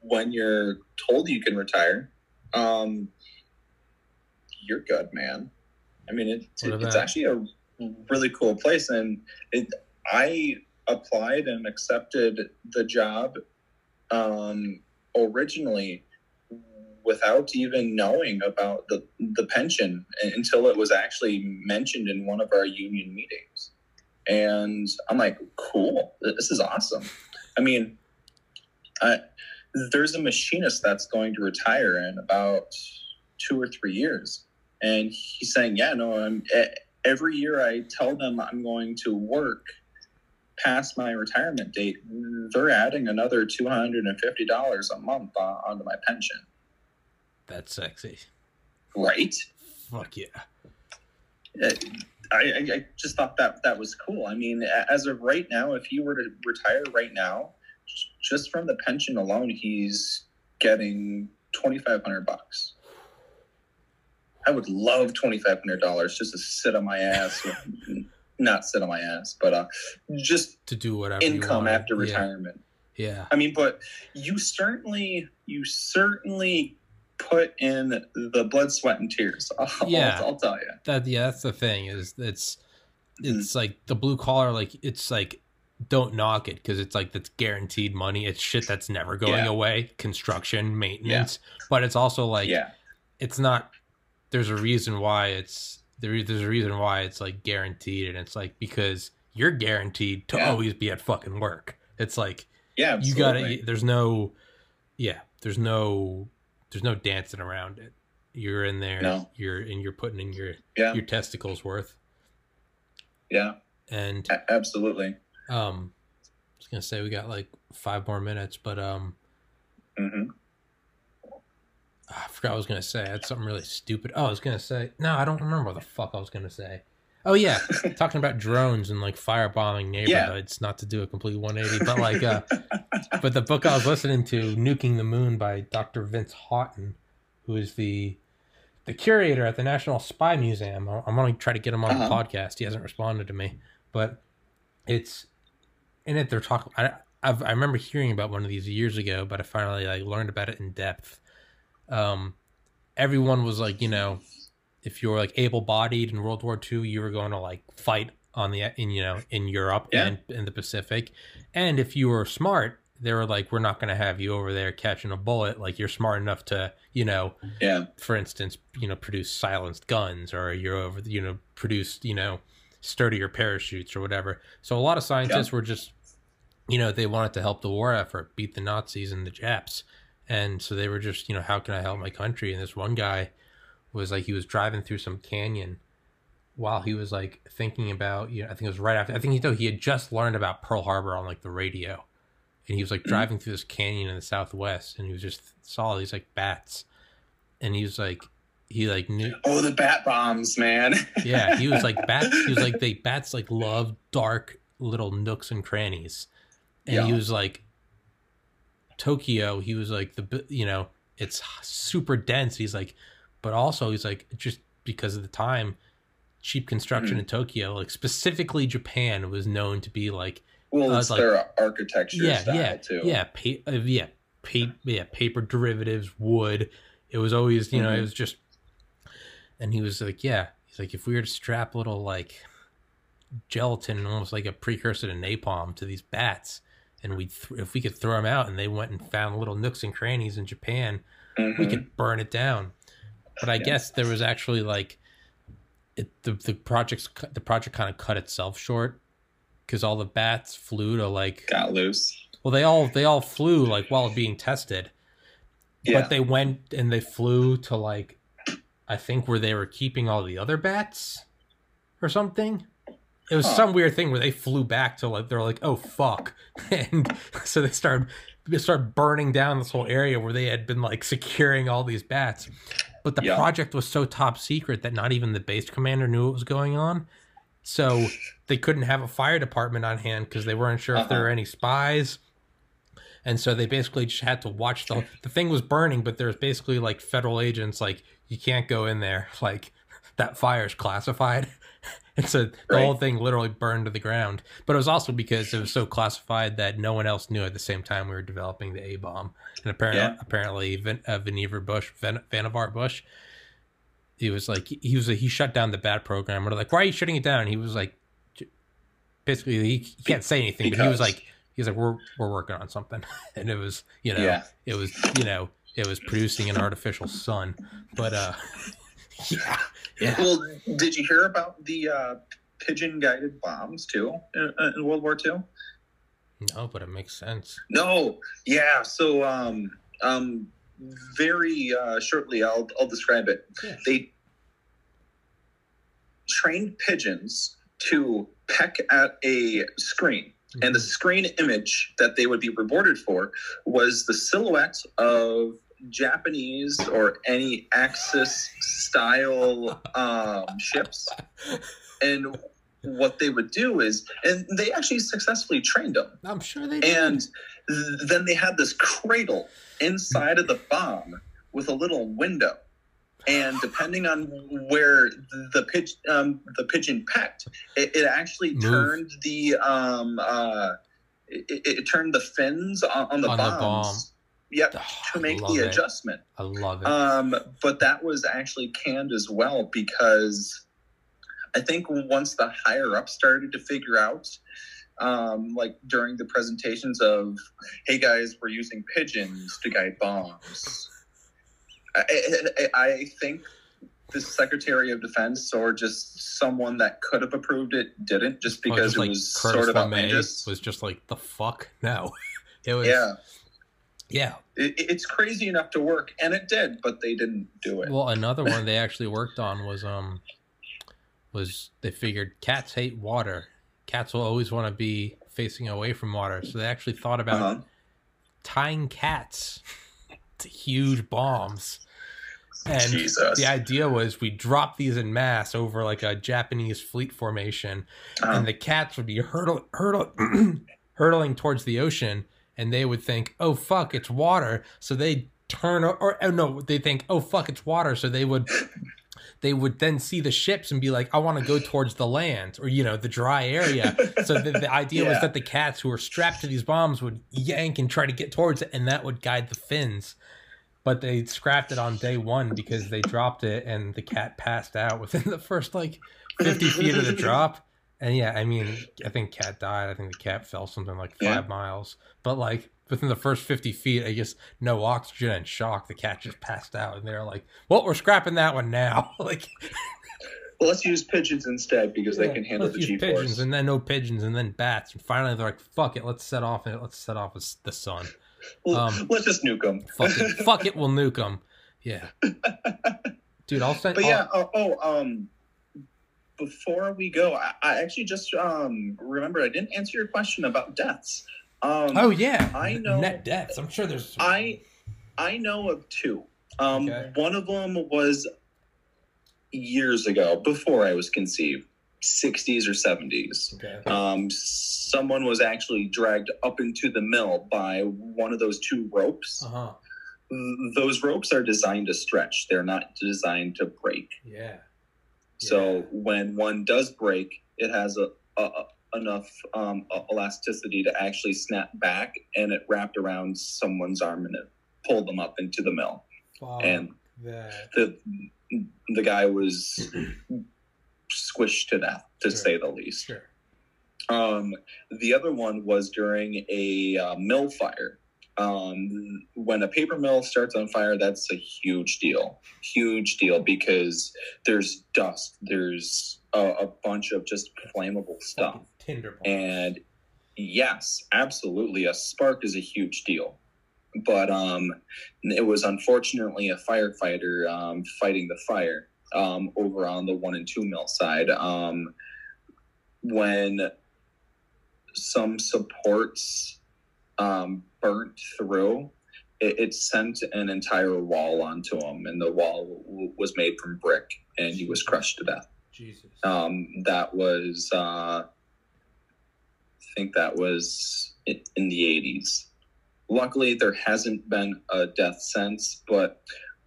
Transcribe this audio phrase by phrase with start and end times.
[0.00, 0.78] when you're
[1.08, 2.10] told you can retire
[2.54, 3.08] um,
[4.66, 5.50] you're good man.
[6.08, 7.44] I mean it, it's actually a
[8.08, 9.20] really cool place and
[9.52, 9.68] it,
[10.10, 10.56] i
[10.88, 12.38] applied and accepted
[12.70, 13.34] the job
[14.10, 14.80] um,
[15.16, 16.04] originally
[17.04, 22.50] without even knowing about the the pension until it was actually mentioned in one of
[22.52, 23.70] our union meetings.
[24.28, 27.04] And I'm like, cool, this is awesome.
[27.56, 27.96] I mean,
[29.00, 29.18] I,
[29.92, 32.66] there's a machinist that's going to retire in about
[33.38, 34.46] two or three years,
[34.82, 36.42] and he's saying, yeah, no, I'm
[37.04, 39.64] every year I tell them I'm going to work
[40.64, 41.96] past my retirement date,
[42.52, 46.38] they're adding another two hundred and fifty dollars a month onto my pension.
[47.46, 48.18] That's sexy,
[48.96, 49.34] right?
[49.90, 50.26] Fuck yeah!
[51.62, 51.70] Uh,
[52.32, 54.26] I, I just thought that that was cool.
[54.26, 57.50] I mean, as of right now, if you were to retire right now,
[58.22, 60.24] just from the pension alone, he's
[60.58, 62.74] getting twenty five hundred bucks.
[64.46, 67.46] I would love twenty five hundred dollars just to sit on my ass
[68.38, 69.66] not sit on my ass, but uh,
[70.16, 72.00] just to do whatever income after yeah.
[72.00, 72.60] retirement.
[72.96, 73.26] Yeah.
[73.30, 73.80] I mean, but
[74.14, 76.76] you certainly, you certainly
[77.18, 79.50] put in the blood, sweat, and tears.
[79.58, 80.70] I'll, yeah, I'll, I'll tell you.
[80.84, 82.58] That yeah, that's the thing is it's
[83.22, 83.54] it's mm.
[83.54, 85.40] like the blue collar, like it's like
[85.88, 88.26] don't knock it because it's like that's guaranteed money.
[88.26, 89.50] It's shit that's never going yeah.
[89.50, 89.90] away.
[89.98, 91.66] Construction, maintenance, yeah.
[91.70, 92.70] but it's also like yeah,
[93.18, 93.70] it's not.
[94.30, 98.36] There's a reason why it's there, there's a reason why it's like guaranteed, and it's
[98.36, 100.50] like because you're guaranteed to yeah.
[100.50, 101.78] always be at fucking work.
[101.98, 102.46] It's like
[102.76, 103.40] yeah, absolutely.
[103.40, 103.66] you gotta.
[103.66, 104.32] There's no,
[104.96, 106.28] yeah, there's no,
[106.70, 107.92] there's no dancing around it.
[108.32, 109.00] You're in there.
[109.00, 109.28] No.
[109.34, 110.92] You're and you're putting in your yeah.
[110.92, 111.94] your testicles worth.
[113.30, 113.54] Yeah.
[113.90, 115.16] And A- absolutely.
[115.48, 119.16] Um, I was gonna say we got like five more minutes, but um.
[119.98, 120.30] Mm-hmm.
[122.08, 123.02] I forgot what I was gonna say.
[123.02, 124.12] I had something really stupid.
[124.14, 126.50] Oh, I was gonna say no, I don't remember what the fuck I was gonna
[126.50, 126.82] say.
[127.24, 127.58] Oh yeah,
[127.96, 130.58] talking about drones and like firebombing neighborhoods.
[130.60, 130.66] Yeah.
[130.66, 132.42] Not to do a complete 180, but like, uh,
[133.22, 136.04] but the book I was listening to, "Nuking the Moon" by Dr.
[136.04, 136.94] Vince Houghton,
[137.46, 138.16] who is the
[138.84, 140.88] the curator at the National Spy Museum.
[140.88, 142.08] I'm gonna try to get him on uh-huh.
[142.08, 142.58] the podcast.
[142.58, 143.58] He hasn't responded to me,
[143.90, 144.22] but
[144.86, 145.26] it's
[146.04, 146.30] in it.
[146.30, 146.72] They're talking.
[146.76, 146.92] I
[147.24, 150.28] I've, i remember hearing about one of these years ago, but I finally like learned
[150.28, 151.20] about it in depth
[151.88, 152.34] um,
[152.96, 154.20] everyone was like, you know,
[154.82, 158.10] if you were like able-bodied in World War II, you were going to like fight
[158.34, 160.06] on the in you know in Europe yeah.
[160.06, 161.10] and in the Pacific,
[161.54, 164.52] and if you were smart, they were like, we're not going to have you over
[164.52, 165.60] there catching a bullet.
[165.60, 167.86] Like you're smart enough to, you know, yeah.
[167.98, 172.40] For instance, you know, produce silenced guns, or you're over, you know, produce, you know,
[172.80, 174.40] sturdier parachutes or whatever.
[174.62, 175.56] So a lot of scientists yeah.
[175.56, 175.92] were just,
[176.68, 179.84] you know, they wanted to help the war effort, beat the Nazis and the Japs.
[180.28, 182.52] And so they were just, you know, how can I help my country?
[182.52, 183.30] And this one guy
[183.92, 185.78] was like, he was driving through some canyon
[186.56, 189.18] while he was like thinking about, you know, I think it was right after, I
[189.18, 192.04] think he told he had just learned about Pearl Harbor on like the radio.
[192.68, 193.10] And he was like mm-hmm.
[193.10, 196.26] driving through this canyon in the Southwest and he was just saw all these like
[196.34, 196.84] bats.
[197.60, 198.22] And he was like,
[198.68, 199.34] he like knew.
[199.44, 200.94] Oh, the bat bombs, man.
[201.24, 201.56] yeah.
[201.56, 205.64] He was like, bats, he was like, they bats like love dark little nooks and
[205.64, 206.26] crannies.
[206.86, 207.06] And yeah.
[207.06, 207.62] he was like,
[208.98, 212.56] Tokyo, he was like the you know it's super dense.
[212.56, 212.94] He's like,
[213.42, 215.76] but also he's like just because of the time,
[216.40, 217.20] cheap construction mm.
[217.20, 221.50] in Tokyo, like specifically Japan, was known to be like well, uh, it's like, their
[221.58, 223.00] architecture yeah, style yeah, too.
[223.04, 224.06] Yeah, pa- uh, yeah,
[224.42, 226.70] pa- yeah, paper derivatives, wood.
[227.10, 227.98] It was always you know mm-hmm.
[227.98, 228.36] it was just,
[229.60, 232.42] and he was like, yeah, he's like if we were to strap little like
[233.48, 236.60] gelatin, almost like a precursor to napalm, to these bats
[237.02, 239.54] and we th- if we could throw them out and they went and found little
[239.54, 241.00] nooks and crannies in Japan,
[241.38, 241.60] mm-hmm.
[241.60, 242.72] we could burn it down.
[243.40, 243.64] But I yeah.
[243.64, 244.98] guess there was actually like
[245.96, 249.00] it, the the project's the project kind of cut itself short
[249.66, 252.16] because all the bats flew to like got loose.
[252.42, 254.90] Well, they all they all flew like while being tested,
[255.82, 256.00] yeah.
[256.00, 258.18] but they went and they flew to like
[258.88, 261.24] I think where they were keeping all the other bats
[262.00, 262.66] or something
[263.30, 263.54] it was huh.
[263.54, 266.34] some weird thing where they flew back to like they're like oh fuck
[266.70, 268.08] and so they started
[268.48, 272.02] they started burning down this whole area where they had been like securing all these
[272.02, 272.48] bats
[273.02, 273.36] but the yeah.
[273.36, 276.76] project was so top secret that not even the base commander knew what was going
[276.76, 277.06] on
[277.62, 278.06] so
[278.46, 281.04] they couldn't have a fire department on hand because they weren't sure uh-huh.
[281.04, 281.32] if there were uh-huh.
[281.32, 282.18] any spies
[283.24, 286.36] and so they basically just had to watch the the thing was burning but there's
[286.36, 289.72] basically like federal agents like you can't go in there like
[290.16, 291.48] that fire's classified
[292.18, 292.82] And so the right.
[292.82, 294.42] whole thing literally burned to the ground.
[294.64, 297.52] But it was also because it was so classified that no one else knew at
[297.52, 299.34] the same time we were developing the A bomb.
[299.62, 300.16] And apparently, yeah.
[300.18, 303.02] apparently, Van, uh, Vannevar Bush, Van, Vannevar Bush,
[304.16, 306.46] he was like, he was he shut down the bat program.
[306.46, 307.40] We're like, why are you shutting it down?
[307.40, 307.94] And he was like,
[309.26, 310.78] basically, he, he can't say anything, because.
[310.78, 311.16] but he was like,
[311.52, 313.04] he was like, we're we're working on something,
[313.36, 314.44] and it was, you know, yeah.
[314.64, 317.56] it was, you know, it was producing an artificial sun.
[317.94, 318.32] But uh,
[319.30, 319.58] yeah,
[320.00, 320.14] yeah.
[320.18, 320.42] Well,
[320.76, 322.14] did you hear about the uh,
[322.58, 325.42] pigeon guided bombs too in, in World War II?
[326.54, 327.58] No, but it makes sense.
[327.70, 328.82] No, yeah.
[328.82, 329.70] So, um,
[330.02, 330.48] um,
[331.16, 333.46] very uh, shortly, I'll I'll describe it.
[333.64, 333.76] Yeah.
[333.86, 334.12] They
[336.28, 337.56] trained pigeons
[337.90, 340.32] to peck at a screen,
[340.62, 343.32] and the screen image that they would be rewarded for
[343.64, 345.52] was the silhouette of
[345.90, 351.08] Japanese or any Axis style um, ships,
[352.02, 352.36] and
[352.82, 356.96] what they would do is, and they actually successfully trained them I'm sure they did.
[356.96, 357.20] and
[358.06, 359.48] then they had this cradle
[359.80, 361.20] inside of the bomb
[361.52, 362.56] with a little window
[363.26, 364.24] and depending on
[364.68, 365.10] where
[365.52, 367.46] the pigeon um, the pigeon pecked
[367.76, 368.62] it, it actually Move.
[368.62, 370.72] turned the um, uh,
[371.28, 374.15] it, it it turned the fins on, on the On the bombs bomb.
[374.50, 374.82] Yep Oh,
[375.12, 375.66] to make the it.
[375.68, 376.86] adjustment I love it.
[376.86, 380.66] um, but that was actually canned as well because
[381.54, 384.26] I think once the higher up started to figure out,
[385.00, 387.36] um, like during the presentations of,
[387.86, 390.90] "Hey guys, we're using pigeons to guide bombs,"
[391.94, 392.04] I,
[392.74, 393.40] I, I think
[394.12, 398.70] the Secretary of Defense or just someone that could have approved it didn't, just Oh,
[398.70, 400.46] because just it like was Curtis sort of LeMay outrageous.
[400.46, 402.12] was just like the fuck no.
[402.66, 403.12] It was Yeah,
[404.08, 404.34] yeah.
[404.56, 407.90] it, it's crazy enough to work, and it did, but they didn't do it.
[407.90, 410.20] Well, another one they actually worked on was um
[411.32, 413.46] was they figured cats hate water.
[413.86, 417.40] Cats will always want to be facing away from water, so they actually thought about
[417.42, 417.60] Uh-huh.
[418.42, 419.62] tying cats
[420.38, 421.80] to huge bombs.
[422.64, 423.38] And Jesus.
[423.38, 427.86] the idea was we drop these in mass over like a Japanese fleet formation,
[428.22, 428.32] Uh-huh.
[428.32, 430.12] and the cats would be hurtle, hurtle,
[430.94, 432.24] hurtling towards the ocean,
[432.56, 436.60] and they would think, "Oh fuck, it's water," so they turn or, or oh, no,
[436.60, 438.48] they think, "Oh fuck, it's water," so they would
[439.40, 442.06] they would then see the ships and be like, "I want to go towards the
[442.06, 445.80] land or you know the dry area." so the, the idea was that the cats
[445.80, 448.88] who were strapped to these bombs would yank and try to get towards it, and
[448.88, 450.16] that would guide the fins.
[450.84, 454.76] But they scrapped it on day one because they dropped it, and the cat passed
[454.76, 456.00] out within the first like
[456.38, 457.65] fifty feet of the drop.
[458.00, 459.88] And yeah, I mean, I think cat died.
[459.90, 461.48] I think the cat fell something like five Yeah.
[461.48, 461.96] miles.
[462.22, 465.88] But like within the first fifty feet, I guess no oxygen and shock.
[465.88, 469.48] The cat just passed out, and they're like, "Well, we're scrapping that one now." like
[470.60, 473.38] Well, let's use pigeons instead because they can handle the G pigeons, force.
[473.40, 476.42] and then no pigeons, and then bats, and finally they're like, "Fuck it, let's set
[476.42, 476.80] off it.
[476.80, 478.06] Let's set off the sun.
[478.66, 479.80] um, let's just nuke them.
[479.98, 481.40] Fuck it, fuck it, we'll nuke them."
[481.82, 482.06] Yeah,
[483.46, 483.94] dude, I'll send.
[483.96, 485.28] But I'll- yeah, oh, oh, um,
[486.38, 490.76] before we go, I, I actually just um remember I didn't answer your question about
[490.76, 491.24] deaths.
[491.62, 493.58] Um, oh yeah, I know- net deaths.
[493.58, 494.14] I'm sure there's.
[494.18, 494.60] I
[495.18, 496.24] I know of two.
[496.58, 497.10] Um, Okay.
[497.16, 498.26] one of them was
[499.52, 501.66] years ago, before I was conceived,
[502.02, 503.54] sixties or seventies.
[503.56, 503.82] okay.
[503.90, 509.42] um, someone was actually dragged up into the mill by one of those two ropes.
[509.44, 509.72] Uh huh.
[510.74, 514.10] Those ropes are designed to stretch; they're not designed to break.
[514.24, 514.56] Yeah.
[515.38, 518.08] So when one does break, it has a,
[518.40, 518.66] a, a-
[518.98, 524.48] enough um, elasticity to actually snap back, and it wrapped around someone's arm and it
[524.88, 526.04] pulled them up into the mill.
[526.40, 526.90] Fuck and-
[527.24, 527.52] that.
[527.74, 527.98] the
[528.90, 529.90] The guy was
[531.12, 532.38] squished to death, to Sure.
[532.38, 533.06] say the least.
[533.06, 533.22] Sure.
[534.08, 534.52] Um,
[535.00, 537.98] the other one was during a uh, mill fire.
[538.38, 542.40] Um, when a paper mill starts on fire, that's a huge deal.
[542.62, 544.12] Huge deal because
[544.44, 548.60] there's dust, there's a, a bunch of just flammable stuff.
[548.78, 549.18] Tinder.
[549.24, 549.80] And
[550.36, 553.38] yes, absolutely, a spark is a huge deal.
[554.04, 554.70] But um,
[555.22, 560.46] it was unfortunately a firefighter um, fighting the fire um, over on the one and
[560.46, 561.30] two mill side.
[561.30, 561.94] Um,
[563.02, 563.70] when
[564.94, 566.60] some supports
[567.18, 568.90] um, burnt through,
[569.40, 573.78] it, it sent an entire wall onto him, and the wall w- was made from
[573.78, 574.08] brick,
[574.38, 575.46] and he was crushed to death.
[575.72, 576.10] Jesus.
[576.24, 578.24] Um, that was, uh, I
[579.96, 582.46] think that was in, in the 80s.
[583.08, 586.22] Luckily, there hasn't been a death since, but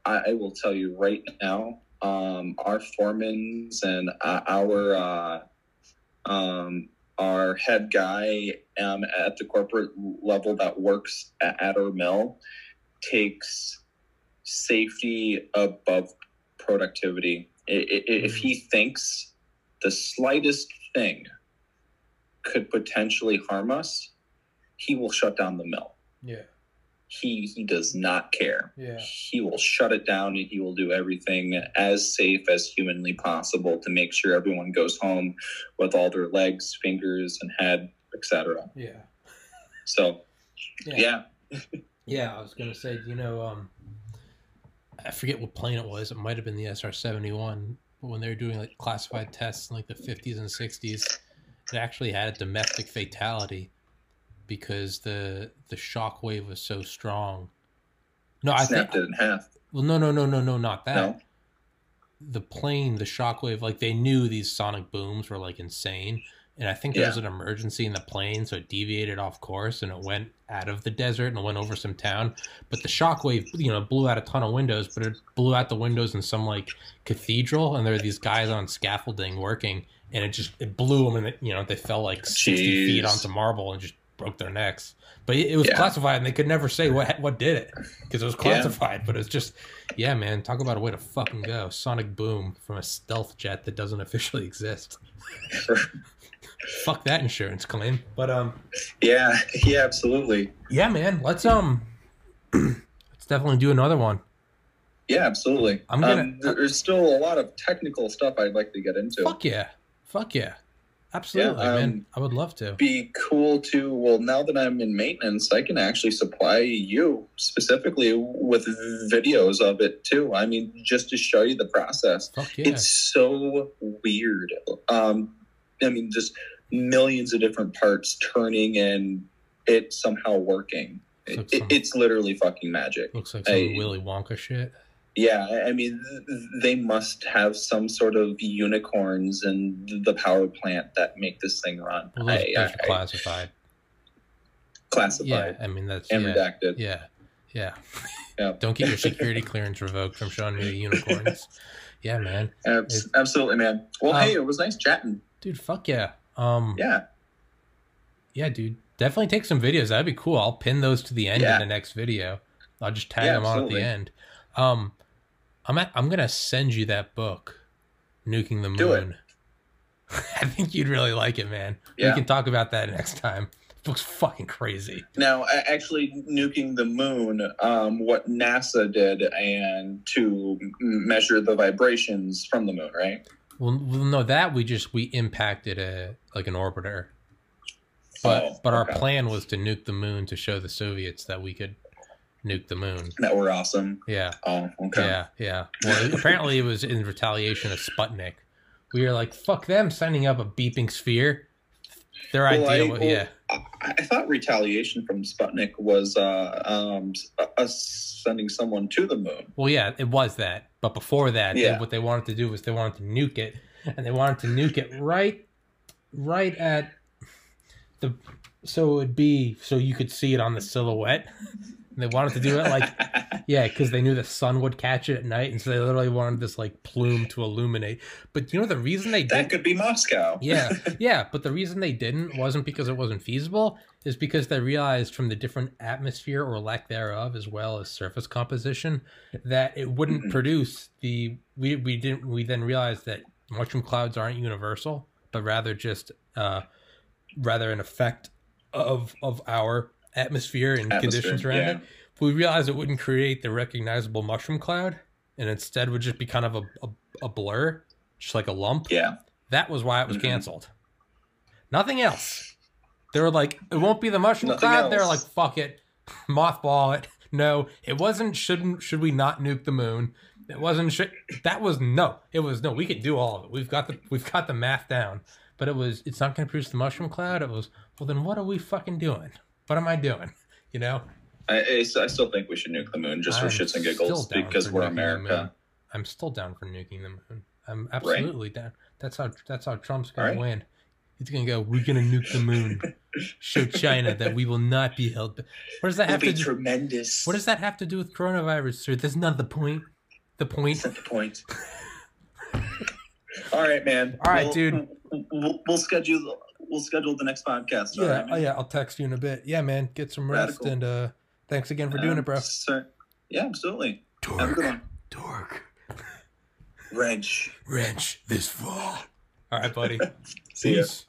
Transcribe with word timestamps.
I, 0.05 0.21
I 0.29 0.33
will 0.33 0.51
tell 0.51 0.73
you 0.73 0.95
right 0.97 1.23
now, 1.41 1.81
um, 2.01 2.55
our 2.59 2.79
foremans 2.79 3.83
and 3.83 4.09
uh, 4.21 4.41
our 4.47 4.95
uh, 4.95 5.39
um, 6.25 6.89
our 7.19 7.55
head 7.55 7.89
guy 7.93 8.53
um, 8.81 9.03
at 9.03 9.37
the 9.37 9.45
corporate 9.45 9.91
level 10.23 10.55
that 10.55 10.79
works 10.79 11.31
at, 11.41 11.61
at 11.61 11.77
our 11.77 11.91
mill 11.91 12.39
takes 13.11 13.83
safety 14.43 15.49
above 15.53 16.09
productivity. 16.57 17.51
If 17.67 18.35
he 18.35 18.61
thinks 18.71 19.33
the 19.81 19.91
slightest 19.91 20.67
thing 20.95 21.25
could 22.43 22.69
potentially 22.69 23.39
harm 23.49 23.69
us, 23.69 24.13
he 24.77 24.95
will 24.95 25.11
shut 25.11 25.37
down 25.37 25.57
the 25.57 25.65
mill. 25.65 25.95
Yeah. 26.23 26.43
He 27.09 27.51
he 27.55 27.63
does 27.63 27.93
not 27.95 28.31
care. 28.31 28.71
Yeah. 28.77 28.99
He 28.99 29.41
will 29.41 29.57
shut 29.57 29.91
it 29.91 30.05
down 30.05 30.37
and 30.37 30.47
he 30.47 30.59
will 30.59 30.75
do 30.75 30.91
everything 30.91 31.55
as 31.75 32.15
safe 32.15 32.47
as 32.49 32.67
humanly 32.67 33.13
possible 33.13 33.79
to 33.79 33.89
make 33.89 34.13
sure 34.13 34.33
everyone 34.33 34.71
goes 34.71 34.97
home 34.99 35.35
with 35.79 35.95
all 35.95 36.09
their 36.11 36.29
legs, 36.29 36.77
fingers, 36.81 37.39
and 37.41 37.51
head, 37.57 37.91
etc. 38.15 38.69
Yeah. 38.75 39.01
So, 39.85 40.21
Yeah. 40.85 41.23
yeah, 41.51 41.59
Yeah, 42.05 42.35
I 42.37 42.41
was 42.41 42.53
gonna 42.53 42.75
say, 42.75 42.99
you 43.07 43.15
know, 43.15 43.41
um, 43.41 43.69
I 45.03 45.11
forget 45.11 45.39
what 45.39 45.53
plane 45.55 45.77
it 45.77 45.85
was. 45.85 46.11
It 46.11 46.17
might 46.17 46.37
have 46.37 46.45
been 46.45 46.55
the 46.55 46.65
SR 46.67 46.91
seventy 46.91 47.31
one. 47.31 47.77
But 48.01 48.09
when 48.09 48.21
they 48.21 48.29
were 48.29 48.35
doing 48.35 48.57
like 48.57 48.77
classified 48.77 49.33
tests 49.33 49.69
in 49.69 49.75
like 49.75 49.87
the 49.87 49.95
fifties 49.95 50.37
and 50.37 50.49
sixties, 50.49 51.05
it 51.73 51.77
actually 51.77 52.11
had 52.11 52.35
a 52.35 52.37
domestic 52.37 52.87
fatality 52.87 53.71
because 54.49 54.99
the 54.99 55.51
the 55.69 55.77
shock 55.77 56.21
wave 56.21 56.47
was 56.47 56.61
so 56.61 56.81
strong. 56.81 57.47
No, 58.43 58.51
I 58.51 58.57
think 58.57 58.67
snapped 58.67 58.95
it 58.95 59.05
in 59.05 59.13
half. 59.13 59.47
well, 59.71 59.83
no, 59.83 59.97
no, 59.97 60.11
no, 60.11 60.25
no, 60.25 60.41
no, 60.41 60.57
not 60.57 60.83
that. 60.85 60.95
No, 60.95 61.19
The 62.19 62.41
plane, 62.41 62.95
the 62.95 63.05
shockwave, 63.05 63.61
like 63.61 63.79
they 63.79 63.93
knew 63.93 64.27
these 64.27 64.51
sonic 64.51 64.91
booms 64.91 65.29
were 65.29 65.37
like 65.37 65.59
insane, 65.59 66.21
and 66.57 66.67
I 66.67 66.73
think 66.73 66.95
there 66.95 67.07
was 67.07 67.17
an 67.17 67.25
emergency 67.25 67.85
in 67.85 67.93
the 67.93 67.99
plane, 68.01 68.45
so 68.45 68.57
it 68.57 68.67
deviated 68.67 69.19
off 69.19 69.39
course 69.39 69.81
and 69.83 69.91
it 69.91 69.99
went 69.99 70.29
out 70.49 70.67
of 70.67 70.83
the 70.83 70.89
desert 70.89 71.27
and 71.27 71.37
it 71.37 71.43
went 71.43 71.57
over 71.57 71.75
some 71.75 71.93
town. 71.93 72.33
But 72.69 72.81
the 72.81 72.89
shockwave, 72.89 73.47
you 73.53 73.71
know, 73.71 73.79
blew 73.81 74.09
out 74.09 74.17
a 74.17 74.21
ton 74.21 74.43
of 74.43 74.51
windows, 74.51 74.87
but 74.93 75.05
it 75.05 75.17
blew 75.35 75.53
out 75.55 75.69
the 75.69 75.75
windows 75.75 76.15
in 76.15 76.21
some 76.21 76.45
like 76.45 76.69
cathedral, 77.05 77.75
and 77.75 77.85
there 77.85 77.93
were 77.93 77.99
these 77.99 78.19
guys 78.19 78.49
on 78.49 78.67
scaffolding 78.67 79.37
working, 79.37 79.85
and 80.11 80.23
it 80.25 80.29
just 80.29 80.51
it 80.59 80.75
blew 80.75 81.05
them, 81.05 81.17
and 81.17 81.27
it, 81.27 81.37
you 81.41 81.53
know 81.53 81.63
they 81.63 81.75
fell 81.75 82.01
like 82.01 82.25
sixty 82.25 82.87
feet 82.87 83.05
onto 83.05 83.27
marble 83.27 83.71
and 83.73 83.81
just 83.81 83.93
broke 84.19 84.37
their 84.37 84.51
necks. 84.51 84.93
But 85.25 85.37
it, 85.37 85.57
was 85.57 85.67
Yeah. 85.67 85.75
classified, 85.75 86.17
and 86.17 86.25
they 86.25 86.31
could 86.31 86.47
never 86.47 86.69
say 86.69 86.89
what 86.91 87.19
what 87.19 87.39
did 87.39 87.57
it 87.57 87.71
because 88.01 88.21
it 88.21 88.25
was 88.25 88.35
Yeah. 88.35 88.41
classified. 88.41 89.05
But 89.05 89.15
it's 89.17 89.27
just, 89.29 89.53
yeah, 89.95 90.13
man, 90.13 90.41
talk 90.43 90.59
about 90.59 90.77
a 90.77 90.79
way 90.79 90.91
to 90.91 90.97
fucking 90.97 91.41
go. 91.43 91.69
Sonic 91.69 92.15
boom 92.15 92.55
from 92.65 92.77
a 92.77 92.83
stealth 92.83 93.37
jet 93.37 93.65
that 93.65 93.75
doesn't 93.75 94.01
officially 94.07 94.45
exist. 94.45 94.97
Fuck 96.85 97.05
that 97.05 97.21
insurance 97.21 97.65
claim. 97.65 97.99
But 98.15 98.29
um, 98.29 98.53
yeah, 99.01 99.37
yeah, 99.65 99.79
absolutely. 99.83 100.51
yeah, 100.69 100.89
man, 100.89 101.21
let's 101.23 101.45
um, 101.45 101.81
let's 102.53 103.25
definitely 103.27 103.57
do 103.57 103.71
another 103.71 103.97
one. 103.97 104.19
Yeah, 105.07 105.25
absolutely. 105.25 105.81
I'm 105.89 106.01
gonna- 106.01 106.21
um, 106.21 106.39
there's 106.41 106.77
still 106.77 107.15
a 107.15 107.19
lot 107.19 107.37
of 107.37 107.55
technical 107.55 108.09
stuff 108.09 108.35
I'd 108.37 108.53
like 108.53 108.73
to 108.73 108.81
get 108.81 108.95
into. 108.95 109.23
Fuck 109.23 109.43
yeah, 109.45 109.69
fuck 110.05 110.35
yeah, 110.35 110.55
absolutely, 111.13 111.63
Yeah, 111.63 111.75
man. 111.75 111.83
um, 111.89 112.05
I 112.15 112.19
would 112.19 112.33
love 112.33 112.55
to. 112.55 112.73
be 112.73 113.11
cool 113.15 113.59
to 113.61 113.93
well 113.93 114.19
now 114.19 114.43
that 114.43 114.57
i'm 114.57 114.79
in 114.81 114.95
maintenance 114.95 115.51
i 115.51 115.61
can 115.61 115.77
actually 115.77 116.11
supply 116.11 116.59
you 116.59 117.27
specifically 117.35 118.13
with 118.15 118.65
videos 119.11 119.59
of 119.61 119.81
it 119.81 120.03
too 120.03 120.33
i 120.35 120.45
mean 120.45 120.71
just 120.83 121.09
to 121.09 121.17
show 121.17 121.41
you 121.41 121.55
the 121.55 121.65
process 121.67 122.29
yeah, 122.37 122.69
it's 122.69 122.87
so 122.87 123.71
weird 124.03 124.53
um 124.89 125.33
i 125.81 125.89
mean 125.89 126.09
just 126.11 126.33
millions 126.71 127.33
of 127.33 127.39
different 127.39 127.73
parts 127.75 128.17
turning 128.33 128.77
and 128.77 129.25
it 129.67 129.91
somehow 129.93 130.35
working 130.37 130.99
it, 131.25 131.39
it- 131.39 131.49
some- 131.51 131.67
it's 131.71 131.95
literally 131.95 132.35
fucking 132.35 132.71
magic 132.71 133.13
looks 133.15 133.33
like 133.33 133.45
some 133.47 133.55
I- 133.55 133.73
Willy 133.77 133.99
Wonka 133.99 134.37
shit. 134.37 134.71
Yeah 135.15 135.63
I- 135.67 135.71
mean 135.73 136.01
they 136.61 136.75
must 136.75 137.23
have 137.25 137.55
some 137.57 137.89
sort 137.89 138.15
of 138.15 138.39
unicorns 138.39 139.43
and 139.43 139.89
the 140.05 140.13
power 140.13 140.47
plant 140.47 140.93
that 140.95 141.17
make 141.17 141.39
this 141.39 141.61
thing 141.61 141.79
run 141.81 142.11
Well, 142.15 142.27
those, 142.27 142.39
I- 142.39 142.53
those 142.55 142.71
I- 142.71 142.85
classified. 142.85 143.49
classified 144.89 145.57
Yeah, 145.59 145.63
I 145.63 145.67
mean 145.67 145.85
that's 145.87 146.09
and 146.11 146.23
yeah, 146.23 146.33
redacted 146.33 146.75
yeah, 146.77 147.01
yeah. 147.51 147.73
Yeah. 148.37 148.53
Don't 148.59 148.77
get 148.77 148.87
your 148.87 148.97
security 149.09 149.41
clearance 149.41 149.81
revoked 149.81 150.15
from 150.15 150.29
showing 150.29 150.55
me 150.55 150.63
the 150.63 150.75
unicorns. 150.77 151.45
Yeah, 152.01 152.19
man, 152.19 152.51
Abs- 152.65 153.09
absolutely, 153.13 153.57
man. 153.57 153.85
Well, 154.01 154.13
Um, 154.13 154.21
hey, 154.23 154.33
it 154.33 154.45
was 154.45 154.57
nice 154.57 154.77
chatting. 154.77 155.19
dude, 155.41 155.59
fuck 155.59 155.87
yeah. 155.89 156.11
Um, 156.37 156.75
Yeah, 156.77 157.01
Yeah, 158.33 158.47
dude. 158.47 158.77
Definitely 158.95 159.27
take 159.27 159.43
some 159.43 159.59
videos. 159.61 159.89
That'd 159.89 160.05
be 160.05 160.13
cool. 160.13 160.37
I'll 160.37 160.53
pin 160.53 160.79
those 160.79 161.01
to 161.03 161.13
the 161.13 161.27
end 161.27 161.41
Yeah. 161.41 161.55
of 161.55 161.59
the 161.59 161.65
next 161.65 161.91
video. 161.93 162.39
I'll 162.81 162.91
just 162.91 163.09
tag 163.09 163.25
Yeah, 163.25 163.33
them 163.33 163.45
on 163.45 163.63
at 163.63 163.69
the 163.69 163.81
end. 163.81 164.11
Um, 164.55 164.93
I'm 165.69 165.77
at, 165.77 165.91
I'm 165.93 166.09
gonna 166.09 166.27
send 166.27 166.73
you 166.73 166.85
that 166.87 167.13
book, 167.13 167.59
Nuking 168.25 168.63
the 168.63 168.69
Moon. 168.69 168.77
Do 168.77 168.91
it. 168.93 169.09
I 170.41 170.45
think 170.45 170.73
you'd 170.73 170.87
really 170.87 171.13
like 171.13 171.37
it, 171.37 171.47
man. 171.47 171.77
Yeah. 171.95 172.09
We 172.09 172.15
can 172.15 172.25
talk 172.25 172.47
about 172.47 172.71
that 172.71 172.89
next 172.91 173.17
time. 173.17 173.49
The 173.83 173.91
book's 173.91 174.01
fucking 174.01 174.47
crazy. 174.47 175.05
Now, 175.15 175.45
actually, 175.67 176.23
nuking 176.27 176.75
the 176.75 176.85
moon, 176.85 177.53
um, 177.61 177.99
what 177.99 178.27
NASA 178.27 178.91
did, 178.91 179.21
and 179.21 180.03
to 180.07 180.59
measure 180.79 181.39
the 181.39 181.55
vibrations 181.55 182.45
from 182.47 182.65
the 182.65 182.73
moon, 182.73 182.89
right? 182.95 183.27
Well, 183.59 183.79
well, 183.79 184.05
no, 184.05 184.23
that 184.23 184.55
we 184.55 184.63
just 184.63 184.91
we 184.91 185.03
impacted 185.03 185.77
a 185.77 186.15
like 186.33 186.47
an 186.47 186.55
orbiter, 186.55 187.05
but 188.23 188.43
Oh, 188.43 188.59
but 188.63 188.73
our 188.73 188.89
okay. 188.89 188.97
plan 188.97 189.27
was 189.29 189.45
to 189.47 189.55
nuke 189.55 189.85
the 189.85 189.93
moon 189.93 190.25
to 190.25 190.35
show 190.35 190.59
the 190.59 190.67
Soviets 190.69 191.25
that 191.25 191.43
we 191.43 191.53
could 191.53 191.75
nuke 192.45 192.67
the 192.67 192.75
moon. 192.75 193.09
That 193.19 193.35
were 193.35 193.51
awesome. 193.51 193.99
Yeah. 194.07 194.31
Oh, 194.45 194.69
okay. 194.87 195.05
Yeah, 195.05 195.25
yeah. 195.37 195.65
Well, 195.85 196.13
apparently 196.13 196.57
it 196.57 196.63
was 196.63 196.83
in 196.83 197.03
retaliation 197.05 197.71
of 197.71 197.79
Sputnik. 197.79 198.33
We 198.93 199.03
were 199.03 199.11
like, 199.11 199.33
"Fuck 199.33 199.65
them," 199.67 199.91
sending 199.91 200.25
up 200.25 200.39
a 200.39 200.45
beeping 200.45 200.89
sphere. 200.91 201.47
Their 202.31 202.43
Well, 202.43 202.69
idea, 202.69 202.85
I- 202.85 202.89
was, 202.89 202.99
well, 202.99 203.09
yeah, 203.09 203.27
I, 203.49 203.63
I 203.81 204.01
thought 204.03 204.27
retaliation 204.27 205.05
from 205.05 205.23
Sputnik 205.23 205.71
was 205.77 206.17
uh, 206.17 206.61
um, 206.65 207.13
us 207.57 208.21
sending 208.23 208.49
someone 208.49 208.87
to 208.89 209.07
the 209.07 209.15
moon. 209.15 209.51
well, 209.55 209.69
yeah, 209.69 209.93
it 209.97 210.07
was 210.09 210.35
that. 210.35 210.69
But 210.81 210.93
before 210.93 211.31
that, 211.31 211.55
they- 211.55 211.75
what 211.77 211.89
they 211.91 211.99
wanted 211.99 212.25
to 212.27 212.35
do 212.35 212.49
was 212.49 212.61
they 212.63 212.71
wanted 212.71 212.97
to 212.97 213.03
nuke 213.03 213.37
it, 213.37 213.55
and 213.85 214.05
they 214.05 214.11
wanted 214.11 214.39
to 214.39 214.47
nuke 214.47 214.77
it 214.77 214.91
right, 214.99 215.47
right 216.13 216.55
at 216.57 216.91
the. 217.99 218.13
So 218.65 218.91
it 218.91 218.95
would 218.95 219.15
be 219.15 219.55
so 219.61 219.77
you 219.77 219.95
could 219.95 220.11
see 220.11 220.33
it 220.33 220.39
on 220.41 220.53
the 220.55 220.61
silhouette. 220.61 221.27
And 221.99 222.09
they 222.09 222.15
wanted 222.15 222.33
to 222.33 222.39
do 222.39 222.57
it 222.59 222.63
like 222.69 222.89
Yeah, 223.47 223.67
because 223.67 223.89
they 223.91 224.01
knew 224.01 224.13
the 224.15 224.23
sun 224.23 224.61
would 224.61 224.77
catch 224.77 225.09
it 225.09 225.17
at 225.17 225.25
night, 225.25 225.51
and 225.51 225.59
so 225.59 225.71
they 225.71 225.79
literally 225.79 226.07
wanted 226.07 226.39
this 226.39 226.57
like 226.57 226.83
plume 226.83 227.25
to 227.27 227.43
illuminate. 227.43 227.99
But 228.31 228.53
you 228.53 228.59
know 228.61 228.65
the 228.67 228.77
reason 228.77 229.11
they 229.11 229.23
that 229.23 229.49
could 229.49 229.63
be 229.63 229.73
Moscow. 229.73 230.37
yeah, 230.41 230.69
yeah, 230.99 231.25
but 231.31 231.41
the 231.43 231.51
reason 231.51 231.79
they 231.79 231.91
didn't 231.91 232.37
wasn't 232.37 232.63
because 232.65 232.87
it 232.87 232.95
wasn't 232.95 233.21
feasible, 233.23 233.77
is 234.05 234.15
because 234.15 234.47
they 234.47 234.59
realized 234.59 235.15
from 235.15 235.29
the 235.29 235.35
different 235.35 235.71
atmosphere 235.79 236.45
or 236.45 236.59
lack 236.59 236.87
thereof, 236.87 237.35
as 237.35 237.47
well 237.47 237.79
as 237.79 237.89
surface 237.89 238.27
composition, 238.27 239.01
that 239.43 239.75
it 239.77 239.89
wouldn't 239.89 240.25
Mhm. 240.25 240.31
produce 240.31 240.89
the. 241.01 241.37
We 241.57 241.75
we 241.75 241.97
didn't. 241.97 242.25
We 242.25 242.43
then 242.43 242.63
realized 242.63 243.05
that 243.07 243.21
mushroom 243.51 243.83
clouds 243.83 244.15
aren't 244.15 244.37
universal, 244.37 245.07
but 245.31 245.41
rather 245.43 245.73
just 245.73 246.11
uh, 246.37 246.61
rather 247.37 247.71
an 247.71 247.79
effect 247.79 248.29
of 248.73 249.15
of 249.23 249.41
our 249.47 249.91
atmosphere 250.19 250.73
and 250.73 250.91
Atmosphere, 250.91 251.01
conditions 251.01 251.45
around 251.45 251.57
yeah. 251.57 251.71
it. 251.71 251.79
We 252.19 252.33
realized 252.33 252.67
it 252.67 252.75
wouldn't 252.75 252.99
create 252.99 253.41
the 253.41 253.49
recognizable 253.51 254.21
mushroom 254.23 254.59
cloud, 254.59 254.99
and 255.37 255.49
instead 255.49 255.89
would 255.89 256.01
just 256.01 256.17
be 256.19 256.25
kind 256.25 256.43
of 256.45 256.55
a, 256.55 256.61
a, 256.83 256.89
a 257.23 257.29
blur, 257.29 257.83
just 258.19 258.35
like 258.35 258.47
a 258.47 258.51
lump. 258.51 258.87
Yeah. 258.91 259.15
That 259.51 259.69
was 259.69 259.83
why 259.83 260.01
it 260.01 260.07
was 260.07 260.17
Mhm. 260.17 260.21
canceled. 260.23 260.69
Nothing 261.71 262.01
else. 262.01 262.55
They 263.13 263.21
were 263.21 263.31
like, 263.31 263.59
it 263.71 263.77
won't 263.77 264.01
be 264.01 264.09
the 264.09 264.19
mushroom 264.19 264.49
Nothing 264.49 264.69
cloud. 264.69 264.91
They're 264.91 265.05
like, 265.05 265.19
fuck 265.19 265.57
it, 265.57 265.79
mothball 266.29 266.97
it. 266.97 267.07
No, 267.31 267.67
it 267.83 267.97
wasn't. 267.97 268.35
Shouldn't 268.35 268.81
should 268.83 269.01
we 269.01 269.11
not 269.11 269.39
nuke 269.39 269.63
the 269.63 269.71
moon? 269.71 270.13
It 270.49 270.59
wasn't. 270.59 270.91
Should, 270.91 271.11
that 271.43 271.61
was 271.61 271.79
no. 271.79 272.17
It 272.31 272.39
was 272.39 272.63
no. 272.63 272.71
We 272.73 272.87
could 272.87 273.03
do 273.03 273.17
all 273.17 273.37
of 273.37 273.45
it. 273.45 273.51
We've 273.51 273.69
got 273.69 273.87
the 273.87 273.99
we've 274.09 274.29
got 274.31 274.47
the 274.47 274.53
math 274.53 274.87
down. 274.87 275.21
But 275.57 275.67
it 275.67 275.75
was. 275.75 276.01
It's 276.07 276.19
not 276.19 276.33
going 276.35 276.47
to 276.47 276.49
produce 276.51 276.69
the 276.69 276.77
mushroom 276.77 277.07
cloud. 277.09 277.43
It 277.43 277.49
was. 277.49 277.69
Well, 277.99 278.07
then 278.07 278.23
what 278.23 278.37
are 278.39 278.43
we 278.43 278.57
fucking 278.57 278.97
doing? 278.97 279.29
What 279.69 279.77
am 279.77 279.87
I 279.87 279.95
doing? 279.95 280.33
You 280.71 280.79
know. 280.79 281.01
I, 281.47 281.79
I 281.79 281.83
still 282.07 282.29
think 282.29 282.47
we 282.47 282.55
should 282.55 282.71
nuke 282.71 282.91
the 282.91 282.99
moon 282.99 283.23
just 283.23 283.39
for 283.39 283.47
I'm 283.47 283.51
shits 283.51 283.73
and 283.73 283.83
giggles 283.83 284.27
because 284.27 284.69
we're 284.71 284.81
nuking 284.83 284.85
the 284.89 284.89
moon. 284.91 285.25
America. 285.25 285.51
I'm 285.95 286.05
still 286.05 286.29
down 286.29 286.53
for 286.59 286.67
nuking 286.67 287.01
the 287.01 287.09
moon. 287.09 287.41
I'm 287.67 287.89
absolutely 287.91 288.49
down. 288.49 288.71
That's 288.99 289.17
how 289.17 289.31
that's 289.47 289.65
how 289.65 289.77
Trump's 289.77 290.11
gonna 290.11 290.27
Alright. 290.27 290.39
win. 290.39 290.63
He's 291.17 291.31
gonna 291.31 291.47
go. 291.47 291.59
We're 291.61 291.83
gonna 291.83 292.01
nuke 292.01 292.31
the 292.31 292.37
moon. 292.39 292.79
Show 293.39 293.65
China 293.65 294.13
that 294.13 294.35
we 294.35 294.45
will 294.45 294.59
not 294.59 294.95
be 294.95 295.09
held. 295.09 295.37
ba-" 295.37 295.45
What 295.79 295.89
does 295.89 295.97
that 295.97 296.03
It'll 296.03 296.11
have 296.11 296.19
to 296.19 296.25
be 296.27 296.33
do? 296.33 296.43
tremendous. 296.43 297.25
What 297.25 297.33
does 297.33 297.45
that 297.45 297.57
have 297.57 297.75
to 297.77 297.87
do 297.87 297.97
with 297.97 298.13
coronavirus, 298.13 298.75
sir? 298.75 298.95
That's 298.95 299.15
not 299.15 299.37
the 299.37 299.43
point. 299.43 299.81
The 300.37 300.45
point. 300.45 300.83
That's 300.83 300.95
not 300.97 301.03
the 301.03 301.09
point. 301.09 301.43
All 303.53 303.61
right, 303.63 303.83
man. 303.83 304.19
All 304.25 304.33
right, 304.33 304.45
We'll- 304.45 304.53
dude. 304.53 304.87
We'll, 305.31 305.59
we'll 305.67 305.77
schedule. 305.79 306.37
We'll 306.59 306.81
schedule 306.81 307.15
the 307.15 307.23
next 307.23 307.45
podcast. 307.45 307.89
Yeah, 307.95 308.05
right, 308.07 308.25
oh 308.31 308.35
yeah. 308.35 308.51
I'll 308.53 308.63
text 308.65 308.99
you 308.99 309.05
in 309.05 309.13
a 309.13 309.17
bit. 309.17 309.43
Yeah, 309.45 309.61
man. 309.61 309.89
Get 309.95 310.11
some 310.11 310.29
rest 310.29 310.59
Radical. 310.63 310.67
and 310.67 310.83
uh 310.83 311.07
thanks 311.47 311.71
again 311.71 311.89
for 311.89 311.97
doing 311.97 312.11
Um, 312.13 312.19
it, 312.19 312.25
bro. 312.25 312.39
sir- 312.39 312.87
Yeah, 313.29 313.45
absolutely. 313.45 314.03
Have 314.25 314.51
a 314.51 314.53
good 314.53 314.65
one. 314.65 314.81
Dork. 315.09 315.63
Wrench. 316.91 317.51
Wrench 317.67 318.21
this 318.27 318.47
fall. 318.47 318.97
All 319.51 319.59
right, 319.59 319.73
buddy. 319.73 319.99
See 320.53 320.75
ya. 320.75 320.81
Peace. 320.83 321.05